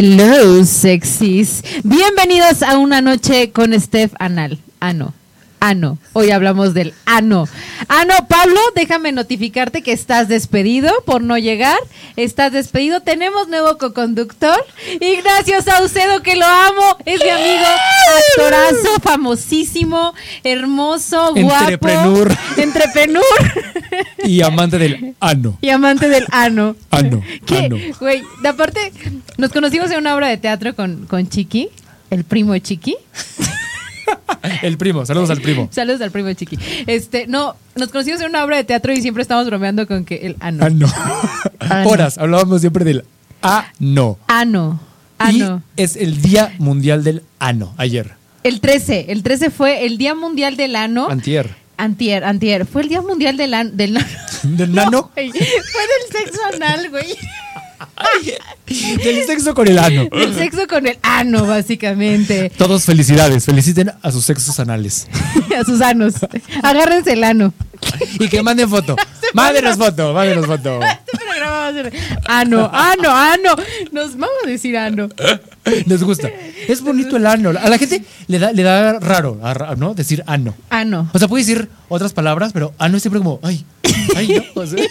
Hello, 0.00 0.64
sexys. 0.64 1.64
Bienvenidos 1.82 2.62
a 2.62 2.78
una 2.78 3.00
noche 3.00 3.50
con 3.50 3.78
Steph 3.80 4.12
Anal. 4.20 4.60
Ano. 4.78 5.12
Ano. 5.58 5.98
Hoy 6.12 6.30
hablamos 6.30 6.72
del 6.72 6.94
ano. 7.04 7.48
Ano, 7.88 8.14
Pablo, 8.28 8.60
déjame 8.76 9.10
notificarte 9.10 9.82
que 9.82 9.90
estás 9.90 10.28
despedido 10.28 10.92
por 11.04 11.20
no 11.20 11.36
llegar. 11.36 11.78
Estás 12.14 12.52
despedido. 12.52 13.00
Tenemos 13.00 13.48
nuevo 13.48 13.76
coconductor. 13.76 14.64
Ignacio 15.00 15.60
Saucedo, 15.62 16.22
que 16.22 16.36
lo 16.36 16.46
amo. 16.46 16.96
Es 17.04 17.20
mi 17.20 17.30
amigo, 17.30 17.66
actorazo, 18.08 19.00
famosísimo, 19.02 20.14
hermoso, 20.44 21.34
guapo. 21.34 21.70
Entrepreneur. 21.70 22.36
Entrepreneur. 22.56 23.24
Y 24.24 24.42
amante 24.42 24.78
del 24.78 25.14
ano. 25.20 25.58
Y 25.60 25.70
amante 25.70 26.08
del 26.08 26.26
ano. 26.30 26.76
Ano. 26.90 27.22
¿Qué? 27.46 27.66
ano. 27.66 27.76
Güey, 28.00 28.22
de 28.42 28.48
aparte, 28.48 28.92
nos 29.36 29.52
conocimos 29.52 29.90
en 29.90 29.98
una 29.98 30.14
obra 30.14 30.28
de 30.28 30.36
teatro 30.36 30.74
con, 30.74 31.06
con 31.06 31.28
Chiqui, 31.28 31.68
el 32.10 32.24
primo 32.24 32.52
de 32.52 32.60
Chiqui. 32.60 32.96
El 34.62 34.78
primo, 34.78 35.04
saludos 35.04 35.28
al 35.30 35.40
primo. 35.40 35.68
Saludos 35.70 36.00
al 36.00 36.10
primo 36.10 36.32
Chiqui. 36.32 36.58
Este, 36.86 37.26
no, 37.26 37.56
nos 37.76 37.88
conocimos 37.88 38.20
en 38.22 38.28
una 38.28 38.44
obra 38.44 38.56
de 38.56 38.64
teatro 38.64 38.92
y 38.92 39.02
siempre 39.02 39.22
estamos 39.22 39.46
bromeando 39.46 39.86
con 39.86 40.04
que 40.04 40.16
el 40.26 40.36
ano. 40.40 40.64
Ano. 40.64 40.86
Ano. 41.58 41.88
Horas, 41.90 42.16
hablábamos 42.18 42.60
siempre 42.60 42.84
del 42.84 43.04
ano. 43.42 44.18
Ano. 44.26 44.80
Y 45.20 45.42
Ano. 45.42 45.62
es 45.76 45.96
el 45.96 46.20
Día 46.22 46.54
Mundial 46.58 47.02
del 47.04 47.22
Ano, 47.38 47.74
ayer. 47.76 48.12
El 48.44 48.60
13, 48.60 49.06
el 49.08 49.22
13 49.22 49.50
fue 49.50 49.84
el 49.84 49.98
Día 49.98 50.14
Mundial 50.14 50.56
del 50.56 50.76
Ano. 50.76 51.08
Antier. 51.10 51.54
Antier, 51.76 52.24
antier. 52.24 52.66
Fue 52.66 52.82
el 52.82 52.88
Día 52.88 53.02
Mundial 53.02 53.36
del, 53.36 53.54
an- 53.54 53.76
del 53.76 53.94
nano. 53.94 54.06
¿Del 54.42 54.72
nano? 54.74 55.10
Fue 55.14 55.24
del 55.24 56.24
sexo 56.24 56.40
anal, 56.54 56.90
güey. 56.90 57.16
Del 59.02 59.24
sexo 59.26 59.54
con 59.54 59.66
el 59.68 59.78
ano. 59.78 60.08
Del 60.10 60.34
sexo 60.34 60.66
con 60.68 60.86
el 60.86 60.98
ano, 61.02 61.46
básicamente. 61.46 62.50
Todos 62.56 62.84
felicidades, 62.84 63.44
feliciten 63.44 63.92
a 64.02 64.10
sus 64.12 64.24
sexos 64.24 64.58
anales. 64.60 65.06
A 65.58 65.64
sus 65.64 65.80
anos. 65.80 66.14
Agárrense 66.62 67.12
el 67.14 67.24
ano. 67.24 67.52
Y 68.20 68.28
que 68.28 68.42
manden 68.42 68.68
foto. 68.68 68.96
Mándenos 69.34 69.76
foto, 69.76 70.12
mándenos 70.12 70.46
foto. 70.46 70.78
A 72.26 72.40
ano, 72.40 72.70
ano, 72.72 73.10
ano. 73.10 73.56
Nos 73.92 74.12
vamos 74.12 74.36
a 74.44 74.48
decir 74.48 74.76
ano. 74.76 75.08
Nos 75.86 76.02
gusta. 76.02 76.30
Es 76.66 76.80
bonito 76.80 77.16
el 77.16 77.26
ano. 77.26 77.50
A 77.50 77.68
la 77.68 77.78
gente 77.78 78.02
le 78.26 78.38
da, 78.38 78.52
le 78.52 78.62
da 78.62 78.98
raro, 79.00 79.38
¿no? 79.76 79.94
Decir 79.94 80.22
ano. 80.26 80.54
Ano. 80.70 81.10
O 81.12 81.18
sea, 81.18 81.28
puede 81.28 81.44
decir 81.44 81.68
otras 81.88 82.12
palabras, 82.12 82.52
pero 82.52 82.72
ano 82.78 82.96
es 82.96 83.02
siempre 83.02 83.18
como, 83.20 83.38
ay, 83.42 83.64
ay, 84.16 84.28
no. 84.28 84.42
O 84.62 84.66
sea, 84.66 84.82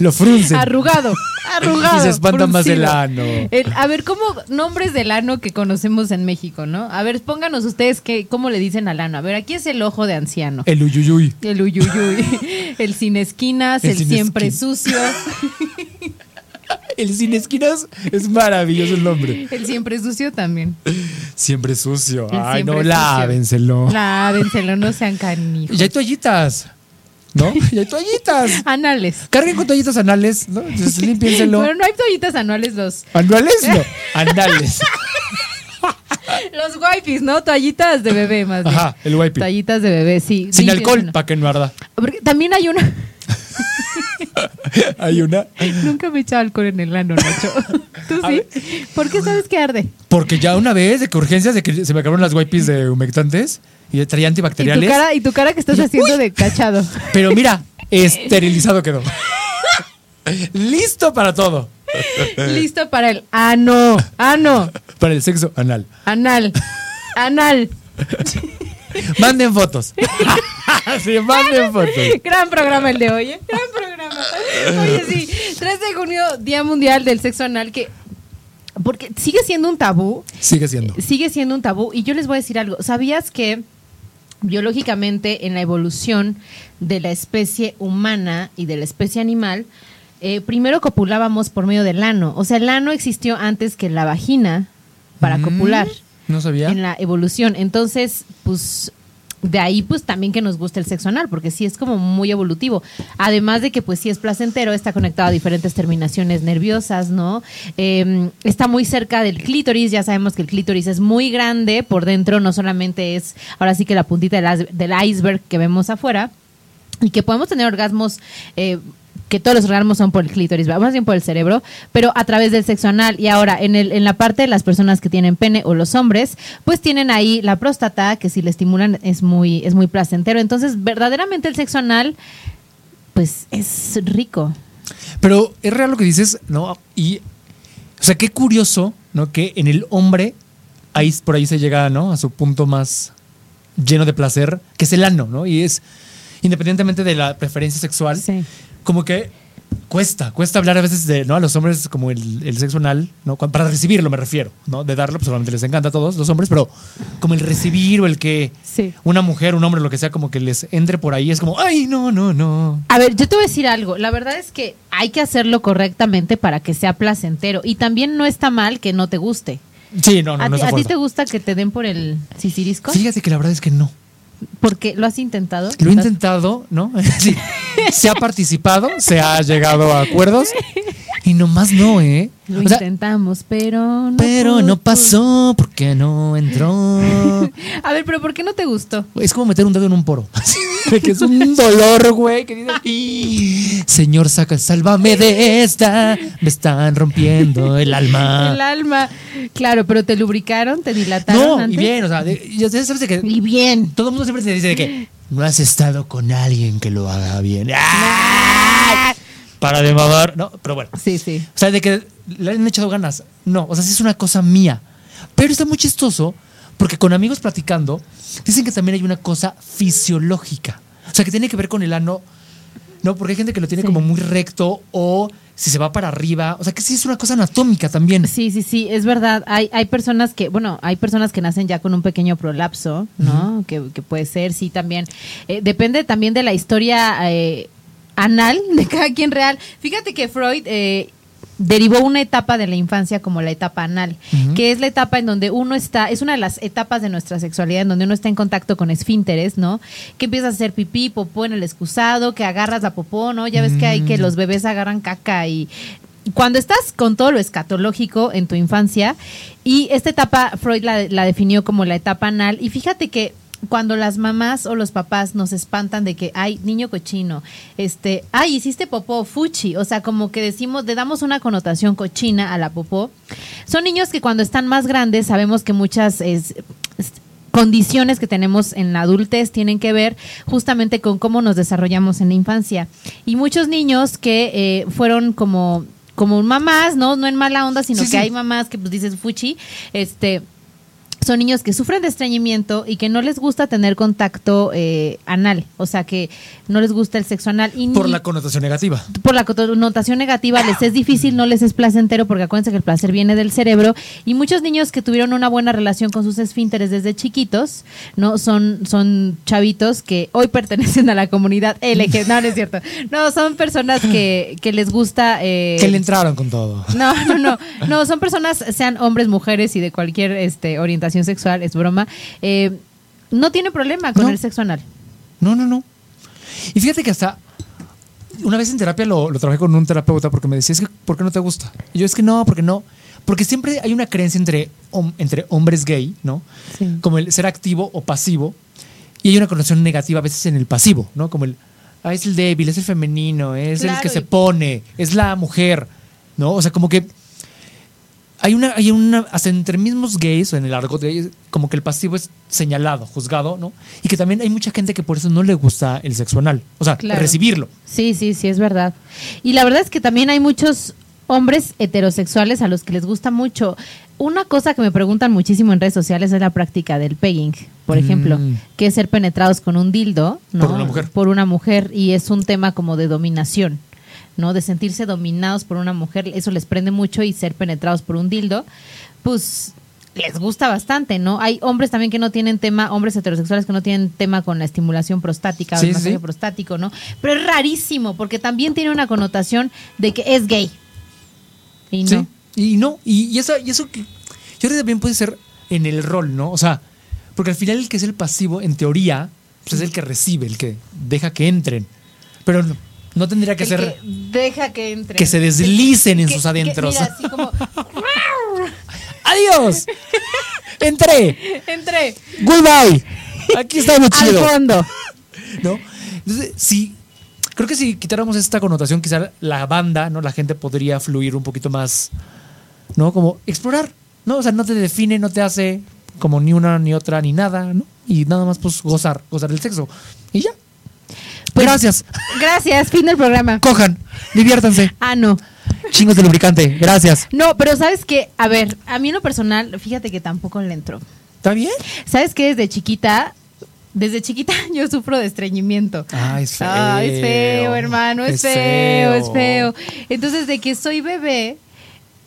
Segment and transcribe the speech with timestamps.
[0.00, 0.56] lo fruncen.
[0.56, 1.12] Arrugado.
[1.56, 1.98] Arrugado.
[1.98, 3.22] Y se espanta más el ano.
[3.50, 6.88] El- a ver, ¿cómo nombres del ano que conocemos en México, no?
[6.90, 9.18] A ver, pónganos ustedes qué, cómo le dicen al ano.
[9.18, 10.62] A ver, aquí es el ojo de anciano.
[10.66, 11.32] El uyuyuy.
[11.42, 12.24] El uyuyuy.
[12.78, 14.96] El sin esquinas, El el, sin siempre sucio.
[16.96, 19.48] El sin esquinas es maravilloso el nombre.
[19.50, 20.76] El siempre sucio también.
[21.34, 22.28] Siempre sucio.
[22.30, 23.90] El Ay, no, siempre lávenselo.
[23.90, 25.74] Lávenselo, no sean canijos.
[25.74, 26.68] Y ya hay toallitas.
[27.34, 27.52] ¿No?
[27.72, 28.62] Y hay toallitas.
[28.64, 29.26] Anales.
[29.28, 30.60] Carguen con toallitas anales, ¿no?
[30.60, 31.60] Entonces límpienselo.
[31.62, 33.56] Pero no hay toallitas anuales los, ¿Anuales?
[33.66, 33.82] No.
[34.14, 34.78] Anales.
[36.52, 37.42] los wipes, ¿no?
[37.42, 38.74] Toallitas de bebé más bien.
[38.74, 39.40] Ajá, el wipe.
[39.40, 40.48] Toallitas de bebé, sí.
[40.52, 41.72] Sin alcohol, para que no arda.
[41.96, 42.80] Porque también hay una.
[44.98, 45.46] Hay una.
[45.82, 47.52] Nunca me he echado alcohol en el ano, Nacho.
[48.08, 48.42] ¿Tú sí?
[48.94, 49.86] ¿Por qué sabes que arde?
[50.08, 52.90] Porque ya una vez, de que urgencias, de que se me acabaron las wipes de
[52.90, 53.60] humectantes
[53.92, 54.90] y traía Y tu antibacteriales.
[54.90, 56.84] cara, y tu cara que estás haciendo de cachado.
[57.12, 59.02] Pero mira, esterilizado quedó.
[60.52, 61.68] Listo para todo.
[62.36, 63.96] Listo para el ano.
[64.18, 64.70] Ano.
[64.98, 65.86] Para el sexo anal.
[66.04, 66.52] Anal.
[67.14, 67.68] Anal.
[69.18, 69.94] Manden fotos.
[71.02, 71.94] sí, manden fotos.
[72.22, 73.40] Gran programa el de hoy, ¿eh?
[73.46, 73.83] Gran programa.
[74.82, 75.28] Oye, sí.
[75.58, 77.88] 3 de junio, Día Mundial del Sexo Anal, que.
[78.82, 80.24] Porque sigue siendo un tabú.
[80.40, 80.94] Sigue siendo.
[81.00, 81.90] sigue siendo un tabú.
[81.92, 82.76] Y yo les voy a decir algo.
[82.80, 83.62] ¿Sabías que
[84.42, 86.36] biológicamente en la evolución
[86.80, 89.64] de la especie humana y de la especie animal,
[90.20, 92.34] eh, primero copulábamos por medio del ano?
[92.36, 94.68] O sea, el ano existió antes que la vagina
[95.20, 95.88] para Mm, copular
[96.28, 96.68] No sabía.
[96.70, 97.54] en la evolución.
[97.56, 98.92] Entonces, pues
[99.44, 102.30] de ahí pues también que nos gusta el sexo anal, porque sí es como muy
[102.30, 102.82] evolutivo.
[103.18, 107.42] Además de que pues sí es placentero, está conectado a diferentes terminaciones nerviosas, ¿no?
[107.76, 112.06] Eh, está muy cerca del clítoris, ya sabemos que el clítoris es muy grande por
[112.06, 116.30] dentro, no solamente es ahora sí que la puntita del, del iceberg que vemos afuera,
[117.00, 118.18] y que podemos tener orgasmos
[118.56, 118.78] eh,
[119.34, 121.60] que todos los orgasmos son por el clítoris, más bien por el cerebro,
[121.90, 123.18] pero a través del sexo anal.
[123.18, 125.96] Y ahora, en, el, en la parte de las personas que tienen pene o los
[125.96, 130.38] hombres, pues tienen ahí la próstata, que si le estimulan es muy, es muy placentero.
[130.38, 132.14] Entonces, verdaderamente el sexo anal,
[133.12, 134.52] pues es rico.
[135.18, 136.78] Pero es real lo que dices, ¿no?
[136.94, 139.32] Y, o sea, qué curioso, ¿no?
[139.32, 140.36] Que en el hombre,
[140.92, 142.12] ahí, por ahí se llega, ¿no?
[142.12, 143.12] A su punto más
[143.84, 145.44] lleno de placer, que es el ano, ¿no?
[145.44, 145.82] Y es,
[146.42, 148.44] independientemente de la preferencia sexual, Sí.
[148.84, 149.30] Como que
[149.88, 151.34] cuesta, cuesta hablar a veces de, ¿no?
[151.36, 153.36] A los hombres como el, el sexo anal, ¿no?
[153.36, 154.84] Para recibirlo me refiero, ¿no?
[154.84, 156.68] De darlo, pues solamente les encanta a todos los hombres, pero
[157.20, 158.94] como el recibir o el que Sí.
[159.04, 161.58] una mujer, un hombre, lo que sea, como que les entre por ahí, es como,
[161.60, 162.80] ay, no, no, no.
[162.88, 163.96] A ver, yo te voy a decir algo.
[163.98, 167.60] La verdad es que hay que hacerlo correctamente para que sea placentero.
[167.64, 169.60] Y también no está mal que no te guste.
[170.02, 172.90] Sí, no, no, ¿A, no a ti te gusta que te den por el sisirisco?
[172.92, 173.90] Fíjate que la verdad es que no.
[174.60, 175.70] Porque lo has intentado.
[175.78, 176.92] Lo he intentado, ¿no?
[177.18, 177.36] Sí.
[177.92, 180.48] Se ha participado, se ha llegado a acuerdos
[181.24, 182.30] y nomás no, ¿eh?
[182.48, 184.16] Lo O sea, intentamos, pero no.
[184.18, 187.00] pero no pasó porque no entró.
[187.82, 189.06] A ver, pero ¿por qué no te gustó?
[189.18, 190.28] Es como meter un dedo en un poro.
[191.02, 192.44] Que es un dolor, güey.
[192.44, 196.16] Que dices, "Y, Señor, saca, sálvame de esta.
[196.42, 198.50] Me están rompiendo el alma.
[198.52, 199.08] El alma.
[199.54, 201.46] Claro, pero te lubricaron, te dilataron Ah.
[201.46, 201.74] No, antes.
[201.74, 203.90] y bien, o sea, ya sabes de que Y bien.
[203.92, 207.08] todo el mundo siempre te dice de que no has estado con alguien que lo
[207.10, 207.70] haga bien.
[207.74, 209.13] ¡Ay!
[209.64, 210.36] Para de mamar.
[210.36, 210.90] No, pero bueno.
[211.02, 211.44] Sí, sí.
[211.54, 212.06] O sea, de que
[212.38, 213.24] le han echado ganas.
[213.44, 214.80] No, o sea, sí es una cosa mía.
[215.34, 216.34] Pero está muy chistoso
[216.76, 218.00] porque con amigos platicando
[218.44, 220.80] dicen que también hay una cosa fisiológica.
[221.10, 222.20] O sea, que tiene que ver con el ano.
[223.02, 223.86] No, porque hay gente que lo tiene Sí.
[223.86, 226.56] como muy recto o si se va para arriba.
[226.58, 228.26] O sea, que sí es una cosa anatómica también.
[228.26, 229.44] Sí, sí, sí, es verdad.
[229.46, 233.62] Hay, hay personas que, bueno, hay personas que nacen ya con un pequeño prolapso, ¿no?
[233.66, 235.04] que, que puede ser, sí, también.
[235.48, 237.68] Eh, depende también de la historia eh,
[238.16, 239.58] anal de cada quien real.
[239.80, 241.10] Fíjate que Freud eh,
[241.58, 244.16] derivó una etapa de la infancia como la etapa anal,
[244.56, 247.38] que es la etapa en donde uno está, es una de las etapas de nuestra
[247.38, 249.80] sexualidad en donde uno está en contacto con esfínteres, ¿no?
[250.18, 253.46] Que empiezas a hacer pipí, popó en el excusado, que agarras la popó, ¿no?
[253.46, 254.20] Ya ves que hay que Mm.
[254.20, 255.68] los bebés agarran caca y
[256.32, 259.14] cuando estás con todo lo escatológico en tu infancia,
[259.62, 263.34] y esta etapa Freud la, la definió como la etapa anal, y fíjate que
[263.68, 267.42] cuando las mamás o los papás nos espantan de que, ay, niño cochino,
[267.78, 272.52] este, ay, hiciste popó, fuchi, o sea, como que decimos, le damos una connotación cochina
[272.54, 273.10] a la popó,
[273.66, 276.54] son niños que cuando están más grandes sabemos que muchas es-
[276.98, 277.12] es-
[277.50, 282.28] condiciones que tenemos en la adultez tienen que ver justamente con cómo nos desarrollamos en
[282.28, 282.88] la infancia.
[283.26, 285.84] Y muchos niños que eh, fueron como,
[286.16, 287.14] como mamás, ¿no?
[287.14, 288.16] No en mala onda, sino Sí, que sí.
[288.16, 289.56] hay mamás que pues dices fuchi,
[289.92, 290.42] este
[291.24, 295.64] son niños que sufren de estreñimiento y que no les gusta tener contacto eh, anal,
[295.76, 296.30] o sea que
[296.68, 299.02] no les gusta el sexo anal y Por ni- la connotación negativa.
[299.22, 302.82] por la connotación negativa les es difícil, no les es placentero porque acuérdense que el
[302.82, 303.94] placer viene del cerebro
[304.24, 307.84] y muchos niños que tuvieron una buena relación con sus esfínteres desde chiquitos,
[308.16, 312.78] no son son chavitos que hoy pertenecen a la comunidad LG, no, no es cierto.
[313.10, 316.84] No, son personas que, que les gusta eh, Que le entraron con todo.
[316.96, 317.58] no, no, no.
[317.88, 322.08] No, son personas, sean hombres, mujeres y de cualquier este, orientación sexual, es broma.
[322.42, 322.76] eh,
[323.30, 324.28] no tiene problema con No.
[324.30, 324.80] el sexo anal.
[325.40, 325.82] No, no, no.
[326.74, 327.38] Y fíjate que hasta
[328.42, 330.88] una vez en terapia lo, lo trabajé con un terapeuta porque me decía, es que,
[331.04, 331.72] ¿por qué no te gusta?
[331.92, 332.82] Y yo, es que no, porque no.
[333.24, 336.42] Porque siempre hay una creencia entre, hom- entre hombres gay, ¿no?
[336.78, 336.98] Sí.
[337.00, 338.54] Como el ser activo o pasivo.
[339.22, 341.30] Y hay una connotación negativa a veces en el pasivo, ¿no?
[341.30, 341.56] Como el,
[342.02, 345.88] ah, es el débil, es el femenino, es el que se pone, es la mujer,
[346.36, 346.52] ¿no?
[346.52, 347.06] O sea, como que
[348.44, 351.76] hay una, hay una, hasta entre mismos gays o en el argot gay, como que
[351.76, 353.72] el pasivo es señalado, juzgado, ¿no?
[354.02, 356.60] Y que también hay mucha gente que por eso no le gusta el sexo anal.
[356.78, 357.18] O sea, Claro.
[357.20, 357.68] recibirlo.
[357.86, 358.92] Sí, sí, sí, es verdad.
[359.42, 360.92] Y la verdad es que también hay muchos
[361.26, 363.78] hombres heterosexuales a los que les gusta mucho.
[364.18, 367.54] Una cosa que me preguntan muchísimo en redes sociales es la práctica del pegging,
[367.86, 368.00] por Mm.
[368.04, 368.38] ejemplo,
[368.76, 370.66] que es ser penetrados con un dildo, ¿no?
[370.66, 371.08] Por una mujer.
[371.10, 373.78] Por una mujer y es un tema como de dominación,
[374.36, 374.52] ¿no?
[374.52, 378.28] De sentirse dominados por una mujer, eso les prende mucho y ser penetrados por un
[378.28, 378.64] dildo,
[379.22, 379.74] pues
[380.14, 381.40] les gusta bastante, ¿no?
[381.40, 384.64] Hay hombres también que no tienen tema, hombres heterosexuales que no tienen tema con la
[384.64, 386.18] estimulación prostática o el masaje sí.
[386.18, 386.92] prostático, ¿no?
[387.20, 390.70] Pero es rarísimo porque también tiene una connotación de que es gay.
[391.90, 392.08] Y no.
[392.08, 392.26] Sí.
[392.56, 394.06] Y no, y, y eso, y eso que yo
[394.60, 395.36] creo que también puede ser
[395.70, 396.52] en el rol, ¿no?
[396.52, 396.80] O sea,
[397.34, 399.30] porque al final el que es el pasivo, en teoría,
[399.64, 400.76] pues es el que recibe, el que
[401.08, 401.86] deja que entren.
[402.44, 402.76] Pero no,
[403.14, 405.16] no tendría que El ser que deja que entre.
[405.16, 406.94] que se deslicen en Que- sus que- adentros.
[406.94, 407.50] mira, así como
[409.24, 409.86] ¡Adiós!
[410.80, 411.62] ¡Entré!
[411.66, 413.04] entre ¡Goodbye!
[413.56, 414.46] Aquí está al chido.
[414.48, 414.86] fondo.
[415.62, 415.78] ¿No?
[416.26, 416.94] Entonces, sí,
[417.54, 420.20] creo que si quitáramos esta connotación, quizá la banda, ¿no?
[420.20, 422.10] La gente podría fluir un poquito más,
[422.96, 423.12] ¿no?
[423.12, 423.90] Como explorar,
[424.24, 424.38] ¿no?
[424.38, 425.80] O sea, no te define, no te hace
[426.18, 427.84] como ni una, ni otra, ni nada, ¿no?
[428.06, 429.88] Y nada más, pues, gozar, gozar el sexo.
[430.32, 430.50] Y ya.
[431.54, 432.04] Pues- Gracias.
[432.40, 433.60] Gracias, fin del programa.
[433.60, 433.96] Cojan,
[434.34, 434.92] diviértanse.
[435.00, 435.36] Ah, no.
[435.90, 436.66] Chingos de lubricante.
[436.80, 437.28] Gracias.
[437.32, 440.74] No, pero sabes que, a ver, a mí en lo personal, fíjate que tampoco le
[440.74, 441.00] entró.
[441.36, 441.70] ¿Está bien?
[442.06, 443.32] ¿Sabes que Desde chiquita
[443.92, 446.04] desde chiquita yo sufro de estreñimiento.
[446.12, 446.68] Ah, es feo.
[446.68, 449.14] Ah, es feo, hermano, es, Es feo, feo.
[449.14, 449.74] es feo.
[450.08, 451.58] Entonces, de que soy bebé,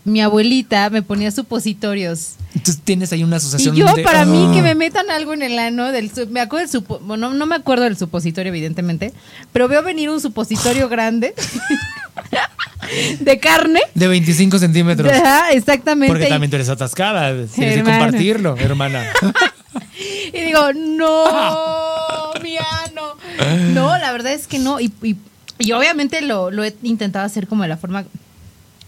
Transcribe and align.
mi 0.08 0.22
abuelita 0.22 0.90
me 0.90 1.02
ponía 1.02 1.32
supositorios. 1.32 2.36
Entonces 2.56 2.82
tienes 2.84 3.12
ahí 3.12 3.24
una 3.24 3.36
Y 3.36 3.38
asociación 3.38 3.76
yo, 3.76 3.94
de- 3.94 4.04
para 4.04 4.26
mí, 4.26 4.46
Ah. 4.48 4.52
que 4.56 4.62
me 4.62 4.74
metan 4.74 5.10
algo 5.12 5.34
en 5.34 5.42
el 5.44 5.60
ano, 5.60 5.92
del, 5.92 6.10
me 6.30 6.40
acuerdo 6.40 6.68
del 6.72 7.00
bueno, 7.02 7.34
no 7.34 7.46
me 7.46 7.56
acuerdo 7.56 7.84
del 7.84 7.98
supositorio, 7.98 8.50
evidentemente, 8.50 9.14
pero 9.54 9.68
veo 9.68 9.84
venir 9.84 10.10
un 10.10 10.20
supositorio 10.22 10.90
grande 10.90 11.34
de 13.20 13.40
carne. 13.40 13.82
De 13.94 14.08
25 14.08 14.60
centímetros. 14.60 15.12
Ajá, 15.12 15.52
exactamente. 15.52 16.12
Porque 16.12 16.28
y- 16.28 16.30
también 16.30 16.50
tú 16.50 16.56
eres 16.56 16.70
atascada. 16.70 17.32
Tienes 17.54 17.78
que 17.78 17.84
compartirlo, 17.84 18.56
hermana. 18.58 19.06
Y 20.34 20.42
digo, 20.42 20.74
no, 20.74 22.32
mi 22.44 22.56
ano. 22.58 23.16
No, 23.74 23.98
la 23.98 24.12
verdad 24.12 24.34
es 24.34 24.46
que 24.48 24.60
no. 24.60 24.80
Y, 24.80 24.92
y- 25.02 25.16
y 25.60 25.72
obviamente 25.72 26.22
lo, 26.22 26.52
lo 26.52 26.64
he 26.64 26.76
intentado 26.84 27.26
hacer 27.26 27.48
como 27.48 27.64
de 27.64 27.70
la 27.70 27.78
forma 27.78 28.06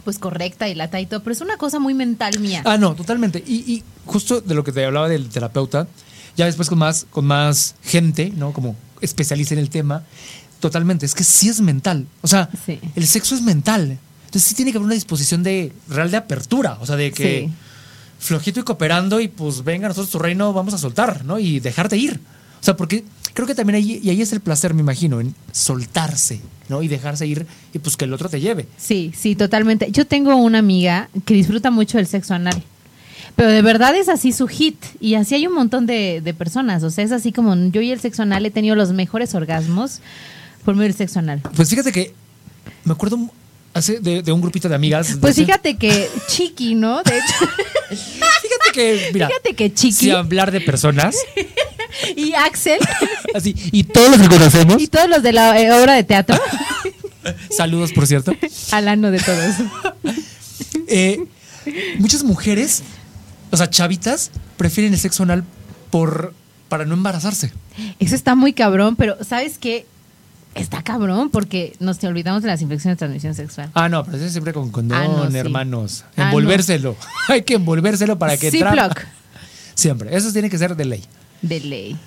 pues 0.04 0.20
correcta 0.20 0.68
y 0.68 0.76
lata 0.76 1.00
y 1.00 1.06
todo, 1.06 1.22
pero 1.22 1.34
es 1.34 1.42
una 1.42 1.58
cosa 1.58 1.80
muy 1.80 1.94
mental 1.94 2.40
mía. 2.40 2.62
Ah, 2.66 2.78
no, 2.78 2.96
totalmente. 2.96 3.44
Y, 3.46 3.56
y 3.72 3.84
justo 4.06 4.42
de 4.42 4.56
lo 4.56 4.64
que 4.64 4.72
te 4.72 4.84
hablaba 4.86 5.08
del 5.10 5.30
terapeuta, 5.30 5.88
ya 6.38 6.46
después 6.46 6.70
con 6.70 6.78
más, 6.80 7.06
con 7.10 7.26
más 7.26 7.76
gente, 7.84 8.32
¿no? 8.36 8.54
Como 8.54 8.76
especialista 9.02 9.54
en 9.54 9.60
el 9.60 9.70
tema, 9.70 10.04
totalmente. 10.60 11.06
Es 11.06 11.14
que 11.16 11.24
sí 11.24 11.50
es 11.50 11.62
mental. 11.62 12.06
O 12.22 12.28
sea, 12.28 12.50
Sí. 12.66 12.80
el 12.96 13.08
sexo 13.08 13.36
es 13.36 13.42
mental. 13.42 13.98
Entonces 14.26 14.44
sí 14.44 14.56
tiene 14.56 14.72
que 14.72 14.78
haber 14.78 14.86
una 14.86 14.94
disposición 14.96 15.42
de 15.44 15.72
real 15.88 16.12
de 16.12 16.18
apertura. 16.18 16.78
O 16.82 16.86
sea, 16.86 16.96
de 16.96 17.12
que 17.12 17.48
Sí. 17.48 17.54
flojito 18.20 18.60
y 18.60 18.64
cooperando 18.64 19.20
y 19.20 19.28
pues 19.28 19.64
venga, 19.64 19.88
nosotros 19.88 20.12
tu 20.12 20.20
reino 20.20 20.52
vamos 20.54 20.74
a 20.74 20.78
soltar, 20.78 21.26
¿no? 21.26 21.40
Y 21.40 21.60
dejarte 21.60 21.98
ir. 21.98 22.20
O 22.62 22.64
sea, 22.64 22.76
porque 22.76 23.06
creo 23.34 23.48
que 23.48 23.56
también 23.56 23.76
ahí, 23.78 24.00
y 24.04 24.10
ahí 24.10 24.22
es 24.22 24.32
el 24.34 24.40
placer, 24.42 24.74
me 24.74 24.82
imagino, 24.82 25.20
en 25.22 25.34
soltarse, 25.52 26.42
¿no? 26.68 26.82
Y 26.84 26.88
dejarse 26.88 27.26
ir 27.28 27.46
y 27.74 27.80
pues 27.80 27.96
que 27.98 28.06
el 28.06 28.14
otro 28.14 28.30
te 28.30 28.40
lleve. 28.40 28.66
Sí, 28.78 29.12
sí, 29.18 29.36
totalmente. 29.36 29.92
Yo 29.92 30.06
tengo 30.06 30.36
una 30.36 30.60
amiga 30.60 31.10
que 31.26 31.34
disfruta 31.34 31.72
mucho 31.72 31.98
del 31.98 32.08
sexo 32.08 32.34
anal. 32.34 32.62
Pero 33.36 33.52
de 33.52 33.62
verdad 33.62 33.96
es 33.96 34.10
así 34.10 34.34
su 34.34 34.48
hit. 34.48 34.76
Y 35.00 35.14
así 35.16 35.36
hay 35.36 35.48
un 35.48 35.54
montón 35.54 35.86
de, 35.86 36.20
de 36.22 36.34
personas. 36.34 36.84
O 36.84 36.90
sea, 36.90 37.06
es 37.06 37.12
así 37.12 37.32
como 37.32 37.56
yo 37.72 37.80
y 37.82 37.92
el 37.92 38.00
sexo 38.02 38.24
anal 38.24 38.46
he 38.46 38.52
tenido 38.52 38.76
los 38.76 38.92
mejores 38.92 39.34
orgasmos 39.34 40.00
por 40.66 40.76
medio 40.76 40.90
del 40.90 40.98
sexo 40.98 41.20
anal. 41.20 41.42
Pues 41.56 41.70
fíjate 41.70 41.92
que 41.94 42.14
me 42.84 42.92
acuerdo 42.92 43.18
hace 43.74 44.00
de, 44.02 44.24
de 44.24 44.32
un 44.34 44.42
grupito 44.42 44.68
de 44.68 44.76
amigas. 44.76 45.18
Pues 45.22 45.36
de- 45.38 45.46
fíjate 45.46 45.78
que 45.78 46.10
Chiqui, 46.28 46.76
¿no? 46.76 47.02
De 47.04 47.18
hecho, 47.18 47.46
Fíjate 47.90 48.72
que, 48.74 49.10
mira, 49.14 49.28
fíjate 49.28 49.56
que 49.56 49.74
Chiqui 49.74 49.94
si 49.94 50.12
hablar 50.12 50.52
de 50.52 50.62
personas, 50.62 51.16
y 52.16 52.34
Axel 52.34 52.80
así, 53.34 53.56
y 53.72 53.84
todos 53.84 54.12
los 54.12 54.20
que 54.22 54.28
conocemos, 54.30 54.82
y 54.82 54.88
todos 54.88 55.10
los 55.10 55.24
de 55.24 55.34
la 55.34 55.60
eh, 55.60 55.72
obra 55.74 55.94
de 55.94 56.04
teatro, 56.04 56.38
saludos 57.56 57.92
por 57.94 58.08
cierto, 58.08 58.34
al 58.72 58.88
ano 58.88 59.12
de 59.12 59.20
todos. 59.20 59.56
eh, 60.88 61.26
muchas 62.00 62.24
mujeres, 62.24 62.84
o 63.52 63.58
sea, 63.58 63.70
chavitas, 63.70 64.32
prefieren 64.58 64.94
el 64.94 65.00
sexo 65.00 65.24
anal 65.24 65.44
por, 65.90 66.34
para 66.68 66.86
no 66.86 66.94
embarazarse. 66.94 67.52
Eso 68.00 68.16
está 68.16 68.36
muy 68.36 68.54
cabrón, 68.54 68.96
pero 68.96 69.18
¿sabes 69.24 69.58
qué? 69.58 69.86
Está 70.56 70.82
cabrón 70.82 71.30
porque 71.30 71.74
nos 71.80 72.00
te 72.00 72.08
olvidamos 72.08 72.42
de 72.42 72.48
las 72.50 72.62
infecciones 72.62 72.98
de 72.98 73.00
transmisión 73.00 73.36
sexual. 73.36 73.70
Ah, 73.76 73.88
no, 73.88 74.04
pero 74.04 74.18
eso 74.18 74.26
es 74.26 74.32
siempre 74.32 74.52
con 74.52 74.72
condón, 74.72 74.98
Ah, 75.00 75.08
no, 75.08 75.30
sí. 75.32 75.38
hermanos. 75.38 76.06
Ah, 76.18 76.26
Envolvérselo. 76.26 76.96
Hay 77.30 77.44
que 77.44 77.54
envolvérselo 77.54 78.18
para 78.18 78.36
que 78.36 78.50
Ziploc. 78.50 79.00
Siempre. 79.76 80.14
Eso 80.16 80.34
tiene 80.34 80.50
que 80.50 80.58
ser 80.58 80.76
de 80.76 80.86
ley. 80.86 81.04
De 81.42 81.60
ley. 81.60 81.98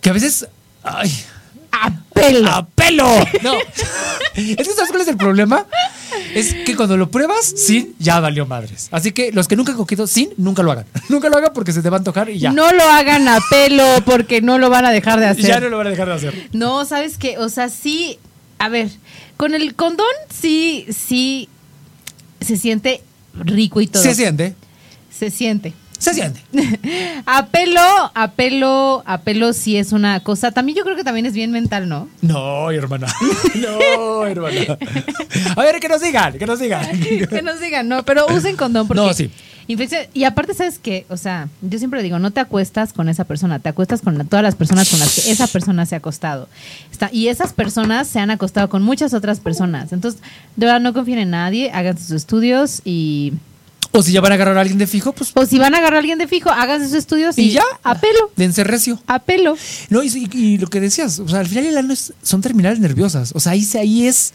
Que 0.00 0.10
a 0.10 0.12
veces. 0.12 0.48
¡Ay! 0.82 1.12
¡A 1.72 1.90
pelo! 2.14 2.50
¡A 2.50 2.66
pelo! 2.66 3.08
No. 3.42 3.54
es 4.36 4.56
que 4.56 4.64
¿sabes 4.64 4.90
cuál 4.90 5.02
es 5.02 5.08
el 5.08 5.16
problema? 5.16 5.66
Es 6.34 6.54
que 6.54 6.76
cuando 6.76 6.96
lo 6.96 7.10
pruebas 7.10 7.54
sin, 7.56 7.94
ya 7.98 8.20
valió 8.20 8.46
madres. 8.46 8.88
Así 8.90 9.12
que 9.12 9.32
los 9.32 9.48
que 9.48 9.56
nunca 9.56 9.72
han 9.72 9.78
cogido 9.78 10.06
sin, 10.06 10.30
nunca 10.36 10.62
lo 10.62 10.72
hagan. 10.72 10.86
Nunca 11.08 11.28
lo 11.28 11.36
hagan 11.38 11.52
porque 11.54 11.72
se 11.72 11.82
te 11.82 11.90
va 11.90 11.96
a 11.96 11.98
antojar 11.98 12.28
y 12.30 12.38
ya. 12.38 12.52
No 12.52 12.72
lo 12.72 12.82
hagan 12.84 13.26
a 13.28 13.38
pelo 13.48 13.84
porque 14.04 14.42
no 14.42 14.58
lo 14.58 14.70
van 14.70 14.84
a 14.84 14.90
dejar 14.90 15.20
de 15.20 15.26
hacer. 15.26 15.46
ya 15.46 15.60
no 15.60 15.68
lo 15.68 15.78
van 15.78 15.86
a 15.86 15.90
dejar 15.90 16.08
de 16.08 16.14
hacer. 16.14 16.48
No, 16.52 16.84
¿sabes 16.84 17.16
qué? 17.16 17.38
O 17.38 17.48
sea, 17.48 17.68
sí, 17.68 18.18
a 18.58 18.68
ver, 18.68 18.90
con 19.36 19.54
el 19.54 19.74
condón 19.74 20.06
sí, 20.28 20.86
sí 20.90 21.48
se 22.40 22.56
siente 22.56 23.02
rico 23.34 23.80
y 23.80 23.86
todo. 23.86 24.02
Se 24.02 24.14
siente. 24.14 24.54
Se 25.10 25.30
siente. 25.30 25.72
Se 25.98 26.12
siente. 26.14 26.40
A 27.26 27.46
pelo, 27.46 27.80
a 28.14 28.30
pelo, 28.32 29.02
a 29.06 29.18
pelo 29.22 29.52
sí 29.52 29.76
es 29.76 29.92
una 29.92 30.20
cosa. 30.20 30.52
También 30.52 30.76
yo 30.76 30.84
creo 30.84 30.94
que 30.96 31.04
también 31.04 31.26
es 31.26 31.32
bien 31.32 31.50
mental, 31.50 31.88
¿no? 31.88 32.08
No, 32.22 32.70
hermana. 32.70 33.06
No, 33.54 34.26
hermana. 34.26 34.76
A 35.56 35.62
ver, 35.62 35.80
que 35.80 35.88
nos 35.88 36.00
digan, 36.02 36.36
que 36.38 36.46
nos 36.46 36.60
digan. 36.60 36.86
que 37.00 37.42
nos 37.42 37.60
digan, 37.60 37.88
no, 37.88 38.04
pero 38.04 38.26
usen 38.28 38.56
condón 38.56 38.86
porque 38.86 39.02
No, 39.02 39.12
sí. 39.14 39.30
infección 39.66 40.02
y 40.12 40.24
aparte 40.24 40.52
sabes 40.54 40.78
qué, 40.78 41.06
o 41.08 41.16
sea, 41.16 41.48
yo 41.62 41.78
siempre 41.78 42.02
digo, 42.02 42.18
no 42.18 42.30
te 42.30 42.40
acuestas 42.40 42.92
con 42.92 43.08
esa 43.08 43.24
persona, 43.24 43.58
te 43.58 43.68
acuestas 43.70 44.02
con 44.02 44.18
la- 44.18 44.24
todas 44.24 44.42
las 44.42 44.54
personas 44.54 44.90
con 44.90 44.98
las 45.00 45.14
que 45.14 45.30
esa 45.32 45.46
persona 45.46 45.86
se 45.86 45.94
ha 45.94 45.98
acostado. 45.98 46.48
Está, 46.92 47.08
y 47.12 47.28
esas 47.28 47.52
personas 47.54 48.06
se 48.08 48.20
han 48.20 48.30
acostado 48.30 48.68
con 48.68 48.82
muchas 48.82 49.14
otras 49.14 49.40
personas. 49.40 49.92
Entonces, 49.92 50.20
de 50.56 50.66
verdad 50.66 50.80
no 50.80 50.92
confíen 50.92 51.18
en 51.18 51.30
nadie, 51.30 51.70
hagan 51.72 51.96
sus 51.98 52.10
estudios 52.10 52.82
y 52.84 53.32
O 53.92 54.02
si 54.02 54.12
ya 54.12 54.20
van 54.20 54.32
a 54.32 54.34
agarrar 54.34 54.58
a 54.58 54.60
alguien 54.60 54.78
de 54.78 54.86
fijo, 54.86 55.12
pues. 55.12 55.30
o 55.34 55.46
si 55.46 55.58
van 55.58 55.74
a 55.74 55.78
agarrar 55.78 55.96
a 55.96 55.98
alguien 56.00 56.18
de 56.18 56.28
fijo, 56.28 56.50
háganse 56.50 56.86
sus 56.86 56.94
estudios 56.96 57.38
y, 57.38 57.42
Y 57.42 57.50
ya. 57.52 57.62
a 57.82 57.94
pelo, 57.94 58.30
Dense 58.36 58.62
recio. 58.64 59.00
a 59.06 59.18
pelo. 59.20 59.56
No, 59.90 60.02
y, 60.02 60.08
y- 60.08 60.38
y 60.38 60.58
lo 60.58 60.66
que 60.68 60.80
decías, 60.80 61.18
o 61.18 61.28
sea, 61.28 61.40
al 61.40 61.46
final 61.46 61.66
el 61.66 61.78
ano 61.78 61.92
es- 61.92 62.12
son 62.22 62.40
terminales 62.42 62.78
nerviosas. 62.80 63.32
O 63.34 63.40
sea, 63.40 63.52
ahí, 63.52 63.62
se- 63.64 63.78
ahí 63.78 64.06
es. 64.06 64.32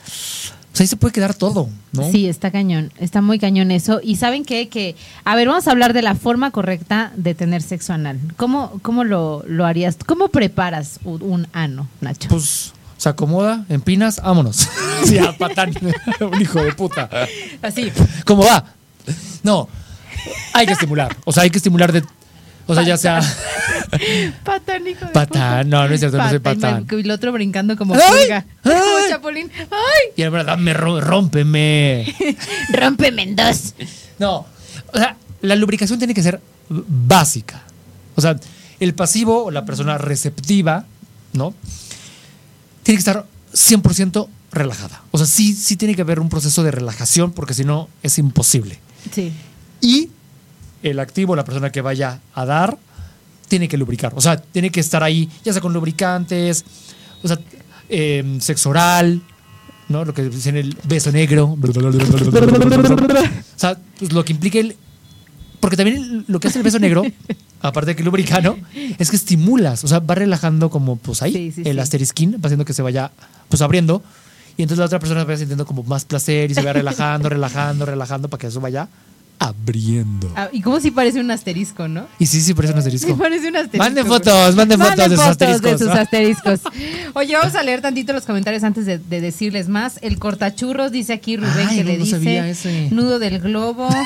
O 0.73 0.77
sea, 0.77 0.83
ahí 0.85 0.87
se 0.87 0.95
puede 0.95 1.11
quedar 1.11 1.33
todo, 1.33 1.67
¿no? 1.91 2.09
Sí, 2.11 2.27
está 2.27 2.49
cañón, 2.49 2.93
está 2.97 3.21
muy 3.21 3.39
cañón 3.39 3.71
eso. 3.71 3.99
Y 4.01 4.15
saben 4.15 4.45
qué? 4.45 4.69
que, 4.69 4.95
a 5.25 5.35
ver, 5.35 5.49
vamos 5.49 5.67
a 5.67 5.71
hablar 5.71 5.91
de 5.91 6.01
la 6.01 6.15
forma 6.15 6.51
correcta 6.51 7.11
de 7.17 7.35
tener 7.35 7.61
sexo 7.61 7.91
anal. 7.91 8.17
¿Cómo, 8.37 8.79
cómo 8.81 9.03
lo, 9.03 9.43
lo 9.47 9.65
harías? 9.65 9.97
¿Cómo 10.05 10.29
preparas 10.29 10.99
un, 11.03 11.21
un 11.23 11.47
ano, 11.51 11.89
Nacho? 11.99 12.29
Pues 12.29 12.71
se 12.95 13.09
acomoda, 13.09 13.65
empinas, 13.67 14.21
vámonos. 14.23 14.69
sí, 15.03 15.17
a 15.17 15.37
patán. 15.37 15.73
Un 16.21 16.41
hijo 16.41 16.61
de 16.63 16.71
puta. 16.73 17.09
Así. 17.61 17.91
¿Cómo 18.25 18.45
va? 18.45 18.63
No, 19.43 19.67
hay 20.53 20.65
que 20.65 20.73
estimular. 20.73 21.15
O 21.25 21.31
sea, 21.31 21.43
hay 21.43 21.49
que 21.49 21.57
estimular 21.57 21.91
de. 21.91 22.03
O 22.67 22.73
sea, 22.73 22.83
ya 22.83 22.97
sea. 22.97 23.21
Patán, 24.43 24.87
hijo 24.87 25.05
de 25.05 25.11
Patán, 25.11 25.69
no, 25.69 25.87
no 25.87 25.93
es 25.93 25.99
cierto, 25.99 26.17
no 26.17 26.29
soy 26.29 26.39
patán. 26.39 26.87
Y 26.89 26.95
el 27.01 27.11
otro 27.11 27.31
brincando 27.31 27.75
como 27.75 27.93
pulga. 27.93 28.45
Como 28.63 29.09
chapulín. 29.09 29.51
¡Ay! 29.59 30.13
Y 30.15 30.21
la 30.21 30.29
verdad, 30.29 30.57
me 30.57 30.73
rómpeme. 30.73 32.15
Rómpeme 32.69 33.23
en 33.23 33.35
dos. 33.35 33.73
No, 34.19 34.45
o 34.93 34.97
sea, 34.97 35.17
la 35.41 35.55
lubricación 35.55 35.99
tiene 35.99 36.13
que 36.13 36.23
ser 36.23 36.39
básica. 36.69 37.63
O 38.15 38.21
sea, 38.21 38.37
el 38.79 38.93
pasivo 38.93 39.45
o 39.45 39.51
la 39.51 39.65
persona 39.65 39.97
receptiva, 39.97 40.85
¿no? 41.33 41.53
Tiene 42.83 42.97
que 42.97 42.99
estar 42.99 43.25
100% 43.53 44.27
relajada. 44.51 45.01
O 45.11 45.17
sea, 45.17 45.27
sí, 45.27 45.53
sí 45.53 45.75
tiene 45.77 45.95
que 45.95 46.01
haber 46.01 46.19
un 46.19 46.29
proceso 46.29 46.63
de 46.63 46.71
relajación 46.71 47.31
porque 47.31 47.53
si 47.53 47.63
no 47.63 47.87
es 48.03 48.17
imposible. 48.17 48.79
Sí. 49.13 49.31
Y 49.81 50.09
el 50.83 50.99
activo, 50.99 51.35
la 51.35 51.45
persona 51.45 51.71
que 51.71 51.81
vaya 51.81 52.19
a 52.33 52.45
dar, 52.45 52.77
tiene 53.47 53.67
que 53.67 53.77
lubricar. 53.77 54.13
O 54.15 54.21
sea, 54.21 54.37
tiene 54.41 54.69
que 54.69 54.79
estar 54.79 55.03
ahí, 55.03 55.29
ya 55.43 55.53
sea 55.53 55.61
con 55.61 55.73
lubricantes, 55.73 56.63
o 57.23 57.27
sea, 57.27 57.39
eh, 57.89 58.37
sexo 58.39 58.69
oral, 58.69 59.21
¿no? 59.89 60.05
Lo 60.05 60.13
que 60.13 60.23
dicen 60.23 60.57
el 60.57 60.77
beso 60.85 61.11
negro. 61.11 61.57
O 61.61 61.67
sea, 63.57 63.77
pues 63.99 64.13
lo 64.13 64.23
que 64.25 64.33
implica 64.33 64.59
el. 64.59 64.75
Porque 65.59 65.77
también 65.77 66.25
lo 66.27 66.39
que 66.39 66.47
hace 66.47 66.57
el 66.57 66.63
beso 66.63 66.79
negro, 66.79 67.03
aparte 67.61 67.91
de 67.91 67.95
que 67.95 68.03
lubrica, 68.03 68.41
¿no? 68.41 68.57
Es 68.97 69.11
que 69.11 69.15
estimulas, 69.15 69.83
o 69.83 69.87
sea, 69.87 69.99
va 69.99 70.15
relajando 70.15 70.69
como 70.71 70.95
pues 70.95 71.21
ahí 71.21 71.33
Sí, 71.33 71.51
sí, 71.51 71.61
el 71.65 71.75
sí. 71.75 71.79
asterisquín, 71.79 72.33
va 72.33 72.47
haciendo 72.47 72.65
que 72.65 72.73
se 72.73 72.81
vaya 72.81 73.11
pues 73.49 73.61
abriendo. 73.61 74.01
Y 74.57 74.63
entonces 74.63 74.79
la 74.79 74.85
otra 74.85 74.99
persona 74.99 75.23
va 75.23 75.37
sintiendo 75.37 75.65
como 75.65 75.83
más 75.83 76.05
placer 76.05 76.51
y 76.51 76.55
se 76.55 76.61
va 76.61 76.73
relajando, 76.81 77.29
relajando, 77.29 77.85
relajando 77.85 78.29
para 78.29 78.41
que 78.41 78.47
eso 78.47 78.59
vaya 78.61 78.87
abriendo. 79.41 80.31
Ah, 80.35 80.49
y 80.51 80.61
como 80.61 80.79
si 80.79 80.91
parece 80.91 81.19
un 81.19 81.31
asterisco, 81.31 81.87
¿no? 81.87 82.05
Y 82.19 82.27
sí, 82.27 82.39
sí, 82.41 82.53
parece 82.53 82.73
un 82.73 82.79
asterisco. 82.79 83.07
Sí, 83.07 83.13
parece 83.13 83.47
un 83.49 83.55
asterisco. 83.55 83.83
Manden 83.83 84.05
güey. 84.07 84.19
fotos, 84.19 84.55
manden 84.55 84.79
fotos 84.79 85.09
de 85.09 85.15
sus 85.17 85.25
asteriscos. 85.25 85.71
de 85.71 85.77
sus 85.79 85.87
asteriscos. 85.95 86.59
Oye, 87.13 87.35
vamos 87.35 87.55
a 87.55 87.63
leer 87.63 87.81
tantito 87.81 88.13
los 88.13 88.25
comentarios 88.25 88.63
antes 88.63 88.85
de, 88.85 88.99
de 88.99 89.19
decirles 89.21 89.67
más. 89.67 89.97
El 90.03 90.19
cortachurros 90.19 90.91
dice 90.91 91.13
aquí 91.13 91.37
Rubén 91.37 91.67
Ay, 91.69 91.77
que 91.77 91.83
no, 91.83 91.89
le 91.91 91.97
no 91.97 92.03
dice 92.05 92.87
nudo 92.91 93.17
del 93.19 93.39
globo. 93.39 93.89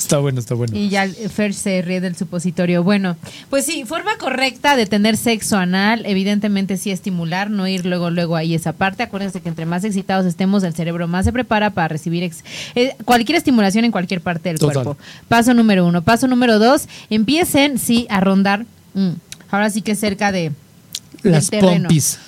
Está 0.00 0.16
bueno, 0.16 0.40
está 0.40 0.54
bueno. 0.54 0.74
Y 0.74 0.88
ya 0.88 1.06
Fer 1.06 1.52
se 1.52 1.82
ríe 1.82 2.00
del 2.00 2.16
supositorio. 2.16 2.82
Bueno, 2.82 3.18
pues 3.50 3.66
sí, 3.66 3.84
forma 3.84 4.16
correcta 4.18 4.74
de 4.74 4.86
tener 4.86 5.18
sexo 5.18 5.58
anal, 5.58 6.04
evidentemente 6.06 6.78
sí 6.78 6.90
estimular, 6.90 7.50
no 7.50 7.68
ir 7.68 7.84
luego, 7.84 8.08
luego 8.08 8.34
ahí 8.34 8.54
esa 8.54 8.72
parte. 8.72 9.02
Acuérdense 9.02 9.42
que 9.42 9.50
entre 9.50 9.66
más 9.66 9.84
excitados 9.84 10.24
estemos, 10.24 10.62
el 10.62 10.72
cerebro 10.74 11.06
más 11.06 11.26
se 11.26 11.32
prepara 11.34 11.68
para 11.74 11.88
recibir 11.88 12.22
ex- 12.22 12.42
eh, 12.74 12.94
cualquier 13.04 13.36
estimulación 13.36 13.84
en 13.84 13.92
cualquier 13.92 14.22
parte 14.22 14.48
del 14.48 14.58
cuerpo. 14.58 14.79
Paso 15.28 15.54
número 15.54 15.86
uno. 15.86 16.02
Paso 16.02 16.26
número 16.28 16.58
dos, 16.58 16.86
empiecen, 17.10 17.78
sí, 17.78 18.06
a 18.10 18.20
rondar. 18.20 18.66
mm, 18.94 19.10
ahora 19.50 19.70
sí 19.70 19.82
que 19.82 19.94
cerca 19.96 20.32
de 20.32 20.52
Las 21.22 21.50
del 21.50 21.60
terreno. 21.60 21.88
pompis. 21.88 22.18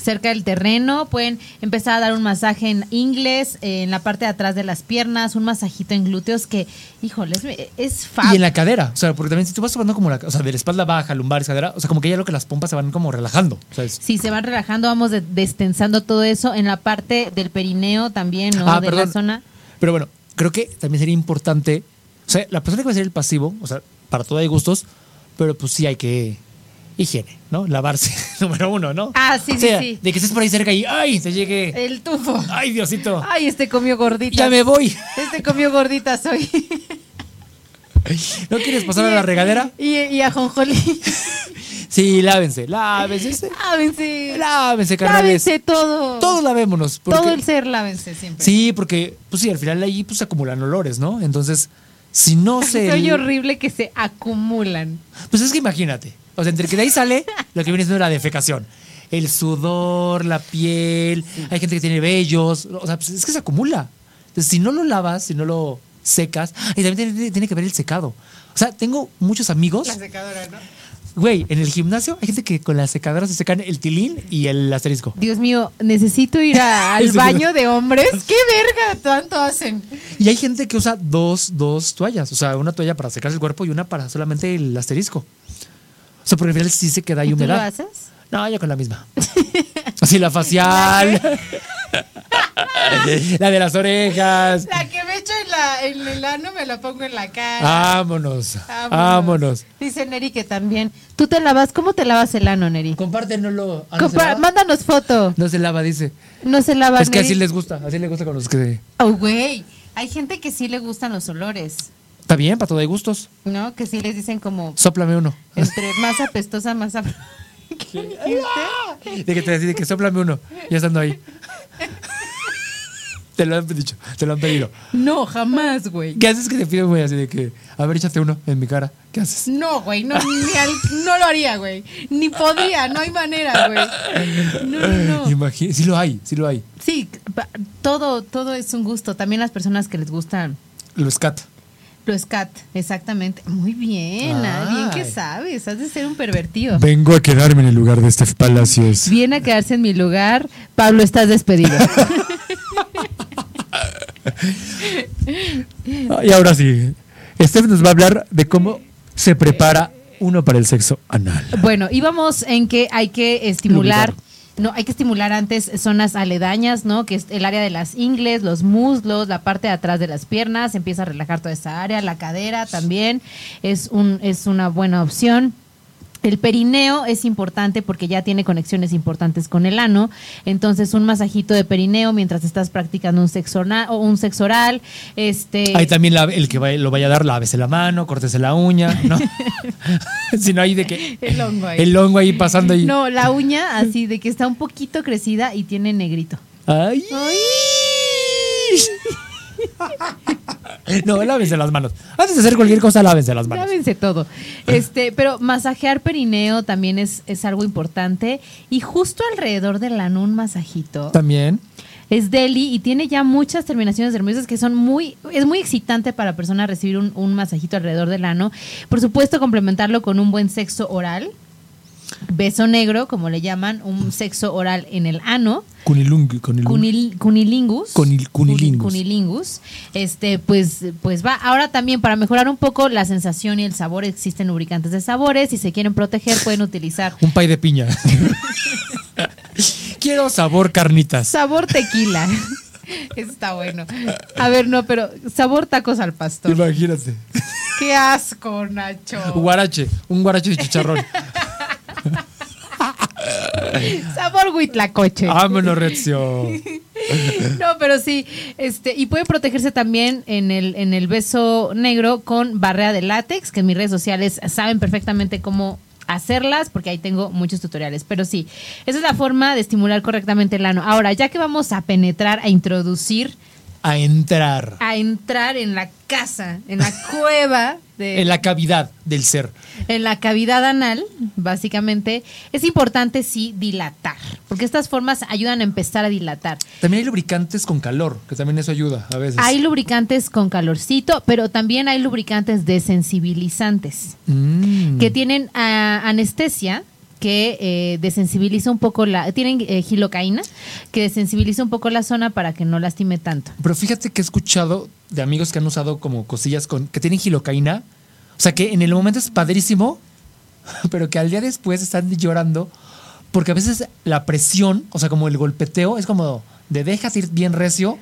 cerca 0.00 0.28
del 0.30 0.42
terreno. 0.44 1.06
Pueden 1.06 1.38
empezar 1.60 1.94
a 1.94 2.00
dar 2.00 2.12
un 2.14 2.22
masaje 2.22 2.70
en 2.70 2.86
inglés, 2.90 3.58
eh, 3.62 3.82
en 3.82 3.90
la 3.90 3.98
parte 3.98 4.24
de 4.24 4.30
atrás 4.30 4.54
de 4.54 4.62
las 4.64 4.82
piernas, 4.82 5.34
un 5.36 5.42
masajito 5.44 5.92
en 5.92 6.04
glúteos 6.04 6.46
que, 6.46 6.66
híjole, 7.02 7.36
es, 7.36 7.68
es 7.76 8.06
fácil. 8.06 8.32
Y 8.32 8.36
en 8.36 8.42
la 8.42 8.52
cadera, 8.52 8.90
o 8.94 8.96
sea, 8.96 9.12
porque 9.14 9.28
también 9.30 9.46
si 9.46 9.52
tú 9.52 9.60
vas 9.60 9.72
tomando 9.72 9.94
como 9.94 10.08
la, 10.08 10.18
o 10.24 10.30
sea, 10.30 10.40
de 10.42 10.52
la 10.52 10.56
espalda 10.56 10.84
baja, 10.84 11.14
lumbar, 11.16 11.44
cadera, 11.44 11.72
o 11.76 11.80
sea, 11.80 11.88
como 11.88 12.00
que 12.00 12.08
ya 12.08 12.16
lo 12.16 12.24
que 12.24 12.32
las 12.32 12.46
pompas 12.46 12.70
se 12.70 12.76
van 12.76 12.90
como 12.92 13.10
relajando, 13.12 13.58
¿sabes? 13.72 13.98
Si 14.00 14.18
se 14.18 14.30
van 14.30 14.44
relajando, 14.44 14.86
vamos 14.88 15.10
de- 15.10 15.20
destensando 15.20 16.02
todo 16.02 16.22
eso 16.22 16.54
en 16.54 16.66
la 16.66 16.76
parte 16.78 17.30
del 17.34 17.50
perineo 17.50 18.08
también, 18.10 18.56
¿no? 18.56 18.70
Ah, 18.70 18.80
de 18.80 18.86
perdón. 18.86 19.06
la 19.06 19.12
zona. 19.12 19.42
Pero 19.80 19.92
bueno, 19.92 20.08
creo 20.36 20.52
que 20.52 20.70
también 20.80 21.00
sería 21.00 21.12
importante, 21.14 21.82
sea, 22.30 22.46
la 22.50 22.62
persona 22.62 22.82
que 22.82 22.86
va 22.86 22.90
a 22.92 22.94
ser 22.94 23.02
el 23.04 23.10
pasivo, 23.10 23.54
o 23.60 23.66
sea, 23.66 23.80
para 24.10 24.24
todo 24.24 24.38
hay 24.38 24.46
gustos, 24.46 24.84
pero 25.36 25.56
pues 25.56 25.72
sí 25.72 25.86
hay 25.86 25.96
que 25.96 26.36
higiene, 26.96 27.38
¿no? 27.50 27.66
Lavarse, 27.66 28.12
número 28.40 28.70
uno, 28.70 28.92
¿no? 28.92 29.12
Ah, 29.14 29.38
sí, 29.44 29.52
O 29.52 29.54
sí, 29.54 29.60
sea, 29.60 29.80
sí. 29.80 29.98
De 30.02 30.12
que 30.12 30.18
estés 30.18 30.32
por 30.32 30.42
ahí 30.42 30.48
cerca 30.48 30.72
y 30.72 30.84
¡ay! 30.84 31.20
te 31.20 31.32
llegue. 31.32 31.84
El 31.86 32.00
tufo. 32.02 32.42
¡Ay, 32.50 32.72
Diosito! 32.72 33.22
Ay, 33.28 33.46
este 33.46 33.68
comió 33.68 33.96
gordita. 33.96 34.36
¡Ya 34.36 34.50
me 34.50 34.62
voy! 34.62 34.94
Este 35.16 35.42
comió 35.42 35.70
gordita 35.70 36.16
soy. 36.18 36.48
¿No 38.48 38.56
quieres 38.58 38.84
pasar 38.84 39.04
a 39.04 39.10
la 39.10 39.22
regadera? 39.22 39.70
Y, 39.76 39.96
y 39.96 40.22
a 40.22 40.30
Jonjolí. 40.30 41.00
Sí, 41.90 42.22
lávense, 42.22 42.66
lávense. 42.68 43.50
Lávense. 43.50 44.34
Lávense, 44.38 44.96
carnales. 44.96 45.46
Lávense 45.46 45.58
todo. 45.58 46.18
Todos 46.18 46.42
lavémonos. 46.44 46.98
porque- 47.00 47.18
Todo 47.20 47.30
el 47.32 47.42
ser, 47.42 47.66
lávense 47.66 48.14
siempre. 48.14 48.44
Sí, 48.44 48.72
porque, 48.72 49.16
pues 49.30 49.42
sí, 49.42 49.50
al 49.50 49.58
final 49.58 49.82
ahí 49.82 50.04
pues 50.04 50.18
se 50.18 50.24
acumulan 50.24 50.62
olores, 50.62 50.98
¿no? 50.98 51.20
Entonces, 51.20 51.68
si 52.18 52.34
no 52.34 52.62
se... 52.66 52.90
Soy 52.90 53.10
horrible 53.12 53.58
que 53.58 53.70
se 53.70 53.92
acumulan. 53.94 54.98
Pues 55.30 55.40
es 55.42 55.52
que 55.52 55.58
imagínate. 55.58 56.14
O 56.34 56.42
sea, 56.42 56.50
entre 56.50 56.66
que 56.66 56.76
de 56.76 56.82
ahí 56.82 56.90
sale 56.90 57.24
lo 57.54 57.64
que 57.64 57.70
viene 57.70 57.84
siendo 57.84 57.98
la 58.00 58.08
defecación. 58.08 58.66
El 59.10 59.28
sudor, 59.28 60.24
la 60.24 60.40
piel, 60.40 61.24
hay 61.48 61.60
gente 61.60 61.76
que 61.76 61.80
tiene 61.80 62.00
vellos. 62.00 62.66
O 62.66 62.86
sea, 62.86 62.96
pues 62.96 63.10
es 63.10 63.24
que 63.24 63.32
se 63.32 63.38
acumula. 63.38 63.88
Entonces, 64.28 64.50
si 64.50 64.58
no 64.58 64.72
lo 64.72 64.84
lavas, 64.84 65.24
si 65.24 65.34
no 65.34 65.44
lo 65.44 65.80
secas, 66.02 66.54
y 66.72 66.82
también 66.82 67.14
tiene, 67.14 67.30
tiene 67.30 67.48
que 67.48 67.54
ver 67.54 67.64
el 67.64 67.72
secado. 67.72 68.08
O 68.08 68.58
sea, 68.58 68.72
tengo 68.72 69.08
muchos 69.20 69.48
amigos. 69.50 69.88
secadora, 69.88 70.48
¿no? 70.48 70.58
Güey, 71.18 71.46
en 71.48 71.58
el 71.58 71.68
gimnasio 71.70 72.16
hay 72.20 72.26
gente 72.26 72.44
que 72.44 72.60
con 72.60 72.76
la 72.76 72.86
secadora 72.86 73.26
se 73.26 73.34
secan 73.34 73.60
el 73.60 73.80
tilín 73.80 74.18
y 74.30 74.46
el 74.46 74.72
asterisco. 74.72 75.12
Dios 75.16 75.38
mío, 75.38 75.72
necesito 75.80 76.40
ir 76.40 76.60
a- 76.60 76.94
al 76.96 77.10
baño 77.12 77.52
de 77.52 77.66
hombres. 77.66 78.06
¿Qué 78.26 78.34
verga 78.48 79.00
tanto 79.02 79.36
hacen? 79.36 79.82
Y 80.18 80.28
hay 80.28 80.36
gente 80.36 80.68
que 80.68 80.76
usa 80.76 80.96
dos, 81.00 81.52
dos 81.56 81.94
toallas. 81.94 82.30
O 82.30 82.36
sea, 82.36 82.56
una 82.56 82.72
toalla 82.72 82.94
para 82.96 83.10
secarse 83.10 83.34
el 83.34 83.40
cuerpo 83.40 83.64
y 83.64 83.70
una 83.70 83.84
para 83.84 84.08
solamente 84.08 84.54
el 84.54 84.76
asterisco. 84.76 85.18
O 85.20 86.26
sea, 86.28 86.38
porque 86.38 86.50
al 86.50 86.54
final 86.54 86.70
sí 86.70 86.88
se 86.90 87.02
queda 87.02 87.22
ahí 87.22 87.30
¿Tú 87.30 87.36
lo 87.38 87.44
humedad. 87.44 87.66
haces? 87.66 87.86
No, 88.30 88.48
yo 88.48 88.58
con 88.60 88.68
la 88.68 88.76
misma. 88.76 89.06
Así 90.00 90.18
la 90.18 90.30
facial. 90.30 91.20
la 93.38 93.50
de 93.50 93.58
las 93.58 93.74
orejas. 93.74 94.66
La 94.70 94.88
que 94.88 95.02
me 95.04 95.16
echo 95.16 95.32
en, 95.44 95.50
la, 95.50 95.82
en 95.86 96.08
el 96.08 96.24
ano 96.24 96.52
me 96.52 96.66
la 96.66 96.80
pongo 96.80 97.04
en 97.04 97.14
la 97.14 97.28
cara. 97.30 97.62
Vámonos. 97.62 98.56
Vámonos. 98.90 99.64
Dice 99.80 100.06
Neri 100.06 100.30
que 100.30 100.44
también. 100.44 100.92
¿Tú 101.16 101.26
te 101.28 101.40
lavas? 101.40 101.72
¿Cómo 101.72 101.92
te 101.92 102.04
lavas 102.04 102.34
el 102.34 102.48
ano, 102.48 102.70
Neri? 102.70 102.94
Compártenoslo. 102.94 103.86
Ah, 103.90 103.98
¿no, 104.00 104.08
Compa- 104.08 104.38
mándanos 104.38 104.84
foto. 104.84 105.34
No 105.36 105.48
se 105.48 105.58
lava, 105.58 105.82
dice. 105.82 106.12
No 106.42 106.62
se 106.62 106.74
lava, 106.74 107.00
Es 107.00 107.10
que 107.10 107.20
así 107.20 107.34
les 107.34 107.52
gusta. 107.52 107.80
Así 107.86 107.98
les 107.98 108.08
gusta 108.10 108.24
con 108.24 108.34
los 108.34 108.48
que. 108.48 108.80
Oh, 108.98 109.12
güey. 109.12 109.64
Hay 109.94 110.08
gente 110.08 110.40
que 110.40 110.50
sí 110.52 110.68
le 110.68 110.78
gustan 110.78 111.12
los 111.12 111.28
olores, 111.28 111.76
Está 112.20 112.36
bien, 112.36 112.58
para 112.58 112.68
todo 112.68 112.78
hay 112.78 112.84
gustos. 112.86 113.30
¿no? 113.46 113.74
Que 113.74 113.86
sí 113.86 114.00
les 114.02 114.14
dicen 114.14 114.38
como 114.38 114.74
Sóplame 114.76 115.16
uno. 115.16 115.34
entre 115.56 115.92
más 116.00 116.20
apestosa, 116.20 116.74
más 116.74 116.94
ap- 116.94 117.06
¿Qué 117.68 118.02
dijiste? 118.02 119.24
De 119.24 119.34
que 119.34 119.42
te 119.42 119.50
decide 119.52 119.74
que 119.74 119.84
sóplame 119.86 120.20
uno. 120.20 120.38
Ya 120.70 120.76
estando 120.76 121.00
ahí. 121.00 121.18
te 123.38 123.46
lo 123.46 123.56
han 123.56 123.64
dicho, 123.68 123.94
te 124.16 124.26
lo 124.26 124.32
han 124.32 124.40
pedido. 124.40 124.68
No, 124.92 125.24
jamás, 125.24 125.86
güey. 125.88 126.16
¿Qué 126.16 126.26
haces 126.26 126.48
que 126.48 126.58
te 126.58 126.66
piden, 126.66 126.88
güey? 126.88 127.04
Así 127.04 127.14
de 127.14 127.28
que, 127.28 127.52
a 127.76 127.86
ver, 127.86 127.96
échate 127.96 128.18
uno 128.18 128.36
en 128.48 128.58
mi 128.58 128.66
cara. 128.66 128.90
¿Qué 129.12 129.20
haces? 129.20 129.46
No, 129.46 129.80
güey, 129.82 130.02
no, 130.02 130.16
ni 130.16 130.58
al- 130.58 131.04
no 131.04 131.16
lo 131.18 131.24
haría, 131.24 131.56
güey. 131.56 131.84
Ni 132.10 132.30
podría, 132.30 132.88
no 132.88 132.98
hay 132.98 133.10
manera, 133.12 133.68
güey. 133.68 134.66
No, 134.68 134.80
no, 134.88 135.04
no. 135.24 135.30
Imagina, 135.30 135.72
sí 135.72 135.84
lo 135.84 135.96
hay, 135.96 136.18
sí 136.24 136.34
lo 136.34 136.48
hay. 136.48 136.64
Sí, 136.84 137.08
pa- 137.32 137.48
todo, 137.80 138.22
todo 138.22 138.54
es 138.54 138.74
un 138.74 138.82
gusto. 138.82 139.14
También 139.14 139.38
las 139.38 139.52
personas 139.52 139.86
que 139.86 139.98
les 139.98 140.10
gustan 140.10 140.56
Lo 140.96 141.08
scat. 141.08 141.38
lo 142.06 142.18
scat, 142.18 142.50
exactamente. 142.74 143.42
Muy 143.46 143.72
bien, 143.72 144.34
ah, 144.44 144.66
bien 144.68 144.90
que 144.90 145.02
Ay. 145.08 145.12
sabes. 145.12 145.68
Has 145.68 145.78
de 145.78 145.88
ser 145.88 146.06
un 146.06 146.16
pervertido. 146.16 146.80
Vengo 146.80 147.14
a 147.14 147.20
quedarme 147.20 147.62
en 147.62 147.68
el 147.68 147.74
lugar 147.76 148.00
de 148.00 148.08
este 148.08 148.26
Palacios. 148.34 149.08
Viene 149.08 149.36
a 149.36 149.40
quedarse 149.42 149.74
en 149.74 149.82
mi 149.82 149.94
lugar. 149.94 150.48
Pablo, 150.74 151.04
estás 151.04 151.28
despedido. 151.28 151.70
Ah, 156.10 156.24
Y 156.24 156.32
ahora 156.32 156.54
sí, 156.54 156.94
Steph 157.40 157.66
nos 157.66 157.82
va 157.82 157.88
a 157.88 157.90
hablar 157.90 158.26
de 158.30 158.48
cómo 158.48 158.80
se 159.14 159.34
prepara 159.34 159.90
uno 160.20 160.44
para 160.44 160.58
el 160.58 160.66
sexo 160.66 160.98
anal. 161.08 161.44
Bueno, 161.60 161.88
íbamos 161.90 162.42
en 162.42 162.68
que 162.68 162.88
hay 162.90 163.08
que 163.08 163.48
estimular. 163.48 164.14
No, 164.56 164.72
hay 164.72 164.82
que 164.82 164.90
estimular 164.90 165.32
antes 165.32 165.70
zonas 165.76 166.16
aledañas, 166.16 166.84
¿no? 166.84 167.06
Que 167.06 167.14
es 167.14 167.26
el 167.30 167.44
área 167.44 167.60
de 167.60 167.70
las 167.70 167.94
ingles, 167.94 168.42
los 168.42 168.64
muslos, 168.64 169.28
la 169.28 169.42
parte 169.42 169.68
de 169.68 169.72
atrás 169.74 170.00
de 170.00 170.08
las 170.08 170.26
piernas, 170.26 170.74
empieza 170.74 171.02
a 171.02 171.04
relajar 171.04 171.38
toda 171.38 171.52
esa 171.52 171.80
área, 171.80 172.02
la 172.02 172.18
cadera 172.18 172.66
también 172.66 173.22
es 173.62 173.88
un 173.92 174.18
es 174.20 174.48
una 174.48 174.68
buena 174.68 175.04
opción. 175.04 175.54
El 176.22 176.38
perineo 176.38 177.04
es 177.04 177.24
importante 177.24 177.80
porque 177.80 178.08
ya 178.08 178.22
tiene 178.22 178.44
conexiones 178.44 178.92
importantes 178.92 179.48
con 179.48 179.66
el 179.66 179.78
ano, 179.78 180.10
entonces 180.44 180.94
un 180.94 181.04
masajito 181.04 181.54
de 181.54 181.64
perineo 181.64 182.12
mientras 182.12 182.44
estás 182.44 182.70
practicando 182.70 183.20
un 183.22 183.28
sexo 183.28 183.60
oral, 183.60 183.86
o 183.88 183.98
un 183.98 184.16
sexo 184.16 184.44
oral, 184.44 184.80
este 185.16 185.72
Ahí 185.76 185.86
también 185.86 186.14
la- 186.14 186.24
el 186.24 186.48
que 186.48 186.58
lo 186.78 186.90
vaya 186.90 187.06
a 187.06 187.10
dar, 187.10 187.24
lávese 187.24 187.56
la 187.56 187.68
mano, 187.68 188.06
córtese 188.06 188.38
la 188.38 188.54
uña, 188.54 189.00
¿no? 189.04 189.18
si 190.38 190.52
no 190.52 190.62
hay 190.62 190.74
de 190.74 190.86
que 190.86 191.18
el 191.20 191.40
hongo 191.40 191.66
ahí. 191.68 191.80
el 191.80 191.96
hongo 191.96 192.18
ahí 192.18 192.32
pasando 192.32 192.74
ahí. 192.74 192.84
No, 192.84 193.08
la 193.08 193.30
uña 193.30 193.78
así 193.78 194.06
de 194.06 194.18
que 194.18 194.28
está 194.28 194.46
un 194.46 194.56
poquito 194.56 195.02
crecida 195.02 195.54
y 195.54 195.62
tiene 195.64 195.92
negrito. 195.92 196.38
Ay. 196.66 197.04
No, 201.04 201.22
lávense 201.24 201.56
las 201.56 201.70
manos. 201.70 201.92
Antes 202.16 202.36
de 202.36 202.40
hacer 202.40 202.56
cualquier 202.56 202.80
cosa, 202.80 203.02
lávense 203.02 203.34
las 203.34 203.48
manos. 203.48 203.66
Lávense 203.66 203.94
todo. 203.94 204.26
Este, 204.66 205.12
pero 205.12 205.38
masajear 205.38 206.00
perineo 206.00 206.62
también 206.62 206.98
es, 206.98 207.22
es 207.26 207.44
algo 207.44 207.64
importante. 207.64 208.40
Y 208.70 208.80
justo 208.80 209.22
alrededor 209.32 209.78
del 209.78 210.00
ano 210.00 210.22
un 210.22 210.34
masajito. 210.34 211.10
También. 211.10 211.60
Es 212.10 212.30
deli 212.30 212.72
y 212.74 212.78
tiene 212.78 213.06
ya 213.08 213.22
muchas 213.22 213.64
terminaciones 213.64 214.14
nerviosas 214.14 214.46
que 214.46 214.56
son 214.56 214.74
muy, 214.74 215.16
es 215.32 215.44
muy 215.44 215.58
excitante 215.58 216.12
para 216.12 216.30
la 216.30 216.36
persona 216.36 216.66
recibir 216.66 216.96
un, 216.96 217.12
un 217.14 217.34
masajito 217.34 217.76
alrededor 217.76 218.08
del 218.08 218.24
ano. 218.24 218.50
Por 218.88 219.00
supuesto, 219.00 219.38
complementarlo 219.38 220.00
con 220.02 220.18
un 220.18 220.30
buen 220.30 220.48
sexo 220.48 220.88
oral. 220.88 221.30
Beso 222.32 222.66
negro, 222.66 223.06
como 223.08 223.30
le 223.30 223.40
llaman, 223.40 223.80
un 223.84 224.12
sexo 224.12 224.54
oral 224.54 224.86
en 224.90 225.06
el 225.06 225.20
ano. 225.24 225.62
Cunilung, 225.84 226.26
cunilung. 226.40 226.66
Cunil- 226.72 227.18
cunilingus. 227.18 227.94
Cunil- 227.94 228.28
cunilingus. 228.30 228.82
Cunilingus. 228.92 229.60
Este, 229.94 230.38
pues, 230.38 230.78
pues 231.02 231.24
va. 231.24 231.34
Ahora 231.34 231.68
también, 231.68 232.00
para 232.00 232.16
mejorar 232.16 232.48
un 232.48 232.56
poco 232.56 232.88
la 232.88 233.04
sensación 233.04 233.60
y 233.60 233.64
el 233.64 233.74
sabor, 233.74 234.04
existen 234.04 234.48
lubricantes 234.48 234.92
de 234.92 235.00
sabores. 235.00 235.50
Si 235.50 235.58
se 235.58 235.72
quieren 235.72 235.94
proteger, 235.94 236.36
pueden 236.44 236.62
utilizar 236.62 237.14
Un 237.20 237.30
pay 237.32 237.46
de 237.46 237.58
piña. 237.58 237.86
Quiero 240.00 240.30
sabor 240.30 240.72
carnitas. 240.72 241.28
sabor 241.28 241.66
tequila. 241.66 242.28
Está 243.16 243.54
bueno. 243.54 243.84
A 244.38 244.48
ver, 244.48 244.66
no, 244.68 244.84
pero 244.86 245.10
sabor 245.34 245.66
tacos 245.66 245.98
al 246.00 246.12
pastor. 246.14 246.52
Imagínate. 246.52 247.14
Qué 247.78 247.94
asco, 247.94 248.66
Nacho. 248.66 249.18
Guarache, 249.34 249.88
un 250.08 250.22
guarache 250.22 250.50
de 250.50 250.56
chicharrón. 250.56 250.98
Sabor 254.14 254.54
huitlacoche. 254.54 255.26
Vámonos, 255.26 255.76
Rezio. 255.76 256.48
No, 257.58 257.66
pero 257.78 258.00
sí, 258.00 258.26
este, 258.58 258.92
y 258.94 259.06
puede 259.06 259.24
protegerse 259.24 259.70
también 259.70 260.24
en 260.26 260.50
el, 260.50 260.74
en 260.74 260.92
el 260.92 261.06
beso 261.06 261.70
negro 261.74 262.20
con 262.20 262.60
barrera 262.60 262.92
de 262.92 263.02
látex, 263.02 263.52
que 263.52 263.60
en 263.60 263.66
mis 263.66 263.76
redes 263.76 263.92
sociales 263.92 264.40
saben 264.48 264.78
perfectamente 264.78 265.40
cómo 265.40 265.78
hacerlas, 266.08 266.70
porque 266.70 266.90
ahí 266.90 266.98
tengo 266.98 267.30
muchos 267.30 267.60
tutoriales. 267.60 268.04
Pero 268.04 268.24
sí, 268.24 268.48
esa 268.84 268.98
es 268.98 269.02
la 269.02 269.14
forma 269.14 269.54
de 269.54 269.60
estimular 269.60 270.02
correctamente 270.02 270.56
el 270.56 270.66
ano. 270.66 270.82
Ahora, 270.84 271.12
ya 271.12 271.28
que 271.28 271.38
vamos 271.38 271.70
a 271.72 271.82
penetrar, 271.82 272.40
a 272.42 272.48
introducir, 272.48 273.36
A 273.90 273.98
entrar 273.98 274.76
a 274.80 274.96
entrar 274.96 275.56
en 275.56 275.74
la 275.74 275.90
casa, 276.06 276.60
en 276.68 276.78
la 276.78 276.92
cueva 277.10 277.76
de, 277.98 278.20
en 278.22 278.28
la 278.28 278.40
cavidad 278.40 278.90
del 279.04 279.24
ser. 279.24 279.50
en 279.88 280.02
la 280.04 280.20
cavidad 280.20 280.64
anal, 280.64 281.02
básicamente, 281.36 282.22
es 282.52 282.62
importante 282.64 283.22
sí 283.24 283.54
dilatar, 283.58 284.16
porque 284.48 284.64
estas 284.64 284.88
formas 284.88 285.20
ayudan 285.28 285.60
a 285.60 285.64
empezar 285.64 286.04
a 286.04 286.08
dilatar. 286.08 286.58
También 286.80 287.00
hay 287.00 287.04
lubricantes 287.06 287.66
con 287.66 287.80
calor, 287.80 288.20
que 288.28 288.36
también 288.36 288.58
eso 288.58 288.70
ayuda 288.70 289.06
a 289.12 289.18
veces. 289.18 289.40
Hay 289.42 289.58
lubricantes 289.60 290.30
con 290.30 290.48
calorcito, 290.48 291.22
pero 291.26 291.48
también 291.48 291.88
hay 291.88 291.98
lubricantes 291.98 292.64
desensibilizantes 292.64 294.16
Mm. 294.26 294.98
que 294.98 295.10
tienen 295.10 295.50
ah, 295.54 296.02
anestesia 296.04 296.82
que 297.18 297.58
eh, 297.60 297.98
desensibiliza 298.00 298.70
un 298.70 298.78
poco 298.78 299.06
la... 299.06 299.30
Tienen 299.32 299.64
eh, 299.68 299.82
gilocaína, 299.82 300.42
que 300.92 301.02
desensibiliza 301.02 301.62
un 301.62 301.70
poco 301.70 301.90
la 301.90 302.02
zona 302.02 302.30
para 302.30 302.52
que 302.52 302.64
no 302.64 302.78
lastime 302.78 303.18
tanto. 303.18 303.50
Pero 303.62 303.74
fíjate 303.74 304.10
que 304.10 304.20
he 304.20 304.24
escuchado 304.24 304.88
de 305.10 305.22
amigos 305.22 305.52
que 305.52 305.58
han 305.58 305.66
usado 305.66 305.98
como 305.98 306.24
cosillas 306.24 306.66
con 306.66 306.86
que 306.88 307.00
tienen 307.00 307.18
gilocaína. 307.18 307.82
O 308.36 308.40
sea, 308.40 308.54
que 308.54 308.72
en 308.72 308.82
el 308.82 308.94
momento 308.94 309.18
es 309.18 309.30
padrísimo, 309.30 309.98
pero 310.90 311.10
que 311.10 311.18
al 311.18 311.30
día 311.30 311.40
después 311.40 311.82
están 311.82 312.10
llorando 312.16 312.70
porque 313.30 313.50
a 313.50 313.54
veces 313.54 313.88
la 314.04 314.24
presión, 314.24 314.84
o 314.90 314.98
sea, 314.98 315.08
como 315.08 315.28
el 315.28 315.36
golpeteo, 315.36 315.98
es 315.98 316.06
como 316.06 316.42
de 316.70 316.84
dejas 316.84 317.16
ir 317.16 317.28
bien 317.30 317.52
recio 317.52 317.98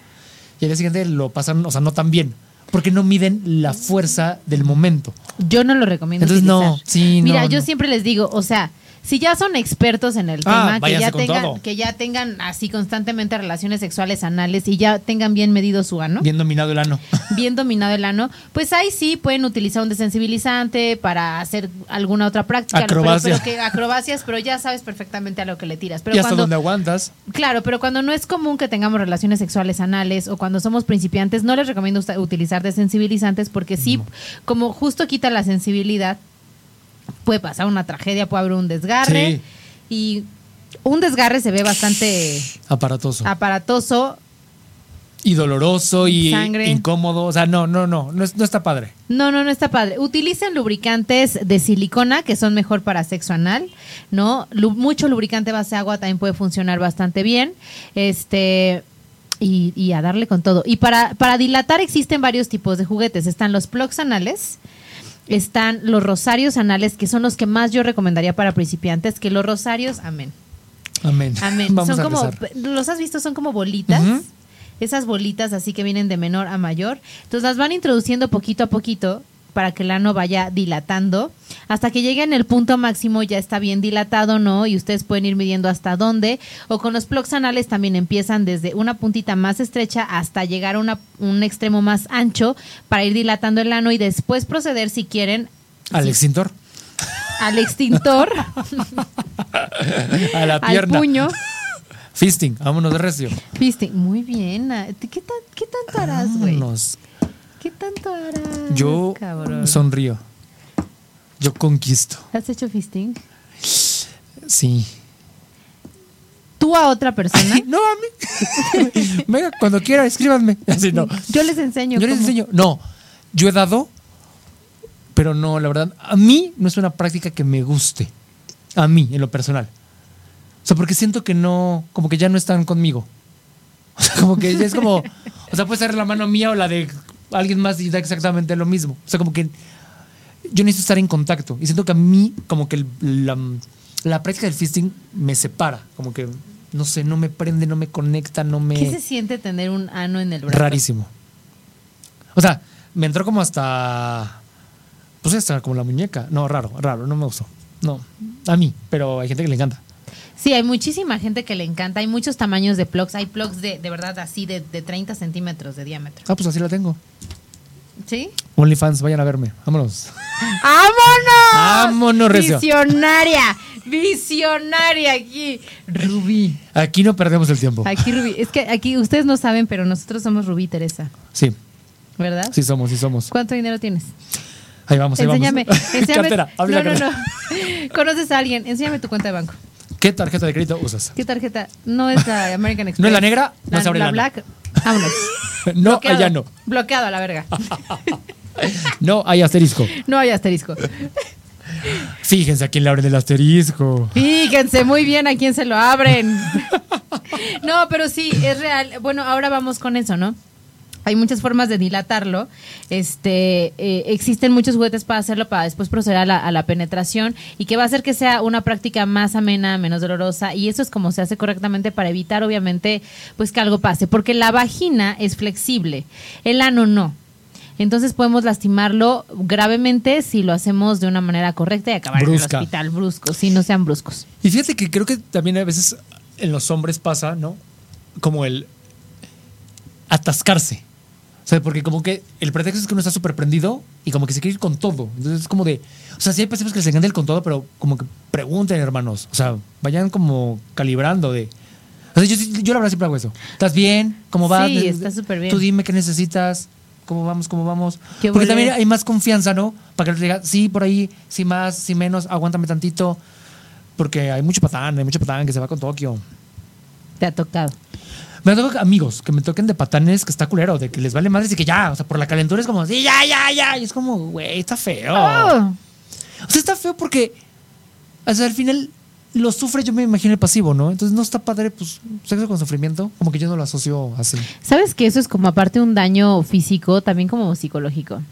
y 0.60 0.64
al 0.64 0.70
día 0.70 0.76
siguiente 0.76 1.04
lo 1.04 1.30
pasan, 1.30 1.64
o 1.66 1.70
sea, 1.70 1.80
no 1.80 1.92
tan 1.92 2.10
bien. 2.10 2.34
Porque 2.70 2.90
no 2.90 3.04
miden 3.04 3.42
la 3.44 3.72
fuerza 3.74 4.40
del 4.46 4.64
momento. 4.64 5.14
Yo 5.48 5.62
no 5.62 5.74
lo 5.76 5.86
recomiendo. 5.86 6.24
Entonces, 6.24 6.44
no, 6.44 6.78
sí, 6.84 7.20
Mira, 7.22 7.42
no, 7.42 7.48
yo 7.48 7.60
no. 7.60 7.64
siempre 7.64 7.86
les 7.86 8.02
digo, 8.02 8.28
o 8.32 8.42
sea, 8.42 8.72
si 9.06 9.18
ya 9.20 9.36
son 9.36 9.54
expertos 9.56 10.16
en 10.16 10.28
el 10.28 10.40
Ah, 10.46 10.78
tema, 10.78 10.86
que 10.88 10.98
ya, 11.00 11.12
tengan, 11.12 11.60
que 11.60 11.76
ya 11.76 11.92
tengan 11.92 12.40
así 12.40 12.68
constantemente 12.68 13.38
relaciones 13.38 13.80
sexuales 13.80 14.24
anales 14.24 14.66
y 14.66 14.76
ya 14.76 14.98
tengan 14.98 15.32
bien 15.32 15.52
medido 15.52 15.84
su 15.84 16.02
ano, 16.02 16.22
bien, 16.22 16.36
Bien 16.36 16.38
dominado 16.38 16.72
el 16.72 16.78
ano. 16.78 16.98
dominado 17.56 17.94
el 17.94 18.04
ano, 18.04 18.30
pues 18.52 18.72
ahí 18.72 18.90
sí 18.90 19.16
pueden 19.16 19.44
utilizar 19.44 19.82
un 19.82 19.88
desensibilizante 19.88 20.96
para 20.96 21.40
hacer 21.40 21.70
alguna 21.88 22.26
otra 22.26 22.42
práctica. 22.46 22.80
pero- 22.86 23.00
Acrobacia. 23.00 23.32
Pero, 23.32 23.44
que, 23.44 23.60
acrobacias, 23.60 24.22
pero 24.24 24.38
ya 24.38 24.58
sabes 24.58 24.82
perfectamente 24.82 25.40
a 25.42 25.44
lo 25.44 25.56
que 25.56 25.66
le 25.66 25.76
tiras. 25.76 26.02
Pero 26.02 26.16
y 26.16 26.18
hasta 26.18 26.30
cuando, 26.30 26.42
donde 26.42 26.56
aguantas. 26.56 27.12
Claro, 27.32 27.62
pero 27.62 27.78
cuando 27.80 28.02
no 28.02 28.12
es 28.12 28.26
común 28.26 28.58
que 28.58 28.68
tengamos 28.68 29.00
relaciones 29.00 29.38
sexuales 29.38 29.80
anales 29.80 30.28
o 30.28 30.36
cuando 30.36 30.60
somos 30.60 30.84
principiantes, 30.84 31.44
no 31.44 31.54
les 31.56 31.66
recomiendo 31.68 32.00
utilizar 32.18 32.62
desensibilizantes 32.62 33.48
porque 33.50 33.76
sí, 33.76 34.00
como 34.44 34.72
justo 34.72 35.06
quita 35.06 35.30
la 35.30 35.44
sensibilidad, 35.44 36.18
puede 37.24 37.40
pasar 37.40 37.66
una 37.66 37.84
tragedia, 37.84 38.28
puede 38.28 38.40
haber 38.40 38.52
un 38.52 38.68
desgarre. 38.68 39.36
Sí. 39.36 39.40
Y 39.88 40.24
un 40.82 41.00
desgarre 41.00 41.40
se 41.40 41.50
ve 41.50 41.62
bastante 41.62 42.42
Aparatoso. 42.68 43.26
aparatoso. 43.26 44.18
y 45.24 45.34
doloroso 45.34 46.06
y 46.06 46.30
Sangre. 46.30 46.68
incómodo. 46.70 47.24
O 47.24 47.32
sea, 47.32 47.46
no, 47.46 47.66
no, 47.66 47.86
no, 47.86 48.12
no, 48.12 48.24
no 48.36 48.44
está 48.44 48.62
padre. 48.62 48.92
No, 49.08 49.32
no, 49.32 49.42
no 49.42 49.50
está 49.50 49.68
padre. 49.70 49.98
Utilicen 49.98 50.54
lubricantes 50.54 51.38
de 51.42 51.58
silicona 51.58 52.22
que 52.22 52.36
son 52.36 52.54
mejor 52.54 52.82
para 52.82 53.02
sexo 53.04 53.32
anal, 53.32 53.68
¿no? 54.12 54.46
Lu- 54.52 54.70
mucho 54.70 55.08
lubricante 55.08 55.50
base 55.52 55.74
agua 55.74 55.98
también 55.98 56.18
puede 56.18 56.32
funcionar 56.34 56.78
bastante 56.78 57.22
bien. 57.24 57.54
Este 57.96 58.82
y, 59.40 59.72
y 59.76 59.92
a 59.92 60.00
darle 60.00 60.26
con 60.26 60.42
todo. 60.42 60.62
Y 60.64 60.76
para, 60.76 61.14
para 61.14 61.36
dilatar 61.38 61.80
existen 61.80 62.20
varios 62.20 62.48
tipos 62.48 62.78
de 62.78 62.84
juguetes. 62.84 63.26
Están 63.26 63.52
los 63.52 63.66
plugs 63.66 63.98
anales, 63.98 64.58
están 65.28 65.80
los 65.82 66.02
rosarios 66.02 66.56
anales, 66.56 66.94
que 66.94 67.06
son 67.06 67.22
los 67.22 67.36
que 67.36 67.46
más 67.46 67.72
yo 67.72 67.82
recomendaría 67.82 68.34
para 68.34 68.52
principiantes, 68.52 69.18
que 69.20 69.30
los 69.30 69.44
rosarios, 69.44 69.98
amén. 70.00 70.32
Amén. 71.02 71.34
Amén. 71.42 71.74
Vamos 71.74 71.96
son 71.96 72.00
a 72.00 72.02
como. 72.04 72.30
¿los 72.54 72.88
has 72.88 72.98
visto? 72.98 73.20
Son 73.20 73.34
como 73.34 73.52
bolitas. 73.52 74.02
Esas 74.80 75.06
bolitas 75.06 75.52
así 75.52 75.72
que 75.72 75.82
vienen 75.82 76.08
de 76.08 76.16
menor 76.16 76.46
a 76.48 76.58
mayor. 76.58 76.98
Entonces 77.24 77.42
las 77.42 77.56
van 77.56 77.72
introduciendo 77.72 78.28
poquito 78.28 78.64
a 78.64 78.66
poquito 78.66 79.22
para 79.56 79.72
que 79.72 79.84
el 79.84 79.90
ano 79.90 80.12
vaya 80.12 80.50
dilatando. 80.50 81.32
Hasta 81.66 81.90
que 81.90 82.02
llegue 82.02 82.22
en 82.22 82.34
el 82.34 82.44
punto 82.44 82.76
máximo 82.76 83.22
ya 83.22 83.38
está 83.38 83.58
bien 83.58 83.80
dilatado, 83.80 84.38
¿no? 84.38 84.66
Y 84.66 84.76
ustedes 84.76 85.02
pueden 85.02 85.24
ir 85.24 85.34
midiendo 85.34 85.70
hasta 85.70 85.96
dónde. 85.96 86.38
O 86.68 86.78
con 86.78 86.92
los 86.92 87.06
plugs 87.06 87.32
anales 87.32 87.66
también 87.66 87.96
empiezan 87.96 88.44
desde 88.44 88.74
una 88.74 88.98
puntita 88.98 89.34
más 89.34 89.58
estrecha 89.58 90.02
hasta 90.02 90.44
llegar 90.44 90.76
a 90.76 90.80
una- 90.80 90.98
un 91.18 91.42
extremo 91.42 91.80
más 91.80 92.06
ancho 92.10 92.54
para 92.90 93.04
ir 93.04 93.14
dilatando 93.14 93.62
el 93.62 93.72
ano 93.72 93.90
y 93.92 93.96
después 93.96 94.44
proceder 94.44 94.90
si 94.90 95.04
quieren 95.04 95.48
Al 95.90 96.02
sí, 96.04 96.10
extintor. 96.10 96.50
al 97.40 97.58
extintor, 97.58 98.28
A 100.34 100.44
la 100.46 100.56
al 100.56 100.70
pierna. 100.70 100.98
puño. 100.98 101.28
Fisting. 102.12 102.56
Vámonos 102.60 102.92
de 102.92 102.98
recio. 102.98 103.30
Viste, 103.58 103.88
muy 103.90 104.22
bien. 104.22 104.68
¿Qué, 105.00 105.20
tan, 105.22 105.36
qué 105.54 105.64
tanto 105.66 106.02
harás, 106.02 106.28
güey? 106.38 106.54
Vámonos. 106.58 106.98
¿Qué 107.66 107.72
tanto 107.72 108.14
harás? 108.14 108.74
Yo 108.76 109.12
cabrón? 109.18 109.66
sonrío. 109.66 110.16
Yo 111.40 111.52
conquisto. 111.52 112.16
¿Has 112.32 112.48
hecho 112.48 112.68
fisting? 112.68 113.12
Sí. 114.46 114.86
¿Tú 116.58 116.76
a 116.76 116.86
otra 116.86 117.12
persona? 117.12 117.56
No, 117.66 117.78
a 117.78 117.94
mí. 117.96 119.24
Venga, 119.26 119.50
cuando 119.58 119.82
quiera, 119.82 120.06
escríbanme. 120.06 120.58
Así 120.68 120.92
no. 120.92 121.08
Yo 121.28 121.42
les 121.42 121.58
enseño. 121.58 121.98
Yo 121.98 122.06
les 122.06 122.20
enseño. 122.20 122.46
No, 122.52 122.78
yo 123.32 123.48
he 123.48 123.52
dado, 123.52 123.88
pero 125.14 125.34
no, 125.34 125.58
la 125.58 125.66
verdad, 125.66 125.92
a 125.98 126.14
mí 126.14 126.54
no 126.58 126.68
es 126.68 126.76
una 126.76 126.90
práctica 126.90 127.32
que 127.32 127.42
me 127.42 127.64
guste. 127.64 128.08
A 128.76 128.86
mí, 128.86 129.08
en 129.10 129.20
lo 129.20 129.28
personal. 129.28 129.68
O 130.62 130.66
sea, 130.66 130.76
porque 130.76 130.94
siento 130.94 131.24
que 131.24 131.34
no, 131.34 131.82
como 131.92 132.08
que 132.08 132.16
ya 132.16 132.28
no 132.28 132.38
están 132.38 132.64
conmigo. 132.64 133.04
O 133.98 134.02
sea, 134.02 134.14
como 134.20 134.36
que 134.36 134.52
es 134.52 134.72
como, 134.72 134.98
o 134.98 135.56
sea, 135.56 135.66
puede 135.66 135.78
ser 135.78 135.94
la 135.94 136.04
mano 136.04 136.28
mía 136.28 136.50
o 136.50 136.54
la 136.54 136.68
de 136.68 136.88
alguien 137.32 137.58
más 137.60 137.80
y 137.80 137.90
da 137.90 137.98
exactamente 137.98 138.54
lo 138.56 138.66
mismo. 138.66 138.96
O 139.04 139.08
sea, 139.08 139.18
como 139.18 139.32
que 139.32 139.48
yo 140.52 140.64
necesito 140.64 140.82
estar 140.82 140.98
en 140.98 141.06
contacto. 141.08 141.58
Y 141.60 141.66
siento 141.66 141.84
que 141.84 141.92
a 141.92 141.96
mí, 141.96 142.34
como 142.46 142.68
que 142.68 142.76
el- 142.76 142.86
la, 143.26 143.36
la 144.04 144.22
práctica 144.22 144.46
del 144.46 144.54
fisting 144.54 144.92
me 145.12 145.34
separa. 145.34 145.80
Como 145.96 146.12
que, 146.12 146.28
no 146.72 146.84
sé, 146.84 147.04
no 147.04 147.16
me 147.16 147.28
prende, 147.28 147.66
no 147.66 147.76
me 147.76 147.88
conecta, 147.88 148.44
no 148.44 148.60
me... 148.60 148.74
¿Qué 148.76 148.90
se 148.90 149.00
siente 149.00 149.38
tener 149.38 149.70
un 149.70 149.88
ano 149.90 150.20
en 150.20 150.32
el 150.32 150.42
brazo? 150.42 150.58
Rarísimo. 150.58 151.06
O 152.34 152.40
sea, 152.40 152.60
me 152.94 153.06
entró 153.06 153.24
como 153.24 153.40
hasta. 153.40 154.40
Pues 155.22 155.34
hasta 155.34 155.60
como 155.60 155.74
la 155.74 155.82
muñeca. 155.84 156.28
No, 156.30 156.46
raro, 156.48 156.70
raro, 156.78 157.06
no 157.06 157.16
me 157.16 157.24
gustó. 157.24 157.46
No, 157.82 158.00
a 158.46 158.56
mí, 158.56 158.72
pero 158.90 159.20
hay 159.20 159.28
gente 159.28 159.42
que 159.42 159.48
le 159.48 159.54
encanta. 159.54 159.80
Sí, 160.36 160.52
hay 160.52 160.62
muchísima 160.62 161.18
gente 161.18 161.44
que 161.44 161.54
le 161.54 161.64
encanta. 161.64 162.00
Hay 162.00 162.06
muchos 162.06 162.36
tamaños 162.36 162.76
de 162.76 162.86
plugs. 162.86 163.14
Hay 163.14 163.26
plugs 163.26 163.60
de, 163.60 163.78
de 163.78 163.90
verdad 163.90 164.18
así 164.18 164.46
de, 164.46 164.60
de 164.60 164.82
30 164.82 165.14
centímetros 165.14 165.76
de 165.76 165.84
diámetro. 165.84 166.24
Ah, 166.28 166.36
pues 166.36 166.46
así 166.46 166.58
la 166.58 166.68
tengo. 166.68 166.96
¿Sí? 168.06 168.28
OnlyFans, 168.56 169.00
vayan 169.00 169.20
a 169.20 169.24
verme. 169.24 169.52
Vámonos. 169.64 170.10
¡Vámonos! 170.62 171.52
Vámonos, 171.54 172.30
recio. 172.30 172.60
Visionaria. 172.60 173.56
Visionaria 173.86 175.12
aquí. 175.12 175.60
Rubí. 175.86 176.58
Aquí 176.74 177.02
no 177.02 177.16
perdemos 177.16 177.48
el 177.48 177.58
tiempo. 177.58 177.84
Aquí 177.86 178.12
Rubí. 178.12 178.34
Es 178.36 178.48
que 178.48 178.68
aquí 178.68 178.98
ustedes 178.98 179.24
no 179.24 179.36
saben, 179.36 179.66
pero 179.66 179.84
nosotros 179.86 180.22
somos 180.22 180.46
Rubí 180.46 180.64
y 180.64 180.68
Teresa. 180.68 181.10
Sí, 181.32 181.54
¿Verdad? 182.18 182.50
sí 182.52 182.62
somos, 182.62 182.90
sí 182.90 182.96
somos. 182.96 183.28
¿Cuánto 183.28 183.54
dinero 183.54 183.78
tienes? 183.78 184.04
Ahí 184.86 184.98
vamos, 184.98 185.18
ahí 185.18 185.26
Enséñame. 185.26 185.64
vamos. 185.64 185.94
enséñame. 185.94 186.28
Cartera, 186.28 186.48
no, 186.58 186.82
no, 186.82 186.94
no. 186.94 187.10
Conoces 187.94 188.30
a 188.30 188.38
alguien. 188.38 188.66
Enséñame 188.66 188.98
tu 188.98 189.08
cuenta 189.08 189.28
de 189.28 189.32
banco. 189.32 189.54
¿Qué 190.06 190.12
tarjeta 190.12 190.46
de 190.46 190.52
crédito 190.52 190.78
usas? 190.80 191.12
¿Qué 191.16 191.24
tarjeta? 191.24 191.66
No 191.84 192.08
es 192.10 192.24
la 192.28 192.54
American 192.54 192.86
Express. 192.86 193.00
¿No 193.02 193.08
es 193.08 193.12
la 193.12 193.20
negra? 193.20 193.54
No 193.68 193.76
La, 193.76 193.82
se 193.82 193.88
abre 193.88 193.98
la 193.98 194.04
la 194.06 194.10
black. 194.12 194.44
Vámonos. 194.84 195.12
No, 195.74 195.90
Bloqueado. 195.90 196.16
allá 196.18 196.30
no. 196.30 196.44
Bloqueado 196.66 197.06
a 197.06 197.10
la 197.10 197.18
verga. 197.18 197.44
No, 199.00 199.24
hay 199.26 199.42
asterisco. 199.42 199.84
No 200.06 200.16
hay 200.16 200.30
asterisco. 200.30 200.76
Fíjense 202.22 202.64
a 202.64 202.68
quién 202.68 202.84
le 202.84 202.90
abren 202.90 203.04
el 203.04 203.14
asterisco. 203.16 204.08
Fíjense 204.14 204.84
muy 204.84 205.04
bien 205.04 205.26
a 205.26 205.34
quién 205.36 205.54
se 205.54 205.64
lo 205.64 205.74
abren. 205.76 206.40
No, 207.64 207.88
pero 207.90 208.08
sí, 208.08 208.30
es 208.44 208.60
real. 208.60 208.92
Bueno, 209.00 209.24
ahora 209.24 209.48
vamos 209.48 209.80
con 209.80 209.96
eso, 209.96 210.16
¿no? 210.16 210.36
Hay 211.06 211.14
muchas 211.14 211.40
formas 211.40 211.68
de 211.68 211.78
dilatarlo. 211.78 212.48
Este, 212.90 213.72
eh, 213.78 214.02
existen 214.06 214.50
muchos 214.50 214.74
juguetes 214.74 215.04
para 215.04 215.20
hacerlo, 215.20 215.48
para 215.48 215.62
después 215.62 215.88
proceder 215.88 216.18
a 216.18 216.26
la, 216.26 216.36
a 216.36 216.50
la 216.50 216.66
penetración 216.66 217.36
y 217.58 217.66
que 217.66 217.76
va 217.76 217.84
a 217.84 217.86
hacer 217.86 218.02
que 218.02 218.12
sea 218.12 218.42
una 218.42 218.62
práctica 218.62 219.06
más 219.06 219.36
amena, 219.36 219.78
menos 219.78 220.00
dolorosa. 220.00 220.56
Y 220.56 220.68
eso 220.68 220.82
es 220.82 220.90
como 220.90 221.12
se 221.12 221.22
hace 221.22 221.36
correctamente 221.36 221.92
para 221.92 222.08
evitar, 222.08 222.42
obviamente, 222.42 223.02
pues 223.36 223.52
que 223.52 223.60
algo 223.60 223.78
pase. 223.78 224.08
Porque 224.08 224.34
la 224.34 224.50
vagina 224.50 225.16
es 225.20 225.36
flexible, 225.36 226.02
el 226.42 226.60
ano 226.60 226.86
no. 226.86 227.14
Entonces 227.78 228.12
podemos 228.12 228.42
lastimarlo 228.42 229.26
gravemente 229.32 230.22
si 230.22 230.42
lo 230.42 230.52
hacemos 230.54 230.98
de 230.98 231.06
una 231.06 231.20
manera 231.20 231.52
correcta 231.52 231.92
y 231.92 231.94
acabar 231.94 232.24
en 232.24 232.34
el 232.34 232.42
hospital 232.42 232.90
brusco, 232.90 233.32
si 233.32 233.50
no 233.50 233.62
sean 233.62 233.84
bruscos. 233.84 234.26
Y 234.42 234.50
fíjate 234.50 234.74
que 234.74 234.90
creo 234.90 235.06
que 235.06 235.18
también 235.18 235.56
a 235.58 235.62
veces 235.64 235.94
en 236.38 236.50
los 236.50 236.72
hombres 236.72 236.98
pasa, 236.98 237.36
¿no? 237.36 237.56
Como 238.20 238.44
el 238.44 238.66
atascarse. 240.08 240.85
O 241.46 241.48
sea, 241.48 241.62
porque 241.62 241.84
como 241.84 242.02
que 242.02 242.24
el 242.40 242.50
pretexto 242.50 242.80
es 242.80 242.88
que 242.88 242.94
uno 242.94 242.98
está 242.98 243.12
súper 243.12 243.36
prendido 243.36 243.80
y 244.04 244.10
como 244.10 244.26
que 244.26 244.32
se 244.32 244.40
quiere 244.40 244.54
ir 244.54 244.58
con 244.58 244.76
todo. 244.76 245.08
Entonces 245.16 245.42
es 245.42 245.48
como 245.48 245.64
de... 245.64 245.80
O 246.18 246.20
sea, 246.20 246.32
sí 246.32 246.40
hay 246.40 246.48
personas 246.48 246.72
que 246.72 246.80
les 246.80 246.88
encanta 246.88 247.06
el 247.06 247.12
con 247.12 247.24
todo, 247.24 247.40
pero 247.44 247.64
como 247.78 247.96
que 247.96 248.04
pregunten, 248.32 248.80
hermanos. 248.80 249.28
O 249.30 249.34
sea, 249.36 249.56
vayan 249.80 250.10
como 250.10 250.58
calibrando 250.74 251.30
de... 251.30 251.48
O 252.16 252.20
sea, 252.20 252.24
yo, 252.24 252.34
yo 252.34 252.74
la 252.74 252.80
verdad 252.80 252.90
siempre 252.90 253.06
hago 253.06 253.14
eso. 253.14 253.32
¿Estás 253.52 253.74
bien? 253.74 254.16
¿Cómo 254.28 254.48
vas? 254.48 254.66
Sí, 254.66 254.88
está 254.88 255.08
súper 255.12 255.38
bien. 255.38 255.52
Tú 255.52 255.60
dime 255.60 255.84
qué 255.84 255.92
necesitas. 255.92 256.68
¿Cómo 257.04 257.24
vamos? 257.24 257.46
¿Cómo 257.46 257.64
vamos? 257.64 258.00
Qué 258.20 258.32
Porque 258.32 258.48
también 258.48 258.72
hay 258.72 258.84
más 258.84 259.04
confianza, 259.04 259.54
¿no? 259.54 259.72
Para 259.94 260.12
que 260.12 260.18
le 260.18 260.26
diga, 260.26 260.40
sí, 260.42 260.68
por 260.68 260.82
ahí, 260.82 261.08
sí 261.28 261.44
más, 261.44 261.78
sí 261.78 261.94
menos, 261.94 262.26
aguántame 262.28 262.66
tantito. 262.66 263.16
Porque 263.96 264.32
hay 264.32 264.42
mucho 264.42 264.60
patán, 264.60 264.98
hay 264.98 265.04
mucho 265.04 265.20
patán 265.20 265.46
que 265.46 265.52
se 265.52 265.60
va 265.60 265.68
con 265.68 265.78
Tokio. 265.78 266.18
Te 267.20 267.26
ha 267.26 267.32
tocado. 267.32 267.72
Me 268.46 268.52
ha 268.52 268.54
tocado 268.54 268.78
amigos 268.78 269.22
que 269.22 269.32
me 269.32 269.42
toquen 269.42 269.66
de 269.66 269.74
patanes 269.74 270.24
que 270.24 270.30
está 270.30 270.46
culero, 270.46 270.78
de 270.78 270.88
que 270.88 271.00
les 271.00 271.12
vale 271.12 271.28
madres 271.28 271.50
y 271.50 271.56
que 271.56 271.64
ya, 271.64 271.90
o 271.90 271.96
sea, 271.96 272.06
por 272.06 272.16
la 272.16 272.28
calentura 272.28 272.60
es 272.60 272.66
como, 272.68 272.86
sí, 272.86 273.02
ya, 273.02 273.24
ya, 273.26 273.50
ya. 273.50 273.76
Y 273.76 273.82
es 273.82 273.92
como, 273.92 274.16
güey, 274.18 274.60
está 274.60 274.76
feo. 274.76 275.12
Oh. 275.16 275.74
O 276.46 276.50
sea, 276.50 276.60
está 276.60 276.76
feo 276.76 276.96
porque, 276.96 277.34
o 278.24 278.32
sea, 278.32 278.46
al 278.46 278.52
final 278.52 278.88
lo 279.34 279.50
sufre, 279.50 279.82
yo 279.82 279.92
me 279.92 280.04
imagino 280.04 280.32
el 280.32 280.38
pasivo, 280.38 280.74
¿no? 280.74 280.92
Entonces 280.92 281.12
no 281.12 281.22
está 281.22 281.40
padre, 281.40 281.72
pues, 281.72 282.00
sexo 282.22 282.46
con 282.46 282.56
sufrimiento, 282.56 283.10
como 283.18 283.32
que 283.32 283.40
yo 283.40 283.48
no 283.48 283.56
lo 283.56 283.64
asocio 283.64 284.14
así. 284.16 284.38
¿Sabes 284.62 284.94
que 284.94 285.06
eso 285.06 285.18
es 285.18 285.26
como 285.26 285.48
aparte 285.48 285.80
un 285.80 285.96
daño 285.96 286.40
físico, 286.44 287.00
también 287.00 287.28
como 287.28 287.52
psicológico? 287.56 288.22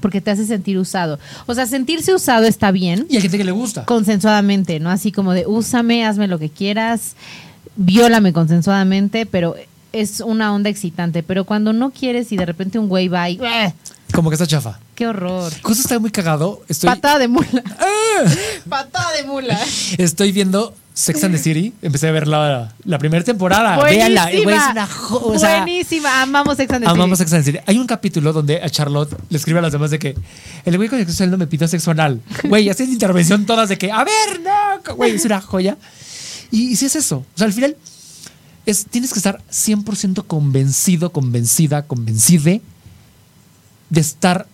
Porque 0.00 0.22
te 0.22 0.30
hace 0.30 0.46
sentir 0.46 0.78
usado. 0.78 1.18
O 1.44 1.54
sea, 1.54 1.66
sentirse 1.66 2.14
usado 2.14 2.46
está 2.46 2.70
bien, 2.70 3.06
Y 3.10 3.16
hay 3.16 3.20
gente 3.20 3.36
que 3.36 3.44
le 3.44 3.52
gusta. 3.52 3.84
consensuadamente, 3.84 4.80
¿no? 4.80 4.88
Así 4.88 5.12
como 5.12 5.34
de 5.34 5.46
úsame, 5.46 6.06
hazme 6.06 6.28
lo 6.28 6.38
que 6.38 6.48
quieras, 6.48 7.14
viólame 7.76 8.32
consensuadamente, 8.32 9.26
pero 9.26 9.54
es 9.92 10.20
una 10.20 10.52
onda 10.52 10.70
excitante. 10.70 11.22
Pero 11.22 11.44
cuando 11.44 11.72
no 11.72 11.90
quieres 11.90 12.32
y 12.32 12.36
de 12.36 12.46
repente 12.46 12.78
un 12.78 12.88
güey 12.88 13.08
va 13.08 13.28
y... 13.30 13.38
¡eh! 13.42 13.74
Como 14.12 14.28
que 14.28 14.34
está 14.34 14.46
chafa. 14.46 14.78
¡Qué 14.94 15.06
horror! 15.06 15.52
Justo 15.62 15.82
está 15.82 15.98
muy 15.98 16.10
cagado. 16.10 16.62
Estoy, 16.68 16.88
Patada 16.88 17.18
de 17.18 17.28
mula. 17.28 17.48
¡Ah! 17.78 18.30
Patada 18.68 19.12
de 19.12 19.24
mula. 19.24 19.58
Estoy 19.96 20.32
viendo 20.32 20.74
Sex 20.92 21.24
and 21.24 21.34
the 21.34 21.40
City. 21.42 21.72
Empecé 21.80 22.08
a 22.08 22.12
ver 22.12 22.28
la, 22.28 22.74
la 22.84 22.98
primera 22.98 23.24
temporada. 23.24 23.76
Buenísima. 23.76 24.26
Véanla. 24.26 24.42
güey, 24.44 24.56
es 24.56 24.62
una 24.70 24.88
o 25.10 25.38
sea, 25.38 25.56
Buenísima. 25.58 26.22
Amamos 26.22 26.58
Sex 26.58 26.70
and 26.74 26.84
the 26.84 26.90
Amamos 26.90 27.18
City. 27.18 27.30
Sex 27.30 27.32
and 27.32 27.44
the 27.44 27.52
City. 27.52 27.64
Hay 27.66 27.78
un 27.78 27.86
capítulo 27.86 28.34
donde 28.34 28.62
a 28.62 28.68
Charlotte 28.68 29.16
le 29.30 29.38
escribe 29.38 29.60
a 29.60 29.62
las 29.62 29.72
demás 29.72 29.90
de 29.90 29.98
que 29.98 30.14
el 30.66 30.76
güey 30.76 30.90
con 30.90 30.98
el 30.98 31.06
que 31.06 31.12
saliendo 31.12 31.38
me 31.38 31.46
pidió 31.46 31.66
sexo 31.66 31.90
anal. 31.90 32.20
Güey, 32.44 32.68
hacen 32.68 32.92
intervención 32.92 33.46
todas 33.46 33.70
de 33.70 33.78
que, 33.78 33.90
a 33.90 34.04
ver, 34.04 34.40
no, 34.42 34.94
güey, 34.94 35.14
es 35.14 35.24
una 35.24 35.40
joya. 35.40 35.78
Y, 36.52 36.68
y 36.68 36.76
si 36.76 36.86
es 36.86 36.94
eso. 36.94 37.24
O 37.34 37.38
sea, 37.38 37.48
al 37.48 37.52
final 37.52 37.76
es, 38.66 38.86
tienes 38.86 39.12
que 39.12 39.18
estar 39.18 39.42
100% 39.50 40.24
convencido, 40.26 41.10
convencida, 41.12 41.82
convencide 41.86 42.62
de 43.90 44.00
estar 44.00 44.46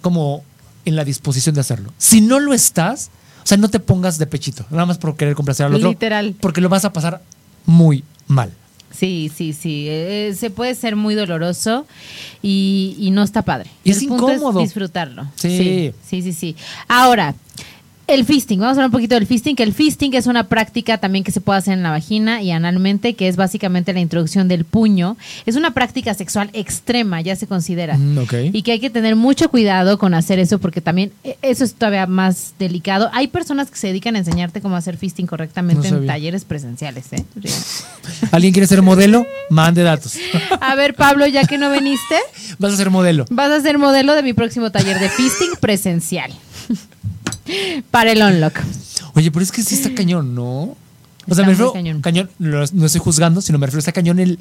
como 0.00 0.42
en 0.84 0.96
la 0.96 1.04
disposición 1.04 1.54
de 1.54 1.60
hacerlo. 1.60 1.92
Si 1.98 2.20
no 2.22 2.40
lo 2.40 2.54
estás, 2.54 3.10
o 3.44 3.46
sea, 3.46 3.58
no 3.58 3.68
te 3.68 3.80
pongas 3.80 4.18
de 4.18 4.26
pechito, 4.26 4.64
nada 4.70 4.86
más 4.86 4.98
por 4.98 5.16
querer 5.16 5.34
complacer 5.34 5.66
al 5.66 5.74
otro. 5.74 5.90
Literal. 5.90 6.34
Porque 6.40 6.60
lo 6.60 6.68
vas 6.68 6.84
a 6.84 6.92
pasar 6.92 7.22
muy 7.66 8.02
mal. 8.26 8.50
Sí, 8.96 9.30
sí, 9.34 9.52
sí. 9.52 9.86
Eh, 9.88 10.34
se 10.36 10.50
puede 10.50 10.74
ser 10.74 10.96
muy 10.96 11.14
doloroso 11.14 11.86
y, 12.42 12.96
y 12.98 13.10
no 13.12 13.22
está 13.22 13.42
padre. 13.42 13.70
Y 13.84 13.90
es 13.92 14.02
El 14.02 14.08
punto 14.08 14.32
incómodo. 14.32 14.60
disfrutarlo. 14.60 15.26
Sí. 15.36 15.56
sí. 15.58 15.92
Sí, 16.08 16.22
sí, 16.22 16.32
sí. 16.32 16.56
Ahora, 16.88 17.34
el 18.10 18.24
fisting. 18.24 18.58
Vamos 18.58 18.76
a 18.76 18.80
hablar 18.80 18.86
un 18.86 18.92
poquito 18.92 19.14
del 19.14 19.26
fisting, 19.26 19.54
que 19.54 19.62
el 19.62 19.72
fisting 19.72 20.14
es 20.14 20.26
una 20.26 20.44
práctica 20.48 20.98
también 20.98 21.24
que 21.24 21.30
se 21.30 21.40
puede 21.40 21.58
hacer 21.58 21.74
en 21.74 21.82
la 21.82 21.90
vagina 21.90 22.42
y 22.42 22.50
analmente, 22.50 23.14
que 23.14 23.28
es 23.28 23.36
básicamente 23.36 23.92
la 23.92 24.00
introducción 24.00 24.48
del 24.48 24.64
puño. 24.64 25.16
Es 25.46 25.56
una 25.56 25.72
práctica 25.72 26.12
sexual 26.14 26.50
extrema, 26.52 27.20
ya 27.20 27.36
se 27.36 27.46
considera. 27.46 27.96
Mm. 27.96 28.18
Y 28.52 28.62
que 28.62 28.72
hay 28.72 28.80
que 28.80 28.90
tener 28.90 29.14
mucho 29.14 29.48
cuidado 29.48 29.98
con 29.98 30.14
hacer 30.14 30.38
eso 30.38 30.58
porque 30.58 30.80
también 30.80 31.12
eh, 31.22 31.36
eso 31.42 31.62
es 31.62 31.74
todavía 31.74 32.06
más 32.06 32.54
delicado. 32.58 33.10
Hay 33.12 33.28
personas 33.28 33.70
que 33.70 33.76
se 33.76 33.86
dedican 33.88 34.16
a 34.16 34.18
enseñarte 34.18 34.60
cómo 34.60 34.76
hacer 34.76 34.96
fisting 34.96 35.26
correctamente 35.26 35.90
No 35.90 35.98
en 35.98 36.06
talleres 36.06 36.44
presenciales, 36.44 37.12
¿eh? 37.12 37.24
¿Alguien 38.32 38.52
quiere 38.52 38.66
ser 38.66 38.82
modelo? 38.82 39.24
Mande 39.50 39.82
datos. 39.82 40.16
A 40.60 40.74
ver, 40.74 40.94
Pablo, 40.94 41.26
ya 41.26 41.44
que 41.44 41.58
no 41.58 41.70
viniste, 41.70 42.16
Vas 42.58 42.72
a 42.72 42.76
ser 42.76 42.90
modelo. 42.90 43.24
vas 43.30 43.50
a 43.50 43.60
ser 43.60 43.78
modelo 43.78 44.14
de 44.14 44.22
mi 44.22 44.32
próximo 44.32 44.70
taller 44.72 44.98
de 44.98 45.08
fisting 45.08 45.50
presencial. 45.60 46.32
Para 47.90 48.12
el 48.12 48.22
unlock. 48.22 48.58
Oye, 49.14 49.30
pero 49.30 49.42
es 49.42 49.52
que 49.52 49.62
sí 49.62 49.74
está 49.74 49.94
cañón, 49.94 50.34
¿no? 50.34 50.44
O 50.62 50.76
Está 51.26 51.34
sea, 51.36 51.44
me 51.44 51.50
refiero, 51.50 51.72
cañón. 51.72 52.00
cañón, 52.00 52.30
no, 52.38 52.64
no 52.72 52.86
estoy 52.86 53.00
juzgando, 53.00 53.40
sino 53.40 53.58
me 53.58 53.66
refiero, 53.66 53.80
está 53.80 53.92
cañón 53.92 54.18
el, 54.18 54.38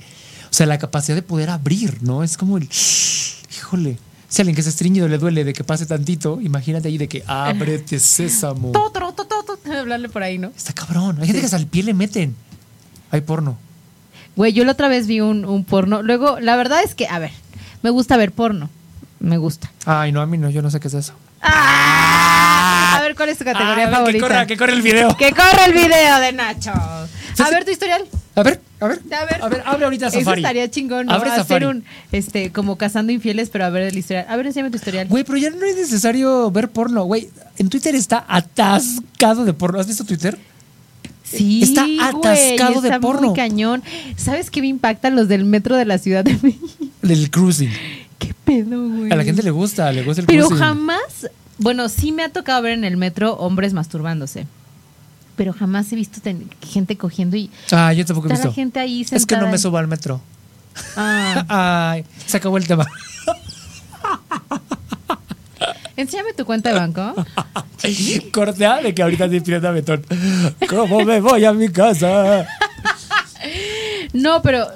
o 0.50 0.54
sea, 0.54 0.66
la 0.66 0.78
capacidad 0.78 1.16
de 1.16 1.22
poder 1.22 1.50
abrir, 1.50 2.02
¿no? 2.02 2.24
Es 2.24 2.38
como 2.38 2.58
el, 2.58 2.64
híjole, 3.58 3.98
si 4.28 4.42
a 4.42 4.44
alguien 4.44 4.56
que 4.56 4.64
se 4.64 4.70
estreñido 4.70 5.08
le 5.08 5.18
duele 5.18 5.44
de 5.44 5.54
que 5.54 5.64
pase 5.64 5.86
tantito, 5.86 6.40
imagínate 6.42 6.88
ahí 6.88 6.98
de 6.98 7.08
que 7.08 7.24
ábrete 7.28 8.00
sésamo. 8.00 8.72
Todo, 8.72 8.92
todo, 8.92 9.12
todo, 9.14 9.44
todo, 9.44 9.80
hablarle 9.80 10.10
por 10.10 10.24
ahí, 10.24 10.38
¿no? 10.38 10.52
Está 10.56 10.74
cabrón. 10.74 11.18
Hay 11.20 11.28
gente 11.28 11.42
que 11.42 11.46
hasta 11.46 11.58
el 11.58 11.68
pie 11.68 11.84
le 11.84 11.94
meten. 11.94 12.36
Hay 13.12 13.22
porno. 13.22 13.58
Güey, 14.36 14.54
yo 14.54 14.64
la 14.64 14.72
otra 14.72 14.88
vez 14.88 15.06
vi 15.08 15.20
un, 15.20 15.44
un 15.46 15.66
porno. 15.66 16.02
Luego, 16.02 16.40
la 16.40 16.56
verdad 16.56 16.82
es 16.84 16.96
que, 16.96 17.08
a 17.08 17.20
ver, 17.20 17.32
me 17.82 17.90
gusta 17.90 18.16
ver 18.18 18.32
porno. 18.32 18.70
Me 19.20 19.38
gusta. 19.38 19.70
Ay, 19.86 20.12
no, 20.12 20.22
a 20.22 20.26
mí 20.26 20.38
no, 20.38 20.50
yo 20.50 20.62
no 20.62 20.72
sé 20.72 20.80
qué 20.80 20.88
es 20.88 20.94
eso. 20.94 21.14
¡Ah! 21.42 22.19
A 22.60 23.02
ver, 23.02 23.16
¿cuál 23.16 23.30
es 23.30 23.38
tu 23.38 23.46
categoría 23.46 23.88
Ah, 23.88 23.92
favorita? 23.92 24.12
Que 24.12 24.20
corra, 24.20 24.48
que 24.48 24.58
corre 24.58 24.74
el 24.74 24.82
video. 24.82 25.16
Que 25.18 25.32
corre 25.32 25.66
el 25.68 25.74
video 25.74 26.20
de 26.20 26.34
Nacho. 26.34 26.72
A 26.72 27.50
ver 27.52 27.64
tu 27.66 27.72
historial. 27.72 28.04
A 28.36 28.44
ver, 28.44 28.62
a 28.80 28.88
ver. 28.88 29.00
A 29.12 29.26
ver. 29.26 29.42
A 29.44 29.50
ver, 29.50 29.64
abre 29.66 29.86
ahorita 29.86 30.08
Eso 30.08 30.20
Safari. 30.20 30.42
estaría 30.42 30.70
chingón, 30.70 31.06
¿no? 31.08 31.14
Abre 31.14 31.30
Hacer 31.30 31.44
Safari. 31.44 31.66
un, 31.66 31.84
este, 32.12 32.52
como 32.52 32.78
cazando 32.78 33.12
infieles, 33.12 33.50
pero 33.50 33.66
a 33.66 33.70
ver 33.70 33.84
el 33.84 33.98
historial. 33.98 34.26
A 34.30 34.36
ver, 34.38 34.48
enséñame 34.48 34.70
tu 34.72 34.78
historial. 34.78 35.08
Güey, 35.08 35.24
pero 35.24 35.38
ya 35.38 35.50
no 35.50 35.64
es 35.66 35.76
necesario 35.78 36.50
ver 36.52 36.70
porno, 36.70 37.04
güey. 37.06 37.30
En 37.58 37.70
Twitter 37.70 37.96
está 37.96 38.26
atascado 38.28 39.46
de 39.46 39.54
porno. 39.54 39.80
¿Has 39.80 39.88
visto 39.88 40.04
Twitter? 40.06 40.38
Sí, 41.24 41.62
Está 41.64 41.84
güey, 41.84 42.00
atascado 42.00 42.82
de 42.82 43.00
porno. 43.00 43.28
muy 43.28 43.36
cañón. 43.36 43.84
¿Sabes 44.18 44.50
qué 44.50 44.62
me 44.62 44.68
impactan 44.68 45.16
los 45.16 45.28
del 45.28 45.46
metro 45.46 45.76
de 45.78 45.86
la 45.86 45.98
Ciudad 45.98 46.24
de 46.24 46.34
México? 46.42 46.68
Del 47.02 47.30
cruising. 47.30 47.72
¿Qué 48.18 48.34
pedo, 48.44 48.88
güey? 48.90 49.12
A 49.12 49.16
la 49.16 49.24
gente 49.24 49.44
le 49.44 49.52
gusta, 49.52 49.92
le 49.92 50.04
gusta 50.04 50.22
el 50.22 50.28
Pero 50.28 50.48
cruising. 50.48 50.66
jamás, 50.66 51.30
bueno, 51.60 51.88
sí 51.90 52.12
me 52.12 52.24
ha 52.24 52.30
tocado 52.30 52.62
ver 52.64 52.74
en 52.74 52.84
el 52.84 52.98
metro 52.98 53.34
hombres 53.34 53.74
masturbándose. 53.74 54.48
Pero 55.36 55.54
jamás 55.54 55.92
he 55.94 55.96
visto 55.96 56.20
gente 56.68 56.98
cogiendo 56.98 57.38
y 57.38 57.50
Ah, 57.72 57.94
yo 57.94 58.06
tampoco 58.06 58.28
he 58.28 58.32
visto. 58.32 58.48
la 58.50 58.54
gente 58.54 58.80
ahí 58.80 59.04
sentada. 59.04 59.18
Es 59.18 59.26
que 59.26 59.38
no 59.38 59.48
me 59.50 59.58
subo 59.58 59.78
al 59.78 59.88
metro. 59.88 60.20
Ah, 60.98 61.46
Ay, 61.94 62.06
se 62.26 62.38
acabó 62.38 62.58
el 62.58 62.68
tema. 62.68 62.86
enséñame 65.96 66.34
tu 66.34 66.46
cuenta 66.46 66.70
de 66.74 66.76
banco. 66.80 67.14
Cortea 68.34 68.82
de 68.82 68.94
que 68.94 69.02
ahorita 69.02 69.26
estoy 69.26 69.40
pidiendo 69.42 69.68
a 69.68 69.72
Betón. 69.72 70.06
¿Cómo 70.70 71.04
me 71.06 71.20
voy 71.22 71.46
a 71.46 71.54
mi 71.54 71.70
casa? 71.70 72.46
No, 74.14 74.42
pero 74.42 74.68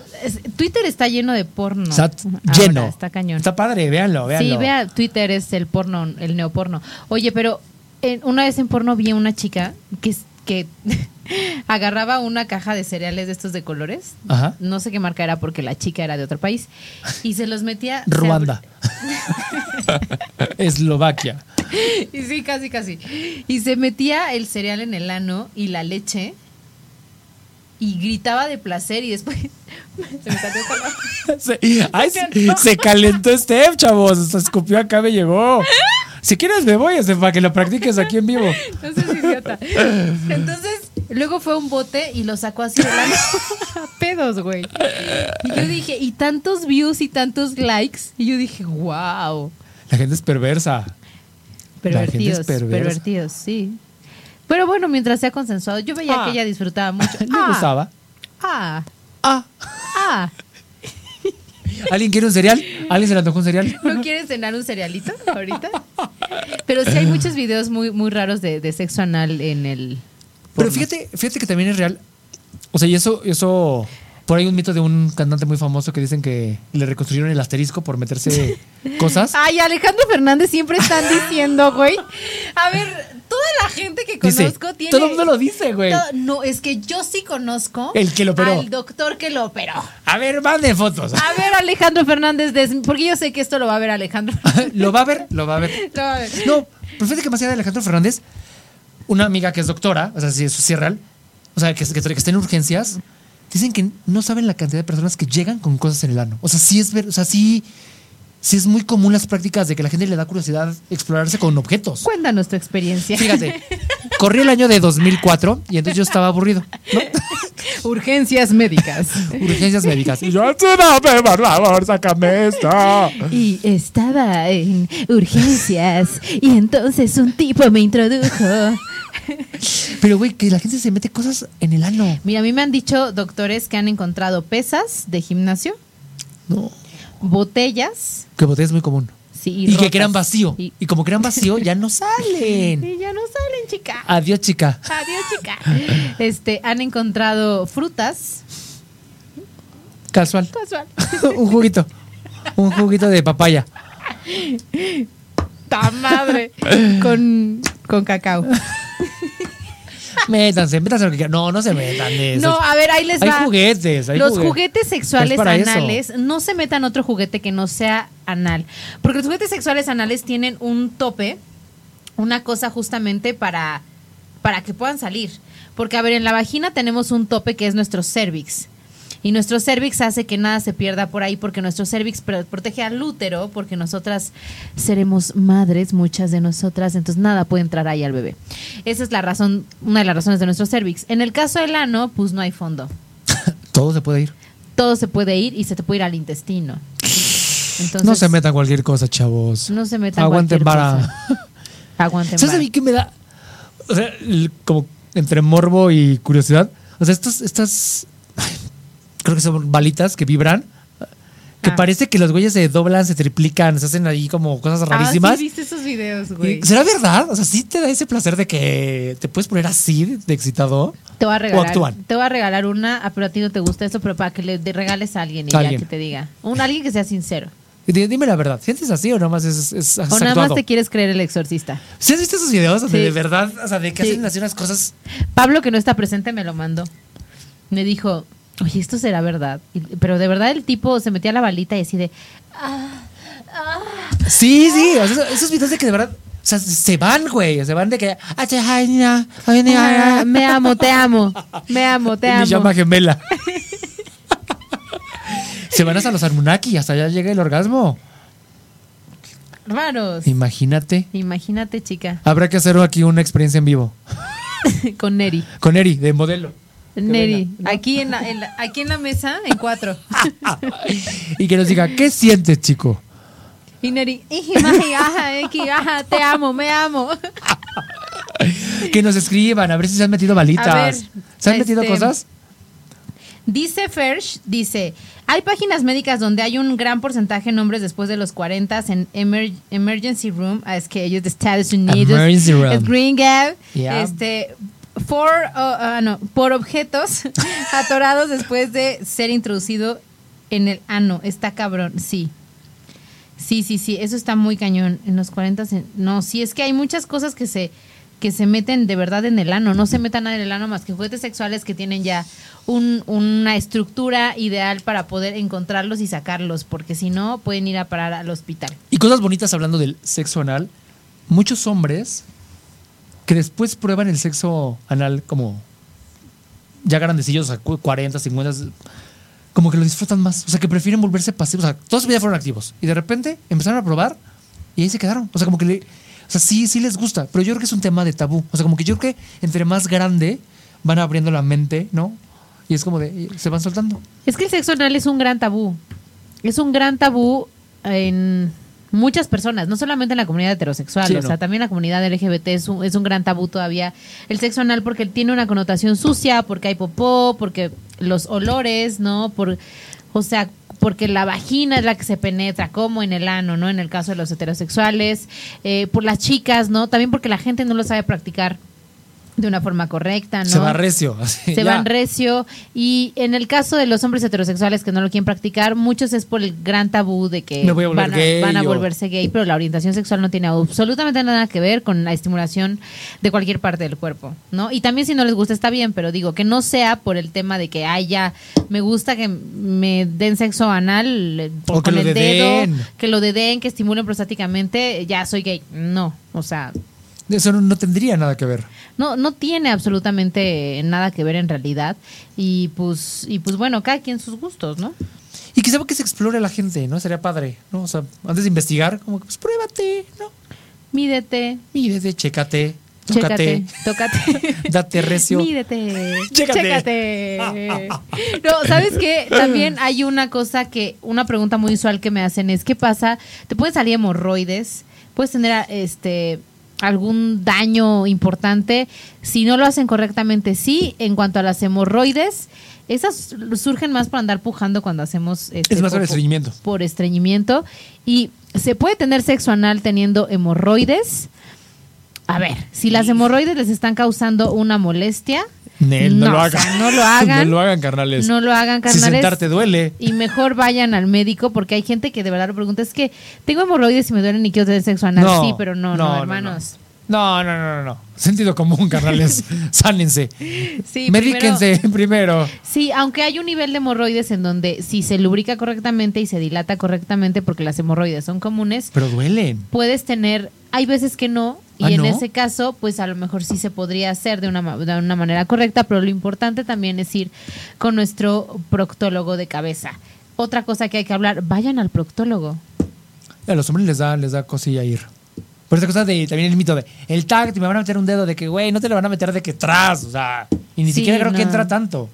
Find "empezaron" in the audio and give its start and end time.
333.49-333.79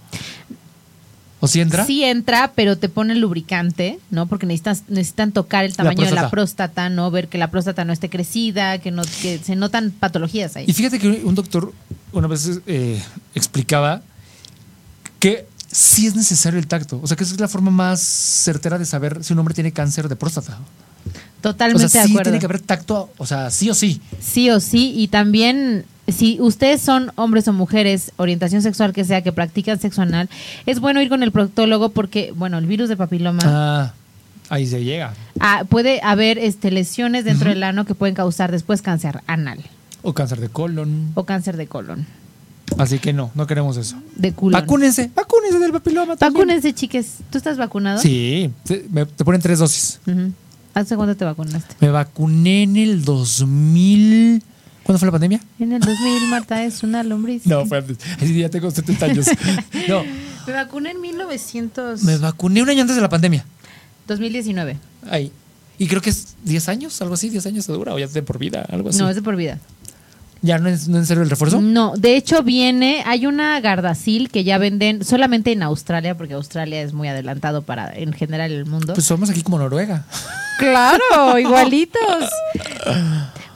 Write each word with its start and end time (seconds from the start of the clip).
¿O 1.41 1.47
si 1.47 1.61
entra? 1.61 1.85
Sí 1.85 2.03
entra, 2.03 2.51
pero 2.53 2.77
te 2.77 2.89
pone 2.89 3.15
lubricante, 3.15 3.99
¿no? 4.11 4.27
Porque 4.27 4.45
necesitas, 4.45 4.83
necesitan 4.89 5.31
tocar 5.31 5.63
el 5.63 5.75
tamaño 5.75 6.03
de 6.03 6.11
la 6.11 6.29
próstata. 6.29 6.89
¿no? 6.89 7.11
Ver 7.11 7.27
que 7.27 7.37
la 7.37 7.49
próstata 7.49 7.85
no 7.85 7.93
esté 7.93 8.09
crecida, 8.09 8.79
que 8.79 8.91
no 8.91 9.03
que 9.21 9.39
se 9.39 9.55
notan 9.55 9.91
patologías 9.91 10.55
ahí. 10.55 10.65
Y 10.67 10.73
fíjate 10.73 10.99
que 10.99 11.07
un 11.23 11.35
doctor 11.35 11.73
una 12.11 12.27
vez 12.27 12.59
eh, 12.67 13.01
explicaba 13.35 14.01
que 15.19 15.47
sí 15.71 16.07
es 16.07 16.15
necesario 16.15 16.59
el 16.59 16.67
tacto. 16.67 16.99
O 17.01 17.07
sea, 17.07 17.15
que 17.15 17.23
esa 17.23 17.33
es 17.33 17.39
la 17.39 17.47
forma 17.47 17.71
más 17.71 18.01
certera 18.01 18.77
de 18.77 18.85
saber 18.85 19.23
si 19.23 19.33
un 19.33 19.39
hombre 19.39 19.53
tiene 19.53 19.71
cáncer 19.71 20.09
de 20.09 20.15
próstata. 20.15 20.57
Totalmente 21.41 21.85
o 21.85 21.89
sea, 21.89 22.01
de 22.01 22.07
sí 22.07 22.13
acuerdo. 22.13 22.31
tiene 22.31 22.39
que 22.39 22.45
haber 22.45 22.59
tacto, 22.59 23.11
o 23.17 23.25
sea, 23.25 23.49
sí 23.49 23.69
o 23.69 23.73
sí. 23.73 24.01
Sí 24.19 24.49
o 24.49 24.59
sí, 24.59 24.93
y 24.95 25.07
también 25.07 25.85
si 26.11 26.37
ustedes 26.41 26.81
son 26.81 27.11
hombres 27.15 27.47
o 27.47 27.53
mujeres, 27.53 28.11
orientación 28.17 28.61
sexual 28.61 28.93
que 28.93 29.03
sea, 29.05 29.21
que 29.21 29.31
practican 29.31 29.79
sexo 29.79 30.01
anal, 30.01 30.29
es 30.65 30.79
bueno 30.79 31.01
ir 31.01 31.09
con 31.09 31.23
el 31.23 31.31
proctólogo 31.31 31.89
porque, 31.89 32.33
bueno, 32.35 32.57
el 32.57 32.65
virus 32.65 32.89
de 32.89 32.97
papiloma 32.97 33.39
Ah, 33.43 33.93
ahí 34.49 34.65
se 34.67 34.83
llega. 34.83 35.13
ah, 35.39 35.63
puede 35.69 36.01
haber 36.03 36.37
este, 36.37 36.71
lesiones 36.71 37.25
dentro 37.25 37.49
del 37.49 37.63
ano 37.63 37.85
que 37.85 37.95
pueden 37.95 38.15
causar 38.15 38.51
después 38.51 38.81
cáncer 38.81 39.21
anal 39.27 39.59
O 40.01 40.13
cáncer 40.13 40.39
de 40.39 40.49
colon. 40.49 41.11
o 41.15 41.23
cáncer 41.25 41.57
de 41.57 41.67
colon, 41.67 42.05
Así 42.77 42.99
que 42.99 43.13
no, 43.13 43.31
no 43.33 43.47
queremos 43.47 43.77
eso. 43.77 43.95
de 44.15 44.31
culo. 44.31 44.53
Vacúnense, 44.57 45.09
vacúnense 45.15 45.57
del 45.57 45.71
papiloma 45.71 46.15
también. 46.15 46.33
Vacúnense, 46.47 46.73
chiques. 46.73 47.15
¿Tú 47.31 47.37
estás 47.39 47.57
vacunado? 47.57 47.99
Sí, 47.99 48.51
te, 48.63 48.85
me- 48.91 49.05
te 49.07 49.25
ponen 49.25 49.41
tres 49.41 49.57
dosis. 49.57 49.99
Ujú. 50.05 50.31
¿Hace 50.75 50.95
cuándo 50.95 51.15
te 51.15 51.25
vacunaste? 51.25 51.75
Me 51.79 51.89
vacuné 51.89 52.61
en 52.63 52.77
el 52.77 53.03
2000. 53.03 54.43
¿Cuándo 54.89 54.97
fue 54.97 55.05
la 55.05 55.11
pandemia? 55.11 55.39
En 55.59 55.71
el 55.71 55.81
2000, 55.81 56.29
Marta, 56.29 56.63
es 56.63 56.81
una 56.81 57.03
lombriz. 57.03 57.45
No, 57.45 57.63
fue 57.67 57.77
antes. 57.77 57.99
Ay, 58.19 58.39
ya 58.39 58.49
tengo 58.49 58.71
70 58.71 59.05
años. 59.05 59.27
No, 59.87 60.01
Me 60.47 60.53
vacuné 60.53 60.89
en 60.89 60.99
1900... 60.99 62.01
me 62.01 62.17
vacuné 62.17 62.63
un 62.63 62.69
año 62.71 62.81
antes 62.81 62.95
de 62.95 63.01
la 63.03 63.07
pandemia. 63.07 63.45
2019. 64.07 64.77
Ahí. 65.11 65.31
Y 65.77 65.85
creo 65.85 66.01
que 66.01 66.09
es 66.09 66.37
10 66.43 66.69
años, 66.69 66.99
algo 67.03 67.13
así, 67.13 67.29
10 67.29 67.45
años 67.45 67.65
se 67.65 67.71
dura, 67.71 67.93
o 67.93 67.99
ya 67.99 68.05
es 68.05 68.13
de 68.13 68.23
por 68.23 68.39
vida, 68.39 68.65
algo 68.67 68.89
así. 68.89 68.97
No, 68.97 69.07
es 69.07 69.15
de 69.15 69.21
por 69.21 69.35
vida. 69.35 69.59
¿Ya 70.41 70.57
no 70.57 70.69
es, 70.69 70.87
no 70.87 70.97
en 70.97 71.05
serio 71.05 71.21
el 71.21 71.29
refuerzo? 71.29 71.61
No, 71.61 71.93
de 71.95 72.15
hecho 72.15 72.41
viene, 72.41 73.03
hay 73.05 73.27
una 73.27 73.59
Gardasil 73.59 74.31
que 74.31 74.43
ya 74.43 74.57
venden 74.57 75.05
solamente 75.05 75.51
en 75.51 75.61
Australia, 75.61 76.17
porque 76.17 76.33
Australia 76.33 76.81
es 76.81 76.93
muy 76.93 77.09
adelantado 77.09 77.61
para 77.61 77.93
en 77.95 78.11
general 78.11 78.51
el 78.51 78.65
mundo. 78.65 78.95
Pues 78.95 79.05
somos 79.05 79.29
aquí 79.29 79.43
como 79.43 79.59
Noruega. 79.59 80.05
claro, 80.57 81.37
igualitos. 81.37 82.23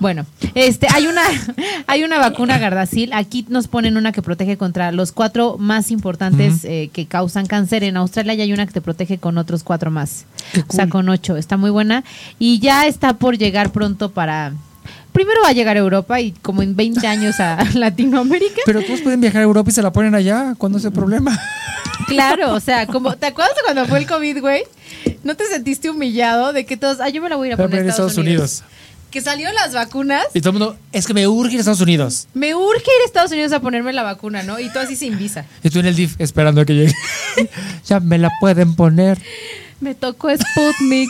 Bueno, 0.04 0.26
este, 0.54 0.88
hay 0.94 1.08
una, 1.08 1.22
hay 1.88 2.04
una 2.04 2.20
vacuna 2.20 2.58
Gardasil. 2.58 3.14
Aquí 3.14 3.46
nos 3.48 3.70
ponen 3.70 3.96
una 3.96 4.12
que 4.12 4.22
protege 4.22 4.58
contra 4.58 4.92
los 4.92 5.14
cuatro 5.14 5.56
más 5.58 5.92
importantes 5.92 6.66
eh, 6.66 6.90
que 6.92 7.06
causan 7.06 7.46
cáncer. 7.46 7.86
En 7.86 7.96
Australia 7.96 8.34
ya 8.34 8.44
hay 8.44 8.52
una 8.52 8.66
que 8.66 8.74
te 8.74 8.82
protege 8.82 9.18
con 9.18 9.38
otros 9.38 9.64
cuatro 9.64 9.92
más. 9.92 10.26
Qué 10.52 10.60
O 10.60 10.74
sea, 10.74 10.84
cool. 10.88 10.92
con 10.92 11.10
ocho. 11.10 11.38
Está 11.38 11.56
muy 11.56 11.70
buena. 11.70 12.04
Y 12.38 12.60
ya 12.60 12.86
está 12.86 13.14
por 13.14 13.38
llegar 13.38 13.72
pronto 13.72 14.12
para. 14.12 14.52
Primero 15.14 15.40
va 15.42 15.50
a 15.52 15.54
llegar 15.54 15.78
a 15.78 15.80
Europa 15.80 16.20
y 16.20 16.34
como 16.34 16.64
en 16.64 16.76
20 16.76 17.08
años 17.08 17.40
a 17.40 17.64
Latinoamérica. 17.74 18.60
Pero 18.66 18.82
todos 18.82 19.00
pueden 19.00 19.22
viajar 19.22 19.40
a 19.40 19.46
Europa 19.46 19.70
y 19.70 19.74
se 19.74 19.82
la 19.82 19.94
ponen 19.94 20.16
allá. 20.16 20.54
¿Cuándo 20.58 20.80
es 20.80 20.84
el 20.84 20.92
problema? 20.92 21.40
Claro, 22.08 22.54
o 22.54 22.60
sea, 22.60 22.86
como, 22.86 23.16
¿te 23.16 23.28
acuerdas 23.28 23.56
de 23.56 23.62
cuando 23.64 23.86
fue 23.86 24.00
el 24.00 24.06
COVID, 24.06 24.42
güey? 24.42 24.64
¿No 25.24 25.36
te 25.36 25.46
sentiste 25.46 25.90
humillado 25.90 26.52
de 26.52 26.66
que 26.66 26.76
todos, 26.76 27.00
ah, 27.00 27.08
yo 27.08 27.22
me 27.22 27.30
la 27.30 27.38
voy 27.38 27.48
a 27.48 27.48
ir 27.50 27.54
a 27.54 27.56
a 27.56 27.58
poner 27.58 27.70
poner 27.70 27.84
en 27.86 27.90
Estados, 27.90 28.18
Unidos. 28.18 28.64
Que 29.14 29.22
salieron 29.22 29.54
las 29.54 29.76
vacunas. 29.76 30.26
Y 30.34 30.42
todo 30.42 30.54
el 30.54 30.60
mundo, 30.60 30.78
es 30.92 31.06
que 31.06 31.14
me 31.14 31.28
urge 31.28 31.54
ir 31.54 31.58
a 31.58 31.60
Estados 31.60 31.82
Unidos. 31.82 32.28
Me 32.34 32.56
urge 32.56 32.82
ir 32.82 33.02
a 33.04 33.06
Estados 33.06 33.32
Unidos 33.32 33.54
a 33.54 33.60
ponerme 33.60 33.94
la 33.94 34.02
vacuna, 34.02 34.42
¿no? 34.42 34.60
Y 34.60 34.70
tú 34.70 34.80
así 34.80 34.96
sin 34.96 35.20
visa. 35.20 35.46
Y 35.62 35.70
tú 35.70 35.80
en 35.82 35.86
el 35.86 35.96
DIF 35.96 36.16
esperando 36.20 36.62
a 36.62 36.66
que 36.66 36.74
llegue. 36.74 36.96
ya 37.86 38.00
me 38.00 38.18
la 38.18 38.32
pueden 38.40 38.74
poner. 38.74 39.22
Me 39.84 39.94
tocó 39.94 40.30
Sputnik. 40.30 41.10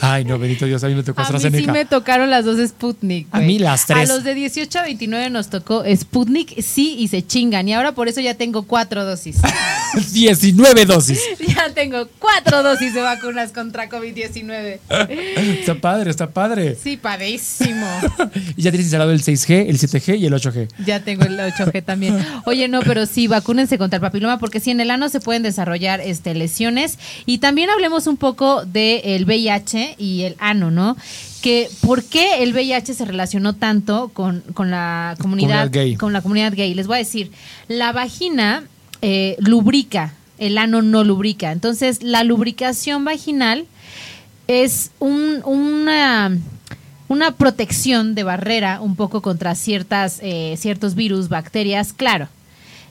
Ay, 0.00 0.24
no, 0.24 0.38
bendito 0.38 0.64
Dios, 0.64 0.82
a 0.84 0.86
mí 0.86 0.94
me 0.94 1.02
tocó 1.02 1.20
A 1.20 1.24
mí 1.24 1.28
sí 1.28 1.34
AstraZeneca. 1.34 1.72
me 1.72 1.84
tocaron 1.84 2.30
las 2.30 2.44
dos 2.44 2.56
Sputnik. 2.68 3.26
A 3.32 3.38
güey. 3.38 3.48
mí 3.48 3.58
las 3.58 3.84
tres. 3.84 4.08
A 4.08 4.14
los 4.14 4.24
de 4.24 4.32
18 4.32 4.78
a 4.78 4.82
29 4.84 5.28
nos 5.28 5.50
tocó 5.50 5.82
Sputnik, 5.94 6.62
sí, 6.62 6.94
y 6.98 7.08
se 7.08 7.26
chingan. 7.26 7.68
Y 7.68 7.74
ahora 7.74 7.92
por 7.92 8.08
eso 8.08 8.20
ya 8.20 8.34
tengo 8.34 8.62
cuatro 8.62 9.04
dosis. 9.04 9.38
19 10.12 10.86
dosis. 10.86 11.20
ya 11.46 11.70
tengo 11.74 12.08
cuatro 12.18 12.62
dosis 12.62 12.94
de 12.94 13.00
vacunas 13.00 13.52
contra 13.52 13.88
COVID-19. 13.88 14.78
Está 15.58 15.74
padre, 15.76 16.10
está 16.10 16.30
padre. 16.30 16.76
Sí, 16.82 16.96
padrísimo. 16.96 17.86
Y 18.56 18.62
ya 18.62 18.70
tienes 18.70 18.86
instalado 18.86 19.12
el 19.12 19.22
6G, 19.22 19.68
el 19.68 19.78
7G 19.78 20.18
y 20.18 20.26
el 20.26 20.32
8G. 20.32 20.68
Ya 20.84 21.00
tengo 21.00 21.24
el 21.24 21.38
8G 21.38 21.84
también. 21.84 22.24
Oye, 22.44 22.68
no, 22.68 22.80
pero 22.80 23.06
sí, 23.06 23.26
vacúnense 23.26 23.78
contra 23.78 23.96
el 23.96 24.00
papiloma 24.00 24.38
porque 24.38 24.60
sí, 24.60 24.70
en 24.70 24.80
el 24.80 24.90
ano 24.90 25.08
se 25.08 25.20
pueden 25.20 25.42
desarrollar 25.42 26.00
este, 26.00 26.34
lesiones. 26.34 26.98
Y 27.26 27.38
también 27.38 27.70
hablemos 27.70 28.06
un 28.06 28.16
poco 28.16 28.64
del 28.64 29.24
VIH 29.24 29.96
y 29.98 30.22
el 30.22 30.36
ano, 30.38 30.70
¿no? 30.70 30.96
Que 31.42 31.68
por 31.80 32.02
qué 32.04 32.42
el 32.42 32.52
VIH 32.52 32.94
se 32.94 33.04
relacionó 33.04 33.54
tanto 33.54 34.10
con, 34.12 34.40
con 34.54 34.70
la 34.70 35.14
comunidad, 35.20 35.66
Comunidad 35.66 35.70
gay. 35.70 35.96
con 35.96 36.12
la 36.12 36.22
comunidad 36.22 36.52
gay. 36.54 36.74
Les 36.74 36.86
voy 36.86 36.96
a 36.96 36.98
decir, 36.98 37.30
la 37.68 37.92
vagina 37.92 38.64
eh, 39.02 39.36
lubrica, 39.38 40.14
el 40.38 40.58
ano 40.58 40.82
no 40.82 41.04
lubrica. 41.04 41.52
Entonces, 41.52 42.02
la 42.02 42.24
lubricación 42.24 43.04
vaginal 43.04 43.66
es 44.48 44.90
un- 44.98 45.42
una, 45.44 46.36
una 47.08 47.32
protección 47.32 48.14
de 48.14 48.22
barrera 48.22 48.80
un 48.80 48.96
poco 48.96 49.22
contra 49.22 49.54
ciertas, 49.54 50.18
eh, 50.22 50.56
ciertos 50.58 50.94
virus, 50.94 51.28
bacterias, 51.28 51.92
claro. 51.92 52.28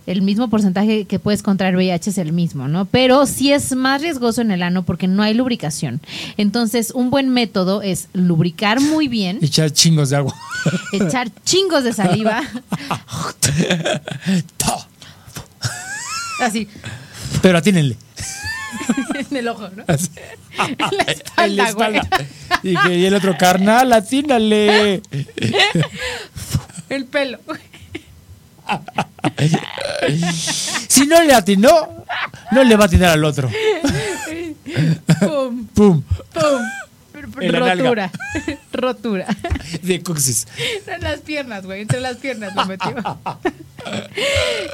El 0.07 0.21
mismo 0.21 0.49
porcentaje 0.51 1.05
que 1.05 1.17
puedes 1.17 1.41
contraer 1.41 1.75
VIH 1.75 2.11
es 2.11 2.17
el 2.19 2.31
mismo, 2.31 2.67
¿no? 2.67 2.85
Pero 2.85 3.25
sí 3.25 3.51
es 3.51 3.75
más 3.75 4.03
riesgoso 4.03 4.39
en 4.41 4.51
el 4.51 4.61
ano 4.61 4.83
porque 4.83 5.07
no 5.07 5.23
hay 5.23 5.33
lubricación. 5.33 5.99
Entonces, 6.37 6.91
un 6.91 7.09
buen 7.09 7.29
método 7.29 7.81
es 7.81 8.07
lubricar 8.13 8.79
muy 8.81 9.07
bien, 9.07 9.39
Echar 9.41 9.71
chingos 9.71 10.11
de 10.11 10.17
agua. 10.17 10.35
echar 10.93 11.29
chingos 11.43 11.83
de 11.83 11.93
saliva, 11.93 12.43
así, 16.41 16.67
Pero 17.41 17.57
atínenle. 17.57 17.97
en 19.31 19.37
el 19.37 19.47
ojo, 19.47 19.69
¿no? 19.69 19.83
Así. 19.87 20.09
En 20.57 20.75
la 20.79 21.03
En 21.07 21.09
espalda, 21.09 21.63
la 21.63 21.71
güey. 21.71 21.95
espalda. 21.97 22.27
Y, 22.63 22.75
que- 22.75 22.97
y 22.97 23.05
el 23.05 23.13
otro, 23.15 23.37
carnal, 23.37 23.91
atínale. 23.93 25.01
El 26.89 27.05
pelo. 27.05 27.39
Si 30.87 31.05
no 31.07 31.21
le 31.23 31.33
atinó, 31.33 32.05
no 32.51 32.63
le 32.63 32.75
va 32.75 32.83
a 32.83 32.87
atinar 32.87 33.09
al 33.11 33.23
otro. 33.23 33.49
Pum, 35.19 35.65
Pum. 35.67 36.03
pum. 36.33 36.61
Pero 37.35 37.57
En 37.57 37.61
la 37.61 37.75
nalga. 37.75 37.83
rotura. 37.83 38.11
rotura. 38.73 39.25
De 39.81 40.01
coxis. 40.01 40.47
En 40.87 41.01
las 41.01 41.19
piernas, 41.21 41.65
güey. 41.65 41.81
Entre 41.81 41.99
las 42.01 42.17
piernas 42.17 42.55
lo 42.55 42.65
metió. 42.65 42.95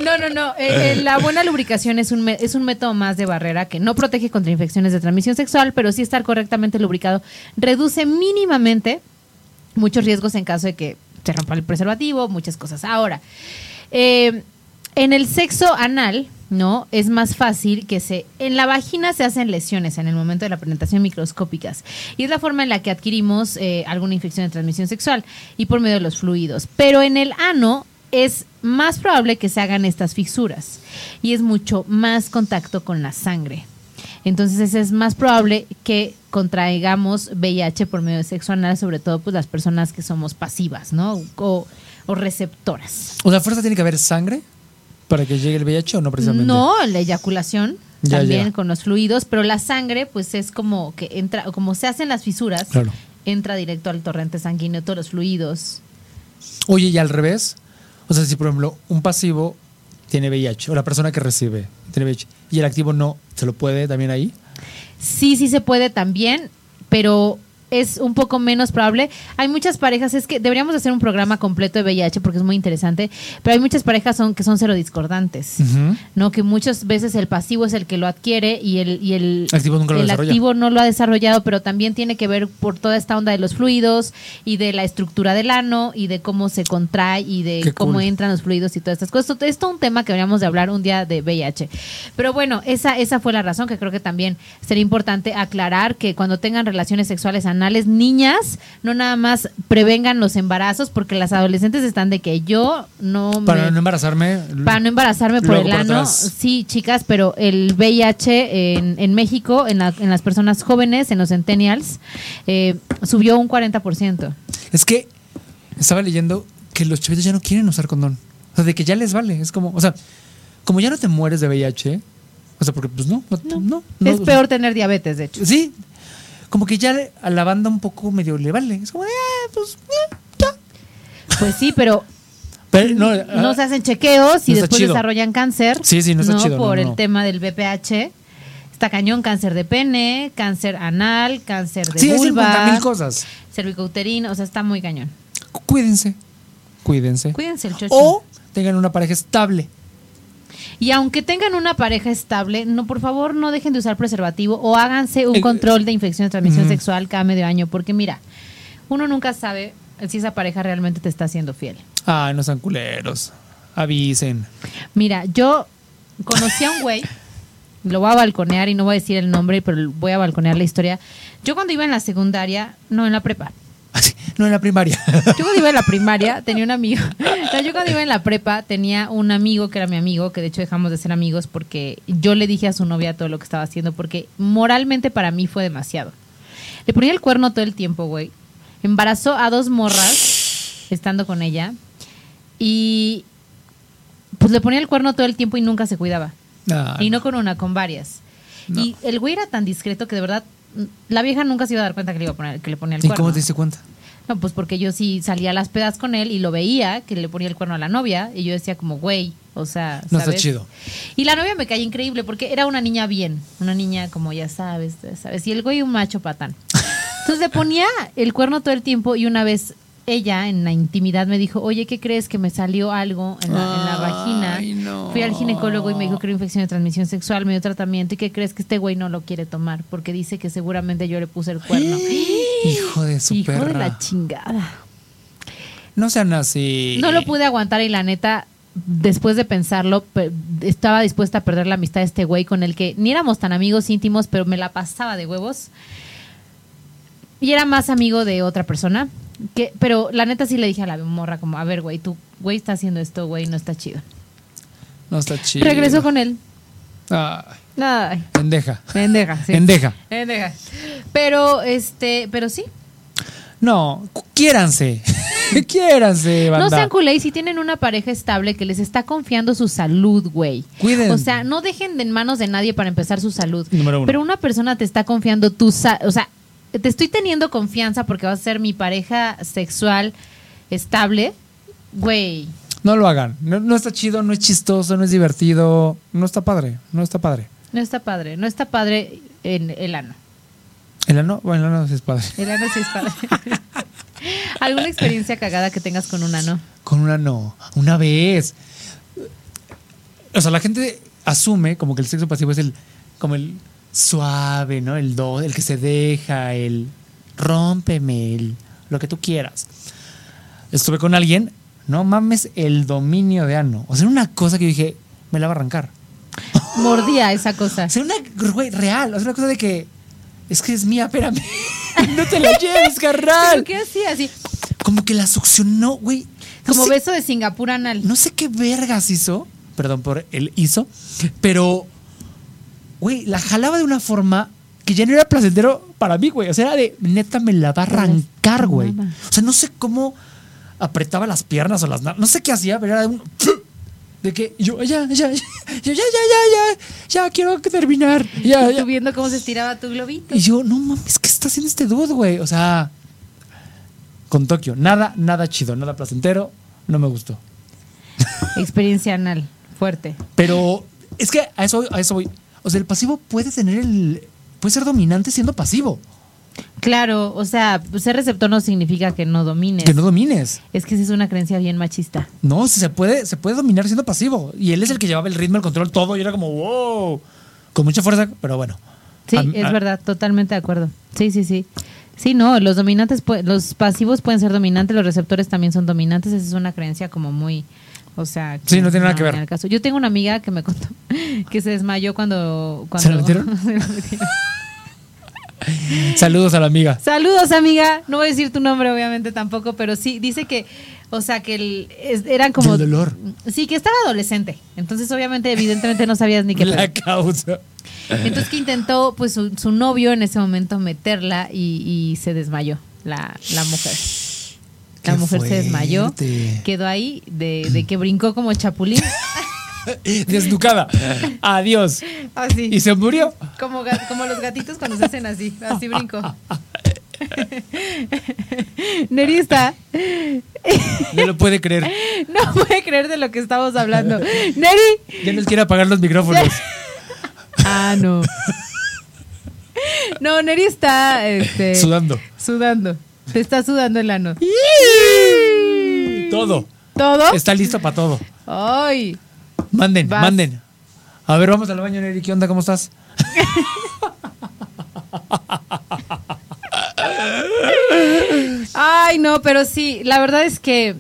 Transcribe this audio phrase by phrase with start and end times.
[0.04, 0.54] No, no, no.
[0.58, 3.94] eh, eh, la buena lubricación es un, es un método más de barrera que no
[3.96, 7.22] protege contra infecciones de transmisión sexual, pero sí estar correctamente lubricado
[7.58, 9.02] reduce mínimamente
[9.76, 12.84] muchos riesgos en caso de que se rompa el preservativo, muchas cosas.
[12.86, 13.20] Ahora,
[13.92, 14.44] eh,
[14.96, 16.88] en el sexo anal, ¿no?
[16.92, 18.26] Es más fácil que se...
[18.38, 21.86] En la vagina se hacen lesiones en el momento de la penetración microscópicas.
[22.18, 25.24] Y es la forma en la que adquirimos eh, alguna infección de transmisión sexual
[25.56, 26.68] y por medio de los fluidos.
[26.76, 30.80] Pero en el ano es más probable que se hagan estas fisuras
[31.22, 33.66] y es mucho más contacto con la sangre.
[34.26, 39.34] Entonces es más probable que contraigamos VIH por medio de sexo anal, sobre todo pues
[39.34, 41.22] las personas que somos pasivas, ¿no?
[41.38, 41.66] O,
[42.08, 43.16] o receptoras.
[43.24, 44.42] O sea, ¿a fuerza tiene que haber sangre
[45.12, 46.46] para que llegue el VIH o no precisamente?
[46.46, 48.52] No, la eyaculación Ya, también ya.
[48.54, 52.24] con los fluidos, pero la sangre pues es como que entra, como se hacen las
[52.24, 52.92] fisuras, Claro.
[53.26, 55.82] entra directo al torrente sanguíneo, todos los fluidos.
[56.68, 57.58] Oye, y al revés.
[58.08, 59.56] O sea, si por ejemplo un pasivo
[60.10, 63.54] tiene VIH o la persona que recibe tiene VIH y el activo no, ¿se lo
[63.54, 64.34] puede también ahí?
[65.00, 66.50] Sí, sí se puede también,
[66.90, 67.38] pero
[67.72, 69.10] es un poco menos probable.
[69.38, 72.56] Hay muchas parejas, es que deberíamos hacer un programa completo de VIH porque es muy
[72.56, 73.10] interesante,
[73.42, 75.96] pero hay muchas parejas son, que son serodiscordantes, Ujú.
[76.16, 76.32] ¿no?
[76.32, 79.80] Que muchas veces el pasivo es el que lo adquiere y el, y el Activo
[79.80, 82.98] nunca lo el activo no lo ha desarrollado, pero también tiene que ver por toda
[82.98, 84.14] esta onda de los fluidos
[84.44, 87.94] y de la estructura del ano y de cómo se contrae y de Qué cómo
[87.94, 88.04] cool.
[88.04, 89.30] entran los fluidos y todas estas cosas.
[89.32, 91.70] Esto es todo un tema que deberíamos de hablar un día de VIH.
[92.18, 96.16] Pero bueno, esa, esa fue la razón que creo que también sería importante aclarar que
[96.16, 101.84] cuando tengan relaciones sexuales anales, niñas, no nada más prevengan los embarazos, porque las adolescentes
[101.84, 104.40] están de que yo no Para me- no embarazarme.
[104.66, 106.06] para no embarazarme por el ano.
[106.06, 111.18] Sí, chicas, pero el VIH en, en México, en, la- en las personas jóvenes, en
[111.20, 112.00] los centennials,
[112.48, 114.34] eh, subió un 40%.
[114.72, 115.08] Es que
[115.80, 118.18] estaba leyendo que los chavitos ya no quieren usar condón.
[118.54, 119.40] O sea, de que ya les vale.
[119.40, 119.94] Es como, o sea,
[120.64, 122.02] como ya no te mueres de VIH,
[122.60, 125.44] o sea, porque pues no, no, no, no, es peor tener diabetes, de hecho.
[125.46, 125.74] Sí,
[126.52, 128.76] como que ya a la banda un poco medio le vale.
[128.76, 130.54] Es como, de, ah, pues, eh, ya.
[131.40, 132.04] Pues sí, pero
[132.70, 134.94] Pero no, no ah, se hacen chequeos y no después chido.
[134.94, 135.80] desarrollan cáncer.
[135.82, 136.90] Sí, sí, no está chido, no, Por no.
[136.92, 138.12] el tema del BPH.
[138.72, 143.26] Está cañón, cáncer de pene, cáncer anal, cáncer de sí, hay 50 vulva, mil cosas.
[143.54, 145.10] cervicouterino, o sea, está muy cañón.
[145.52, 146.16] Cu- Cuídense,
[146.84, 147.32] cuídense.
[147.34, 147.94] Cuídense el chocho.
[147.96, 148.24] O
[148.54, 149.70] tengan una pareja estable.
[150.82, 154.76] Y aunque tengan una pareja estable, no, por favor, no dejen de usar preservativo o
[154.76, 156.74] háganse un El- control de infección de transmisión Ujú.
[156.74, 158.18] sexual cada medio año, porque mira,
[158.90, 159.76] uno nunca sabe
[160.10, 161.78] si esa pareja realmente te está haciendo fiel.
[162.08, 163.32] Ay, no sean culeros.
[163.76, 164.48] Avisen.
[164.96, 165.68] Mira, yo
[166.24, 167.04] conocí a un güey,
[167.84, 170.58] lo voy a balconear y no voy a decir el nombre, pero voy a balconear
[170.58, 171.00] la historia.
[171.44, 173.52] Yo cuando iba en la secundaria, no en la prepa,
[173.94, 174.98] Así, no en la primaria.
[175.38, 177.02] Yo cuando iba en la primaria tenía un amigo.
[177.20, 180.40] No, yo cuando iba en la prepa tenía un amigo que era mi amigo, que
[180.40, 183.38] de hecho dejamos de ser amigos porque yo le dije a su novia todo lo
[183.38, 186.14] que estaba haciendo porque moralmente para mí fue demasiado.
[186.86, 188.32] Le ponía el cuerno todo el tiempo, güey.
[188.84, 191.74] Embarazó a dos morras estando con ella
[192.58, 193.26] y
[194.38, 196.34] pues le ponía el cuerno todo el tiempo y nunca se cuidaba.
[196.72, 198.22] Ah, y no con una, con varias.
[198.74, 200.44] Y el güey era tan discreto que de verdad
[201.10, 202.78] la vieja nunca se iba a dar cuenta que le, iba a poner, que le
[202.78, 203.24] ponía el ¿Y cuerno.
[203.24, 203.80] cómo te diste cuenta?
[204.28, 207.16] No, pues porque yo sí salía a las pedas con él y lo veía, que
[207.16, 210.20] le ponía el cuerno a la novia, y yo decía como, güey, o sea, No
[210.20, 210.66] está chido.
[211.16, 214.48] Y la novia me caía increíble porque era una niña bien, una niña como ya
[214.48, 216.56] sabes, ya sabes, y el güey un macho patán.
[217.22, 219.74] Entonces le ponía el cuerno todo el tiempo y una vez
[220.08, 223.60] ella en la intimidad me dijo, oye, ¿qué crees que me salió algo en la,
[223.60, 224.56] en la vagina?
[224.56, 225.10] Ay, no.
[225.12, 228.16] Fui al ginecólogo y me dijo que era infección de transmisión sexual, me dio tratamiento
[228.16, 229.84] y ¿qué crees que este güey no lo quiere tomar?
[229.90, 231.98] Porque dice que seguramente yo le puse el cuerno.
[232.66, 233.80] Hijo de su Hijo de perra.
[233.80, 234.72] la chingada.
[235.96, 236.98] No sean así.
[237.02, 240.32] No lo pude aguantar y la neta, después de pensarlo, pe-
[240.62, 243.52] estaba dispuesta a perder la amistad de este güey con el que ni éramos tan
[243.54, 245.68] amigos íntimos, pero me la pasaba de huevos.
[247.40, 249.08] Y era más amigo de otra persona.
[249.56, 252.16] Que, pero la neta sí le dije a la morra como, a ver, güey, tú,
[252.40, 254.02] güey, está haciendo esto, güey, no está chido.
[255.10, 255.66] No está chido.
[255.66, 256.38] Regresó con él.
[257.10, 258.82] Ay, Ay, pendeja.
[258.94, 259.52] pendeja, sí.
[259.52, 259.94] Pendeja.
[260.08, 260.54] Pendeja.
[261.12, 262.64] Pero, este, pero sí.
[263.60, 265.02] No, quiéranse.
[265.68, 266.66] quiéranse, banda.
[266.70, 270.64] No sean culés si tienen una pareja estable que les está confiando su salud, güey.
[270.80, 271.12] Cuiden.
[271.12, 273.68] O sea, no dejen de en manos de nadie para empezar su salud.
[273.72, 274.06] Número uno.
[274.08, 276.30] Pero una persona te está confiando tu sa- o sea,
[276.80, 280.14] te estoy teniendo confianza porque vas a ser mi pareja sexual
[280.70, 281.34] estable,
[281.94, 282.48] güey.
[282.84, 283.38] No lo hagan.
[283.42, 285.98] No, no está chido, no es chistoso, no es divertido.
[286.14, 286.80] No está padre.
[286.92, 287.48] No está padre.
[287.72, 290.14] No está padre, no está padre en el ano.
[291.08, 292.24] El ano, bueno, el ano sí es padre.
[292.38, 293.12] El ano sí es padre.
[294.60, 296.60] ¿Alguna experiencia cagada que tengas con un ano?
[296.84, 298.54] Con un ano, una vez.
[300.34, 302.74] O sea, la gente asume como que el sexo pasivo es el,
[303.20, 303.56] como el
[303.92, 304.98] suave, ¿no?
[304.98, 306.88] El do, el que se deja, el
[307.38, 308.56] rómpeme, el,
[308.90, 309.68] lo que tú quieras.
[310.72, 311.52] Estuve con alguien,
[311.88, 313.86] no mames, el dominio de ano.
[313.88, 314.96] O sea, una cosa que yo dije,
[315.32, 315.90] me la va a arrancar.
[316.78, 317.86] Mordía esa cosa.
[317.88, 318.14] O sea, una,
[318.54, 319.14] güey, real.
[319.14, 319.88] O sea, una cosa de que,
[320.50, 321.42] es que es mía, espérame.
[322.16, 323.64] no te la lleves, ¿Pero carnal.
[323.64, 324.30] qué hacía así?
[324.84, 326.26] Como que la succionó, güey.
[326.68, 328.08] No Como sé- beso de Singapur anal.
[328.08, 330.88] no sé qué vergas hizo, perdón por el hizo,
[331.42, 331.86] pero,
[333.02, 334.50] güey, la jalaba de una forma
[334.86, 336.50] que ya no era placentero para mí, güey.
[336.50, 338.92] O sea, era de, neta, me la va a arrancar, güey.
[338.92, 340.16] O sea, no sé cómo
[340.80, 342.02] apretaba las piernas o las...
[342.02, 343.22] No sé qué hacía, pero era de un...
[344.22, 346.78] De que yo, ya, ya, ya, ya, ya, ya,
[347.10, 348.26] ya, quiero terminar.
[348.44, 348.82] Ya, ya.
[348.82, 350.36] Tú viendo cómo se estiraba tu globito.
[350.36, 352.40] Y yo, no mames, ¿qué está haciendo este dude, güey?
[352.40, 352.92] O sea,
[354.30, 356.52] con Tokio, nada, nada chido, nada placentero,
[356.88, 357.38] no me gustó.
[358.58, 359.48] Experiencia anal,
[359.80, 360.16] fuerte.
[360.36, 360.86] Pero
[361.18, 362.30] es que a eso, a eso voy.
[362.64, 364.24] O sea, el pasivo puede tener el.
[364.60, 366.00] puede ser dominante siendo pasivo.
[366.80, 369.86] Claro, o sea, ser receptor no significa que no domines.
[369.86, 370.62] Que no domines.
[370.74, 372.28] Es que esa es una creencia bien machista.
[372.42, 374.52] No, si se puede, se puede dominar siendo pasivo.
[374.58, 376.18] Y él es el que llevaba el ritmo, el control, todo.
[376.18, 377.22] Y era como, wow.
[377.74, 378.78] Con mucha fuerza, pero bueno.
[379.28, 380.90] Sí, A- es a- verdad, totalmente de acuerdo.
[381.16, 381.66] Sí, sí, sí.
[382.18, 386.34] Sí, no, los dominantes, los pasivos pueden ser dominantes, los receptores también son dominantes.
[386.34, 387.64] Esa es una creencia como muy,
[388.16, 389.46] o sea, Sí, no tiene nada que ver.
[389.46, 389.68] caso.
[389.68, 390.88] Yo tengo una amiga que me contó
[391.50, 393.58] que se desmayó cuando, cuando ¿Se la metieron?
[393.64, 394.28] se la metieron.
[396.16, 397.00] Saludos a la amiga.
[397.00, 398.02] Saludos, amiga.
[398.08, 400.66] No voy a decir tu nombre, obviamente tampoco, pero sí dice que,
[401.12, 402.78] o sea, que el- es- eran como.
[402.78, 403.14] Del dolor.
[403.52, 404.58] Sí, que estaba adolescente.
[404.76, 406.66] Entonces, obviamente, evidentemente no sabías ni qué.
[406.66, 407.04] La pedo.
[407.06, 407.60] causa.
[408.10, 412.78] Entonces que intentó, pues su, su novio en ese momento meterla y, y se desmayó
[413.04, 413.94] la, la mujer.
[415.04, 416.14] La Qué mujer se desmayó,
[416.64, 419.02] quedó ahí de, de que brincó como chapulín.
[420.28, 420.88] Desnucada.
[421.42, 422.04] Adiós.
[422.36, 422.70] Así.
[422.72, 423.34] Y se murió.
[423.60, 426.22] Como, como los gatitos cuando se hacen así, así brincó.
[429.10, 429.74] Neri está,
[431.14, 431.92] No lo puede creer.
[432.28, 434.20] no puede creer de lo que estamos hablando.
[434.20, 436.48] Neri, Ya nos quiere apagar los micrófonos.
[437.66, 438.22] ah, no.
[440.20, 442.20] No, Neri está este, Sudando.
[442.38, 442.98] Sudando.
[443.34, 444.36] Te está sudando el ano.
[446.30, 446.66] Todo.
[446.96, 447.34] ¿Todo?
[447.34, 448.20] Está listo para todo.
[448.46, 449.18] Ay.
[449.72, 450.22] Manden, Vas.
[450.22, 450.62] manden.
[451.28, 452.22] A ver, vamos al baño, Neri.
[452.22, 452.48] ¿Qué onda?
[452.48, 452.92] ¿Cómo estás?
[458.74, 460.96] Ay, no, pero sí, la verdad es que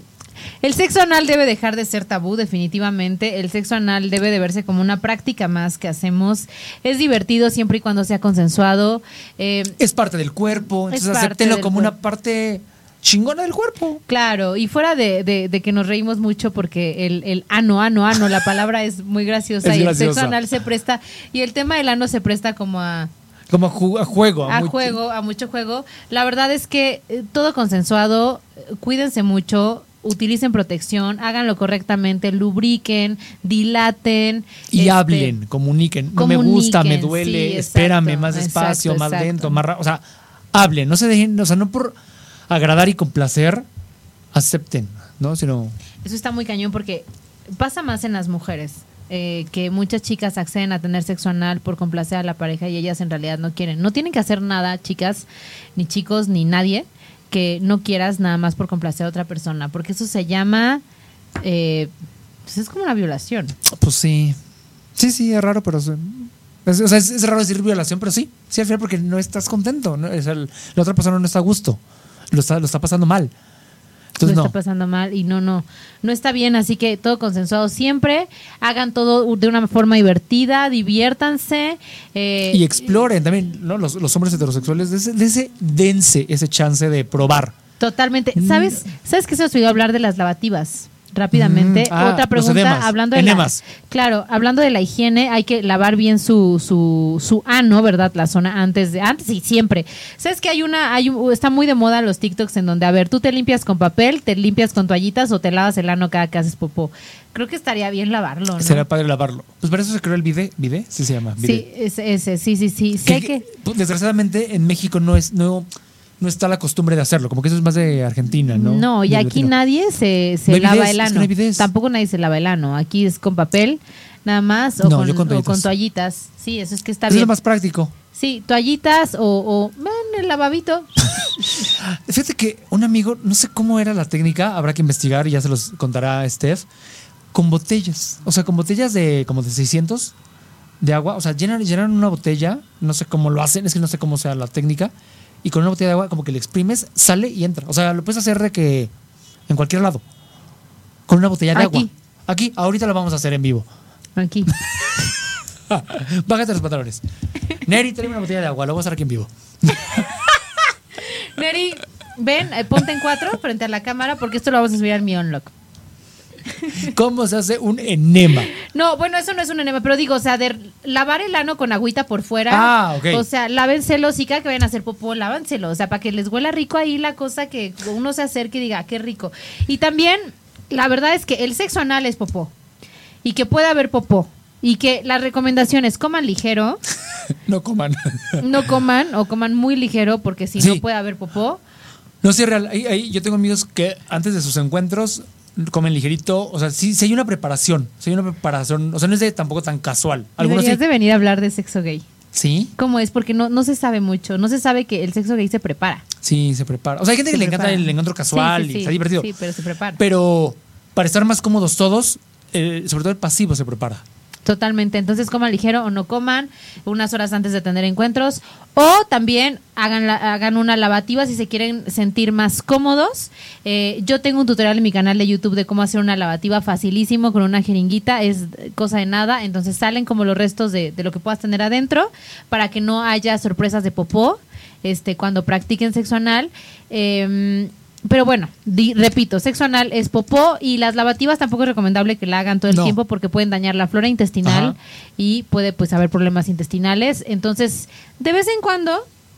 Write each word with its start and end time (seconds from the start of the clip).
el 0.61 0.73
sexo 0.73 1.01
anal 1.01 1.25
debe 1.27 1.45
dejar 1.45 1.75
de 1.75 1.85
ser 1.85 2.05
tabú, 2.05 2.35
definitivamente. 2.35 3.39
El 3.39 3.49
sexo 3.49 3.75
anal 3.75 4.09
debe 4.09 4.29
de 4.31 4.39
verse 4.39 4.63
como 4.63 4.81
una 4.81 4.97
práctica 5.01 5.47
más 5.47 5.77
que 5.77 5.87
hacemos. 5.87 6.47
Es 6.83 6.97
divertido 6.97 7.49
siempre 7.49 7.79
y 7.79 7.81
cuando 7.81 8.03
sea 8.03 8.19
consensuado. 8.19 9.01
Eh, 9.37 9.63
Es 9.79 9.93
parte 9.93 10.17
del 10.17 10.31
cuerpo. 10.31 10.89
Es 10.89 11.05
Entonces 11.05 11.37
del 11.37 11.49
como 11.61 11.61
cuerpo. 11.61 11.79
una 11.79 11.95
parte 11.97 12.61
chingona 13.01 13.41
del 13.41 13.53
cuerpo. 13.53 13.99
Claro, 14.05 14.55
y 14.57 14.67
fuera 14.67 14.93
de, 14.93 15.23
de- 15.23 15.49
de 15.49 15.61
que 15.61 15.71
nos 15.71 15.87
reímos 15.87 16.19
mucho 16.19 16.51
porque 16.51 17.07
el, 17.07 17.23
el 17.25 17.45
ano, 17.49 17.81
ano, 17.81 18.05
ano, 18.05 18.29
la 18.29 18.43
palabra 18.43 18.83
es 18.83 19.03
muy 19.03 19.25
graciosa 19.25 19.73
Es 19.73 19.77
y 19.79 19.83
el 19.83 19.95
sexo 19.95 20.19
anal 20.21 20.47
se 20.47 20.61
presta, 20.61 21.01
y 21.33 21.41
el 21.41 21.53
tema 21.53 21.77
del 21.77 21.89
ano 21.89 22.07
se 22.07 22.21
presta 22.21 22.53
como 22.53 22.79
a, 22.79 23.09
Como 23.49 23.65
a, 23.65 23.71
ju- 23.71 23.99
a 23.99 24.05
juego. 24.05 24.43
a 24.51 24.61
juego, 24.61 25.09
a 25.09 25.23
mucho 25.23 25.47
juego. 25.47 25.83
La 26.11 26.23
verdad 26.25 26.51
es 26.51 26.67
que 26.67 27.01
eh, 27.09 27.23
todo 27.33 27.55
consensuado, 27.55 28.39
eh, 28.55 28.75
cuídense 28.79 29.23
mucho, 29.23 29.83
utilicen 30.03 30.51
protección, 30.51 31.19
háganlo 31.19 31.55
correctamente, 31.57 32.31
lubriquen, 32.31 33.17
dilaten. 33.43 34.43
Y 34.71 34.79
este, 34.79 34.91
hablen, 34.91 35.45
comuniquen. 35.47 36.11
No 36.13 36.27
me 36.27 36.37
gusta, 36.37 36.83
me 36.83 36.97
duele, 36.97 37.51
sí, 37.51 37.57
espérame, 37.57 38.17
más 38.17 38.35
despacio, 38.35 38.91
exacto, 38.91 38.99
más 38.99 39.11
exacto. 39.11 39.25
lento, 39.25 39.49
más 39.51 39.65
rápido. 39.65 39.81
O 39.81 39.83
sea, 39.83 40.01
hablen, 40.51 40.89
no 40.89 40.97
se 40.97 41.07
dejen, 41.07 41.39
o 41.39 41.45
sea, 41.45 41.55
no 41.55 41.69
por 41.69 41.93
agradar 42.49 42.89
y 42.89 42.95
complacer, 42.95 43.63
acepten, 44.33 44.87
¿no? 45.19 45.35
Sino, 45.35 45.69
Eso 46.03 46.15
está 46.15 46.31
muy 46.31 46.45
cañón 46.45 46.71
porque 46.71 47.05
pasa 47.57 47.83
más 47.83 48.03
en 48.03 48.13
las 48.13 48.27
mujeres. 48.27 48.73
eh, 49.13 49.45
que 49.51 49.71
muchas 49.71 50.01
chicas 50.01 50.37
acceden 50.37 50.71
a 50.71 50.79
tener 50.79 51.03
sexo 51.03 51.27
anal 51.27 51.59
por 51.59 51.75
complacer 51.75 52.17
a 52.17 52.23
la 52.23 52.35
pareja 52.35 52.69
y 52.69 52.77
ellas 52.77 53.01
en 53.01 53.09
realidad 53.09 53.37
no 53.39 53.53
quieren. 53.53 53.81
No 53.81 53.91
tienen 53.91 54.13
que 54.13 54.19
hacer 54.19 54.41
nada, 54.41 54.81
chicas, 54.81 55.27
ni 55.75 55.85
chicos, 55.85 56.29
ni 56.29 56.45
nadie, 56.45 56.85
que 57.31 57.59
no 57.63 57.81
quieras 57.81 58.19
nada 58.19 58.37
más 58.37 58.53
por 58.53 58.67
complacer 58.67 59.07
a 59.07 59.09
otra 59.09 59.23
persona, 59.23 59.69
porque 59.69 59.93
eso 59.93 60.05
se 60.05 60.27
llama, 60.27 60.81
eh, 61.43 61.87
pues 62.43 62.59
es 62.59 62.69
como 62.69 62.83
una 62.83 62.93
violación. 62.93 63.47
pues 63.79 63.95
sí. 63.95 64.35
Sí, 64.93 65.11
sí, 65.11 65.33
es 65.33 65.41
raro, 65.41 65.63
pero. 65.63 65.79
Es, 65.79 65.87
o 66.79 66.87
sea, 66.87 66.97
es, 66.99 67.23
raro 67.23 67.39
decir 67.39 67.63
violación, 67.63 67.99
pero 67.99 68.11
sí. 68.11 68.29
Sí, 68.49 68.61
al 68.61 68.67
final 68.67 68.79
porque 68.79 68.99
no 68.99 69.17
estás 69.17 69.49
contento. 69.49 69.97
la 69.97 70.47
otra 70.75 70.93
persona 70.93 71.17
no 71.17 71.25
está 71.25 71.39
a 71.39 71.41
gusto. 71.41 71.79
Lo 72.29 72.41
está, 72.41 72.59
lo 72.59 72.65
está 72.65 72.79
pasando 72.79 73.07
mal. 73.07 73.31
Entonces, 74.25 74.37
lo 74.37 74.43
no. 74.43 74.47
está 74.47 74.53
pasando 74.59 74.87
mal 74.87 75.13
y 75.13 75.23
no, 75.23 75.41
no, 75.41 75.63
no 76.01 76.11
está 76.11 76.31
bien, 76.31 76.55
así 76.55 76.75
que 76.75 76.97
todo 76.97 77.19
consensuado 77.19 77.69
siempre, 77.69 78.27
hagan 78.59 78.91
todo 78.93 79.35
de 79.35 79.47
una 79.47 79.67
forma 79.67 79.95
divertida, 79.95 80.69
diviértanse. 80.69 81.77
eh, 82.15 82.51
Y 82.55 82.63
exploren 82.63 83.23
también, 83.23 83.59
¿no? 83.61 83.77
Los, 83.77 83.95
los 83.95 84.15
hombres 84.15 84.33
heterosexuales, 84.33 84.89
dese, 84.91 85.13
dese- 85.13 85.51
dense 85.59 86.25
ese 86.29 86.47
chance 86.47 86.89
de 86.89 87.03
probar. 87.05 87.53
Totalmente. 87.77 88.33
Mm. 88.35 88.47
¿Sabes? 88.47 88.85
¿Sabes 89.03 89.25
que 89.27 89.35
se 89.35 89.43
nos 89.43 89.53
olvidó 89.55 89.69
hablar 89.69 89.91
de 89.91 89.99
las 89.99 90.17
lavativas? 90.17 90.87
Rápidamente. 91.13 91.83
Mm, 91.89 91.93
ah, 91.93 92.11
Otra 92.13 92.27
pregunta, 92.27 92.87
hablando 92.87 93.15
de 93.15 93.23
la, 93.23 93.49
claro, 93.89 94.25
hablando 94.29 94.61
de 94.61 94.69
la 94.69 94.81
higiene, 94.81 95.29
hay 95.29 95.43
que 95.43 95.61
lavar 95.61 95.95
bien 95.95 96.19
su, 96.19 96.61
su, 96.65 97.21
su 97.25 97.43
ano, 97.45 97.81
¿verdad? 97.81 98.11
La 98.13 98.27
zona 98.27 98.61
antes 98.61 98.91
de, 98.91 99.01
antes 99.01 99.29
y 99.29 99.41
siempre. 99.41 99.85
¿Sabes 100.17 100.39
que 100.41 100.49
hay 100.49 100.63
una, 100.63 100.93
hay 100.93 101.09
un- 101.09 101.31
está 101.31 101.49
muy 101.49 101.67
de 101.67 101.75
moda 101.75 102.01
los 102.01 102.19
TikToks 102.19 102.55
en 102.57 102.65
donde, 102.65 102.85
a 102.85 102.91
ver, 102.91 103.09
tú 103.09 103.19
te 103.19 103.31
limpias 103.31 103.65
con 103.65 103.77
papel, 103.77 104.21
te 104.21 104.35
limpias 104.35 104.73
con 104.73 104.87
toallitas 104.87 105.31
o 105.31 105.39
te 105.39 105.51
lavas 105.51 105.77
el 105.77 105.89
ano 105.89 106.09
cada 106.09 106.27
que 106.27 106.37
haces 106.37 106.55
popó? 106.55 106.91
Creo 107.33 107.47
que 107.47 107.55
estaría 107.55 107.89
bien 107.91 108.11
lavarlo, 108.11 108.45
¿no? 108.55 108.59
Será 108.61 108.85
padre 108.85 109.07
lavarlo. 109.07 109.45
Pues 109.61 109.69
para 109.71 109.83
eso 109.83 109.93
se 109.93 109.99
creó 110.01 110.15
el 110.15 110.21
bidet. 110.21 110.53
¿Bidet? 110.57 110.85
Sí 110.89 111.05
se 111.05 111.13
llama. 111.13 111.35
Sí, 111.41 111.67
ese, 111.75 112.13
ese, 112.13 112.37
sí, 112.37 112.55
sí, 112.57 112.69
sí. 112.69 112.97
Sí 112.97 113.05
Que- 113.05 113.13
hay 113.13 113.21
que, 113.21 113.45
pues, 113.63 113.77
desgraciadamente 113.77 114.55
en 114.55 114.67
México 114.67 114.99
no 114.99 115.15
es 115.15 115.31
no 115.33 115.65
no 116.21 116.29
está 116.29 116.47
la 116.47 116.57
costumbre 116.59 116.95
de 116.95 117.01
hacerlo 117.01 117.27
como 117.27 117.41
que 117.41 117.49
eso 117.49 117.57
es 117.57 117.63
más 117.63 117.73
de 117.75 118.03
Argentina 118.05 118.57
no 118.57 118.71
No, 118.75 119.03
y 119.03 119.15
aquí 119.15 119.25
latino. 119.25 119.49
nadie 119.49 119.91
se, 119.91 120.39
se 120.41 120.51
No 120.53 120.57
lava 120.59 120.89
el 120.89 120.91
es 120.91 120.95
que 120.95 121.01
ano. 121.01 121.15
no 121.15 121.21
hay 121.21 121.27
bidés. 121.27 121.57
Tampoco 121.57 121.89
nadie 121.89 122.07
se 122.07 122.17
lava 122.17 122.37
el 122.37 122.47
ano. 122.47 122.77
Aquí 122.77 123.05
es 123.05 123.19
con 123.19 123.35
papel, 123.35 123.79
nada 124.23 124.41
más, 124.41 124.79
o, 124.79 124.87
No, 124.89 125.15
con, 125.15 125.29
o 125.33 125.41
toallitas. 125.59 126.27
Sí, 126.41 126.59
eso 126.59 126.73
es 126.75 126.83
que 126.83 126.91
está 126.91 127.07
Eso 127.07 127.15
es 127.15 127.15
bien. 127.17 127.21
lo 127.23 127.27
más 127.27 127.41
práctico 127.41 127.91
Sí, 128.13 128.43
toallitas 128.45 129.15
o, 129.15 129.21
o 129.23 129.71
el 130.19 130.27
lavabito. 130.27 130.85
Fíjate 132.07 132.33
que 132.35 132.59
un 132.69 132.83
amigo, 132.83 133.17
no 133.23 133.33
sé 133.35 133.47
cómo 133.47 133.79
era 133.79 133.93
la 133.93 134.05
técnica, 134.05 134.55
habrá 134.57 134.73
que 134.73 134.81
investigar 134.81 135.27
y 135.27 135.31
ya 135.31 135.41
se 135.41 135.49
los 135.49 135.71
contará 135.77 136.27
Steph, 136.29 136.63
con 137.31 137.49
botellas. 137.49 138.19
O 138.25 138.31
sea, 138.31 138.43
con 138.43 138.55
botellas 138.55 138.93
de 138.93 139.23
como 139.27 139.41
de 139.41 139.49
600 139.49 140.13
de 140.81 140.93
agua. 140.93 141.15
O 141.15 141.21
sea, 141.21 141.31
llenan, 141.31 141.63
llenan 141.63 141.91
una 141.91 142.09
botella, 142.09 142.59
no 142.79 142.93
sé 142.93 143.05
cómo 143.05 143.29
lo 143.29 143.41
hacen, 143.41 143.65
es 143.65 143.73
que 143.73 143.79
no 143.79 143.87
sé 143.87 143.97
cómo 143.97 144.17
sea 144.17 144.35
la 144.35 144.47
técnica. 144.47 144.91
Y 145.43 145.49
con 145.49 145.61
una 145.63 145.69
botella 145.69 145.89
de 145.89 145.93
agua, 145.93 146.09
como 146.09 146.23
que 146.23 146.31
le 146.31 146.37
exprimes, 146.37 146.87
sale 146.93 147.27
y 147.27 147.43
entra. 147.43 147.67
O 147.67 147.73
sea, 147.73 147.93
lo 147.93 148.03
puedes 148.03 148.17
hacer 148.19 148.39
de 148.39 148.51
que 148.51 148.89
en 149.49 149.55
cualquier 149.55 149.81
lado. 149.81 150.01
Con 151.05 151.17
una 151.17 151.27
botella 151.27 151.55
de 151.55 151.63
Aquí. 151.63 151.77
agua. 151.77 151.89
Aquí, 152.27 152.53
ahorita 152.55 152.85
lo 152.87 152.93
vamos 152.93 153.13
a 153.13 153.15
hacer 153.15 153.33
en 153.33 153.41
vivo. 153.41 153.65
Aquí. 154.15 154.45
Bájate 156.27 156.51
los 156.53 156.61
pantalones. 156.61 157.01
Neri, 157.67 157.93
tráeme 157.93 158.15
una 158.15 158.21
botella 158.21 158.41
de 158.41 158.47
agua, 158.47 158.65
lo 158.65 158.73
voy 158.73 158.79
a 158.79 158.81
hacer 158.81 158.93
aquí 158.93 159.03
en 159.03 159.09
vivo. 159.09 159.27
Neri, 161.37 161.75
ven, 162.17 162.53
eh, 162.53 162.65
ponte 162.65 162.91
en 162.91 162.99
cuatro 162.99 163.37
frente 163.39 163.65
a 163.65 163.67
la 163.67 163.81
cámara 163.81 164.17
porque 164.17 164.37
esto 164.37 164.51
lo 164.51 164.57
vamos 164.57 164.73
a 164.73 164.77
subir 164.77 164.93
al 164.93 165.01
mi 165.01 165.15
unlock. 165.15 165.49
¿Cómo 166.95 167.27
se 167.27 167.35
hace 167.37 167.59
un 167.59 167.79
enema? 167.79 168.41
No, 168.73 168.97
bueno, 168.97 169.17
eso 169.17 169.33
no 169.33 169.41
es 169.41 169.49
un 169.49 169.59
enema, 169.59 169.81
pero 169.81 169.97
digo, 169.97 170.15
o 170.15 170.19
sea, 170.19 170.37
de 170.37 170.55
lavar 170.83 171.21
el 171.21 171.35
ano 171.35 171.57
con 171.57 171.71
agüita 171.71 172.05
por 172.05 172.23
fuera. 172.23 172.51
Ah, 172.53 172.95
ok. 172.97 173.05
O 173.17 173.23
sea, 173.23 173.49
lávenselo, 173.49 174.11
sí, 174.11 174.25
cada 174.25 174.41
que 174.41 174.47
vayan 174.49 174.63
a 174.63 174.67
hacer 174.67 174.83
popó, 174.83 175.15
lávenselo. 175.15 175.69
O 175.69 175.75
sea, 175.75 175.87
para 175.89 175.99
que 175.99 176.11
les 176.11 176.27
huela 176.27 176.51
rico 176.51 176.77
ahí 176.77 176.97
la 176.97 177.15
cosa 177.15 177.47
que 177.47 177.73
uno 177.87 178.13
se 178.13 178.21
acerque 178.23 178.57
y 178.57 178.61
diga, 178.61 178.79
"Ah, 178.79 178.85
qué 178.85 178.99
rico. 178.99 179.31
Y 179.67 179.77
también, 179.77 180.19
la 180.69 180.87
verdad 180.87 181.13
es 181.13 181.25
que 181.25 181.43
el 181.43 181.55
sexo 181.55 181.79
anal 181.79 182.05
es 182.05 182.15
popó. 182.15 182.51
Y 183.23 183.33
que 183.33 183.45
puede 183.45 183.67
haber 183.67 183.89
popó. 183.91 184.27
Y 184.63 184.75
que 184.75 185.01
las 185.03 185.21
recomendaciones 185.21 185.97
coman 185.97 186.25
ligero, 186.27 186.79
No 187.47 187.63
coman. 187.63 187.95
no 188.43 188.65
coman 188.67 189.15
o 189.15 189.25
coman 189.25 189.55
muy 189.55 189.75
ligero 189.75 190.19
porque 190.19 190.45
si 190.47 190.61
Sí. 190.61 190.67
no 190.69 190.75
puede 190.81 190.95
haber 190.95 191.15
popó. 191.15 191.59
No, 192.23 192.31
sí, 192.33 192.43
es 192.43 192.49
real. 192.49 192.67
Ahí- 192.67 192.85
ahí 192.85 193.09
yo 193.09 193.21
tengo 193.23 193.35
amigos 193.35 193.65
que 193.65 193.95
antes 194.07 194.35
de 194.35 194.41
sus 194.41 194.55
encuentros 194.57 195.23
comen 195.71 195.93
ligerito. 195.93 196.49
O 196.51 196.59
sea, 196.59 196.71
sí, 196.71 196.93
sí 196.93 197.05
hay 197.05 197.13
una 197.13 197.25
preparación. 197.25 197.87
Sí 197.99 198.09
hay 198.09 198.13
una 198.15 198.31
preparación. 198.31 198.93
O 198.93 198.99
sea, 198.99 199.07
no 199.07 199.13
es 199.13 199.19
de 199.19 199.31
tampoco 199.31 199.61
tan 199.61 199.79
casual. 199.79 200.25
Algunos 200.37 200.63
Deberías 200.63 200.79
sí. 200.79 200.85
de 200.85 200.87
venir 200.87 201.11
a 201.11 201.15
hablar 201.15 201.41
de 201.41 201.49
sexo 201.51 201.81
gay. 201.81 202.01
Sí, 202.31 202.69
¿Cómo 202.77 202.99
es? 202.99 203.11
Porque 203.11 203.33
no, 203.33 203.49
no 203.49 203.63
se 203.63 203.75
sabe 203.75 203.99
mucho. 203.99 204.37
No 204.37 204.47
se 204.47 204.59
sabe 204.59 204.85
que 204.85 205.03
el 205.03 205.11
sexo 205.11 205.35
gay 205.35 205.49
se 205.49 205.59
prepara. 205.59 206.03
sí, 206.21 206.55
se 206.55 206.63
prepara. 206.63 207.01
O 207.01 207.05
sea, 207.05 207.11
hay 207.11 207.17
gente 207.17 207.31
Se 207.31 207.35
que 207.35 207.39
le 207.39 207.45
encanta 207.45 207.71
el 207.71 207.89
encuentro 207.89 208.13
casual 208.13 208.63
Sí, 208.63 208.71
sí, 208.71 208.77
y 208.77 208.79
está 208.81 208.91
divertido. 208.91 209.21
Sí, 209.21 209.35
pero 209.37 209.51
se 209.51 209.61
prepara. 209.61 209.97
Pero 209.97 210.55
para 210.93 211.07
estar 211.07 211.25
más 211.25 211.41
cómodos 211.41 211.75
todos, 211.75 212.19
eh, 212.53 212.83
sobre 212.87 213.03
todo 213.03 213.11
el 213.11 213.17
pasivo 213.17 213.53
se 213.55 213.65
prepara. 213.65 214.01
Totalmente. 214.43 214.97
Entonces 214.97 215.29
coman 215.29 215.51
ligero 215.51 215.85
o 215.85 215.91
no 215.91 216.05
coman 216.05 216.49
unas 216.85 217.13
horas 217.13 217.31
antes 217.31 217.51
de 217.51 217.61
tener 217.61 217.83
encuentros. 217.83 218.41
O 218.73 218.89
también 219.07 219.59
hagan, 219.75 220.07
la- 220.07 220.33
hagan 220.33 220.57
una 220.57 220.75
lavativa 220.77 221.27
si 221.27 221.35
se 221.35 221.47
quieren 221.47 221.83
sentir 221.91 222.31
más 222.31 222.63
cómodos. 222.63 223.29
Eh, 223.65 224.01
yo 224.03 224.19
tengo 224.19 224.41
un 224.41 224.47
tutorial 224.47 224.77
en 224.77 224.83
mi 224.83 224.91
canal 224.91 225.17
de 225.19 225.27
YouTube 225.27 225.53
de 225.53 225.65
cómo 225.65 225.83
hacer 225.83 225.99
una 225.99 226.15
lavativa 226.15 226.61
facilísimo 226.61 227.31
con 227.33 227.43
una 227.43 227.61
jeringuita. 227.61 228.23
Es 228.23 228.45
cosa 228.73 228.97
de 228.97 229.05
nada. 229.05 229.43
Entonces 229.43 229.75
salen 229.77 230.05
como 230.05 230.25
los 230.25 230.35
restos 230.35 230.71
de, 230.71 230.91
de 230.91 231.03
lo 231.03 231.11
que 231.11 231.19
puedas 231.19 231.37
tener 231.39 231.61
adentro 231.61 232.11
para 232.49 232.69
que 232.71 232.81
no 232.81 233.03
haya 233.03 233.37
sorpresas 233.37 233.83
de 233.83 233.91
popó 233.91 234.39
este, 234.81 235.15
cuando 235.17 235.43
practiquen 235.45 235.93
sexo 235.93 236.15
anal. 236.15 236.49
Eh, 236.89 237.69
pero 238.07 238.25
bueno, 238.25 238.49
di- 238.65 238.93
repito, 238.93 239.39
sexo 239.39 239.63
anal 239.63 239.91
es 239.93 240.09
popó 240.09 240.57
y 240.59 240.77
las 240.77 240.95
lavativas 240.95 241.37
tampoco 241.39 241.63
es 241.63 241.69
recomendable 241.69 242.17
que 242.17 242.25
la 242.25 242.39
hagan 242.39 242.59
todo 242.59 242.71
el 242.71 242.77
No. 242.77 242.83
tiempo 242.83 243.05
porque 243.05 243.29
pueden 243.29 243.49
dañar 243.51 243.75
la 243.75 243.87
flora 243.87 244.07
intestinal 244.07 244.69
Ajá. 244.71 244.75
y 245.17 245.43
puede 245.43 245.71
pues 245.73 245.93
haber 245.93 246.09
problemas 246.09 246.49
intestinales. 246.49 247.23
Entonces, 247.27 247.89
de 248.19 248.33
vez 248.33 248.47
en 248.47 248.61
cuando 248.61 248.91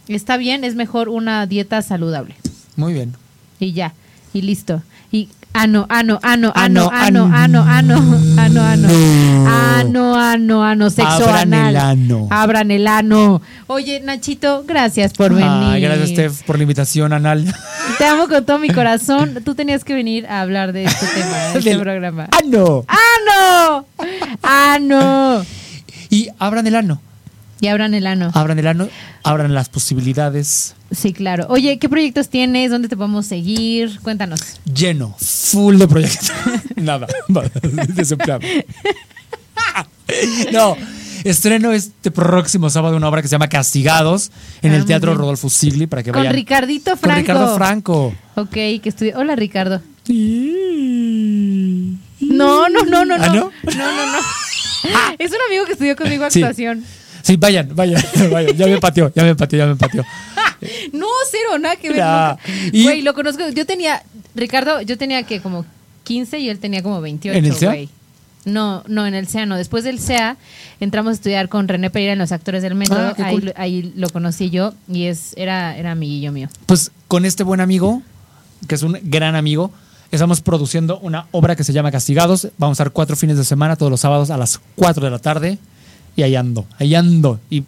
está 0.08 0.38
bien, 0.38 0.64
es 0.64 0.76
mejor 0.76 1.10
una 1.10 1.46
dieta 1.46 1.82
saludable. 1.82 2.36
Muy 2.76 2.94
bien. 2.94 3.14
Y 3.60 3.74
ya, 3.74 3.94
y 4.34 4.42
listo. 4.42 4.82
Y 5.12 5.30
ano, 5.54 5.86
ano, 5.90 6.20
ano, 6.24 6.52
Ano, 6.56 6.90
ano, 6.92 7.30
ano, 7.32 7.32
ano, 7.32 7.64
ano, 7.68 7.96
ano, 8.38 8.64
ano. 8.64 10.16
Ano, 10.16 10.64
ano, 10.64 10.90
sexo 10.90 11.26
Abran 11.26 11.54
anal. 11.54 11.70
el 11.70 11.78
ano. 11.78 12.28
Abran 12.32 12.72
el 12.72 12.88
ano. 12.88 13.42
Oye, 13.68 14.00
Nachito, 14.00 14.64
gracias 14.68 15.14
por 15.14 15.32
venir. 15.34 15.48
Ay, 15.48 15.82
gracias, 15.82 16.10
Steph, 16.10 16.42
por 16.44 16.58
la 16.58 16.64
invitación 16.64 17.14
anal. 17.14 17.46
Te 18.00 18.06
amo 18.06 18.28
con 18.28 18.44
todo 18.46 18.58
mi 18.58 18.70
corazón. 18.70 19.40
Tú 19.46 19.54
tenías 19.54 19.84
que 19.84 19.94
venir 19.94 20.26
a 20.26 20.42
hablar 20.42 20.74
de 20.74 20.86
este 20.86 21.06
tema, 21.14 21.38
de 21.38 21.60
este 21.60 21.70
Del 21.70 21.80
programa. 21.82 22.30
¡Ano! 22.32 22.86
¡Ano! 22.88 23.86
¡Ano! 24.42 25.46
Y 26.10 26.30
abran 26.40 26.66
el 26.66 26.76
ano. 26.76 27.00
Y 27.62 27.68
abran 27.68 27.94
el 27.94 28.08
ano. 28.08 28.32
Abran 28.34 28.60
el 28.60 28.68
ano, 28.68 28.90
abran 29.24 29.54
las 29.54 29.70
posibilidades. 29.70 30.76
Sí, 30.92 31.14
claro. 31.14 31.46
Oye, 31.50 31.80
¿qué 31.80 31.88
proyectos 31.88 32.28
tienes? 32.30 32.70
¿Dónde 32.72 32.90
te 32.90 32.98
podemos 32.98 33.26
seguir? 33.26 34.00
Cuéntanos. 34.02 34.42
Lleno, 34.66 35.16
full 35.20 35.78
de 35.78 35.88
proyectos. 35.88 36.32
Nada, 36.76 37.08
desempleado. 37.90 38.42
No, 40.52 40.76
estreno 41.24 41.72
este 41.72 42.12
próximo 42.12 42.70
sábado 42.70 42.98
una 42.98 43.08
obra 43.10 43.22
que 43.22 43.28
se 43.28 43.32
llama 43.32 43.48
Castigados 43.48 44.32
en 44.62 44.74
Ah, 44.74 44.76
el 44.76 44.86
Teatro. 44.86 45.16
Rodolfo 45.16 45.50
Sigli 45.50 45.88
para 45.88 46.04
que 46.04 46.12
Con 46.12 46.20
vayan. 46.22 46.34
Ricardito 46.36 46.92
Con 46.92 47.00
Franco. 47.00 47.20
Ricardo 47.22 47.56
Franco. 47.56 48.14
Ok, 48.36 48.52
que 48.52 48.82
estudió. 48.84 49.18
Hola, 49.18 49.36
Ricardo. 49.36 49.82
No, 52.20 52.70
no, 52.70 52.84
no, 52.86 53.06
no, 53.06 53.18
no. 53.18 53.24
¿Ah, 53.24 53.28
no? 53.28 53.34
No, 53.34 53.52
no, 53.74 54.12
no. 54.12 54.20
Es 55.18 55.32
un 55.32 55.38
amigo 55.48 55.66
que 55.66 55.72
estudió 55.74 55.96
conmigo 55.96 56.26
actuación. 56.26 56.82
Sí, 56.82 56.86
vayan, 57.38 57.76
vayan, 57.76 58.04
vayan. 58.32 58.56
Ya 58.58 58.68
me 58.68 58.78
pateó, 58.80 59.12
ya 59.16 59.24
me 59.24 59.36
pateó, 59.36 59.60
ya 59.60 59.66
me 59.68 59.76
pateó. 59.76 60.04
No, 60.94 61.08
cero, 61.30 61.58
nada 61.60 61.76
que 61.76 61.90
ver. 61.90 61.98
Ya. 61.98 62.38
nunca. 62.48 62.70
Y- 62.78 62.84
Güey, 62.84 63.02
lo 63.02 63.14
conozco. 63.14 63.50
Yo 63.50 63.66
tenía, 63.66 64.04
Ricardo, 64.36 64.82
yo 64.82 64.98
tenía 64.98 65.24
que 65.24 65.42
como 65.42 65.66
15 66.04 66.40
y 66.40 66.50
él 66.50 66.60
tenía 66.60 66.82
como 66.84 67.02
28. 67.02 67.38
¿En 67.38 67.46
el 67.46 67.54
güey. 67.54 67.90
No, 68.46 68.84
no, 68.88 69.08
en 69.08 69.14
el 69.14 69.28
SEA 69.28 69.46
no. 69.46 69.56
Después 69.56 69.84
del 69.84 70.00
SEA 70.00 70.36
entramos 70.80 71.12
a 71.12 71.14
estudiar 71.14 71.48
con 71.48 71.68
René 71.68 71.90
Pereira 71.90 72.14
en 72.14 72.20
los 72.20 72.32
actores 72.32 72.62
del 72.62 72.76
método. 72.76 73.00
Ah, 73.00 73.16
ahí, 73.18 73.34
cool. 73.34 73.54
ahí 73.56 73.94
lo 73.96 74.10
conocí 74.10 74.50
yo 74.50 74.74
y 74.92 75.06
es 75.06 75.34
era, 75.38 75.78
era 75.78 75.92
amiguillo 75.92 76.32
mío. 76.32 76.50
Pues 76.66 76.92
con 77.08 77.24
este 77.26 77.44
buen 77.44 77.62
amigo, 77.62 78.02
que 78.68 78.76
es 78.76 78.84
un 78.84 79.00
gran 79.04 79.36
amigo, 79.36 79.72
estamos 80.12 80.42
produciendo 80.42 81.00
una 81.00 81.28
obra 81.32 81.56
que 81.56 81.64
se 81.64 81.72
llama 81.72 81.92
Castigados. 81.92 82.50
Vamos 82.58 82.80
a 82.80 82.84
estar 82.84 82.92
cuatro 82.92 83.16
fines 83.16 83.38
de 83.38 83.46
semana, 83.46 83.78
todos 83.78 83.90
los 83.90 84.02
sábados 84.02 84.30
a 84.30 84.38
las 84.38 84.60
4 84.76 85.06
de 85.06 85.12
la 85.12 85.20
tarde. 85.20 85.58
Y 86.16 86.24
ahí 86.24 86.36
ando, 86.36 86.66
ahí 86.80 86.96
ando. 86.96 87.40
Y 87.50 87.64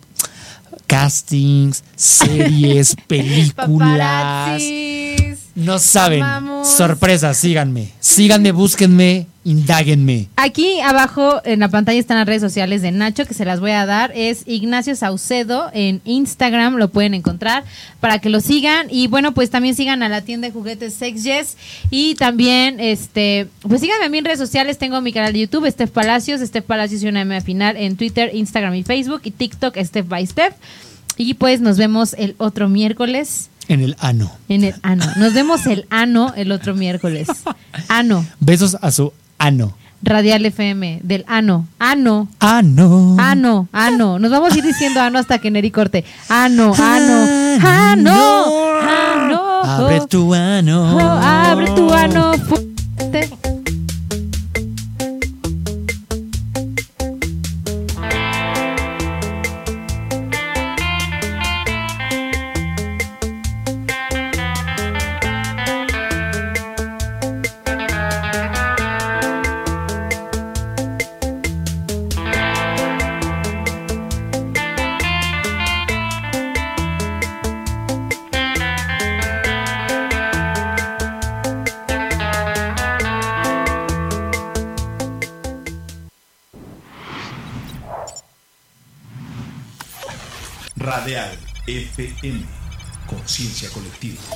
castings, 0.87 1.83
series, 1.95 2.95
películas. 3.07 3.53
Paparazzis. 3.55 5.39
No 5.55 5.79
saben. 5.79 6.21
Amamos. 6.21 6.67
Sorpresa, 6.67 7.33
síganme. 7.33 7.91
Síganme, 7.99 8.51
búsquenme, 8.51 9.27
indáguenme. 9.45 10.27
Aquí 10.35 10.81
abajo 10.81 11.39
en 11.45 11.61
la 11.61 11.69
pantalla 11.69 11.99
están 11.99 12.17
las 12.17 12.25
redes 12.27 12.41
sociales 12.41 12.81
de 12.81 12.91
Nacho, 12.91 13.25
que 13.25 13.33
se 13.33 13.45
las 13.45 13.61
voy 13.61 13.71
a 13.71 13.85
dar. 13.85 14.11
Es 14.15 14.41
Ignacio 14.45 14.95
Saucedo 14.95 15.69
en 15.71 16.01
Instagram, 16.03 16.75
lo 16.75 16.89
pueden 16.89 17.13
encontrar 17.13 17.63
para 18.01 18.19
que 18.19 18.29
lo 18.29 18.41
sigan. 18.41 18.87
Y 18.89 19.07
bueno, 19.07 19.33
pues 19.33 19.51
también 19.51 19.75
sigan 19.75 20.03
a 20.03 20.09
la 20.09 20.21
tienda 20.21 20.47
de 20.47 20.53
juguetes 20.53 20.95
Sex 20.95 21.23
Yes. 21.23 21.57
Y 21.91 22.15
también, 22.15 22.79
este, 22.79 23.47
pues 23.61 23.81
síganme 23.81 24.05
a 24.05 24.09
mí 24.09 24.17
en 24.17 24.25
redes 24.25 24.39
sociales. 24.39 24.77
Tengo 24.79 24.99
mi 24.99 25.13
canal 25.13 25.31
de 25.31 25.39
YouTube, 25.41 25.69
Steph 25.71 25.91
Palacios, 25.91 26.41
Steph 26.41 26.65
Palacios 26.65 27.03
y 27.03 27.07
una 27.07 27.21
M 27.21 27.35
al 27.35 27.43
final 27.43 27.77
en 27.77 27.95
Twitter, 27.95 28.31
Instagram 28.33 28.73
y 28.75 28.83
Facebook. 28.83 29.21
Y 29.23 29.31
TikTok, 29.31 29.77
Steph 29.77 30.07
by 30.07 30.25
Steph. 30.25 30.55
Y 31.17 31.35
pues 31.35 31.61
nos 31.61 31.77
vemos 31.77 32.13
el 32.17 32.35
otro 32.39 32.67
miércoles 32.67 33.49
En 33.69 33.79
el 33.81 33.95
ano. 33.99 34.31
en 34.49 34.63
el 34.63 34.75
ano. 34.81 35.05
Nos 35.17 35.33
vemos 35.33 35.65
el 35.67 35.85
ano 35.91 36.33
el 36.35 36.51
otro 36.51 36.75
miércoles. 36.75 37.27
Ano. 37.89 38.25
Besos 38.39 38.77
a 38.81 38.89
su 38.91 39.13
ano. 39.37 39.73
Radial 40.03 40.45
FM, 40.45 40.99
del 41.01 41.25
ano. 41.27 41.65
Ano. 41.79 42.27
Ano. 42.39 43.15
Ano, 43.17 43.67
ano. 43.73 44.19
Nos 44.19 44.29
vamos 44.29 44.53
a 44.53 44.57
ir 44.57 44.63
diciendo 44.63 45.01
ano 45.01 45.17
hasta 45.17 45.39
que 45.39 45.49
Neri 45.49 45.71
corte. 45.71 46.05
Ano, 46.29 46.73
ano, 46.77 47.15
ano, 47.63 48.17
ano. 48.85 49.61
Abre 49.65 50.05
tu 50.07 50.33
ano. 50.33 50.99
Abre 50.99 51.65
tu 51.73 51.89
ano. 51.89 52.35
FM. 92.25 92.43
Conciencia 93.05 93.69
colectiva. 93.69 94.34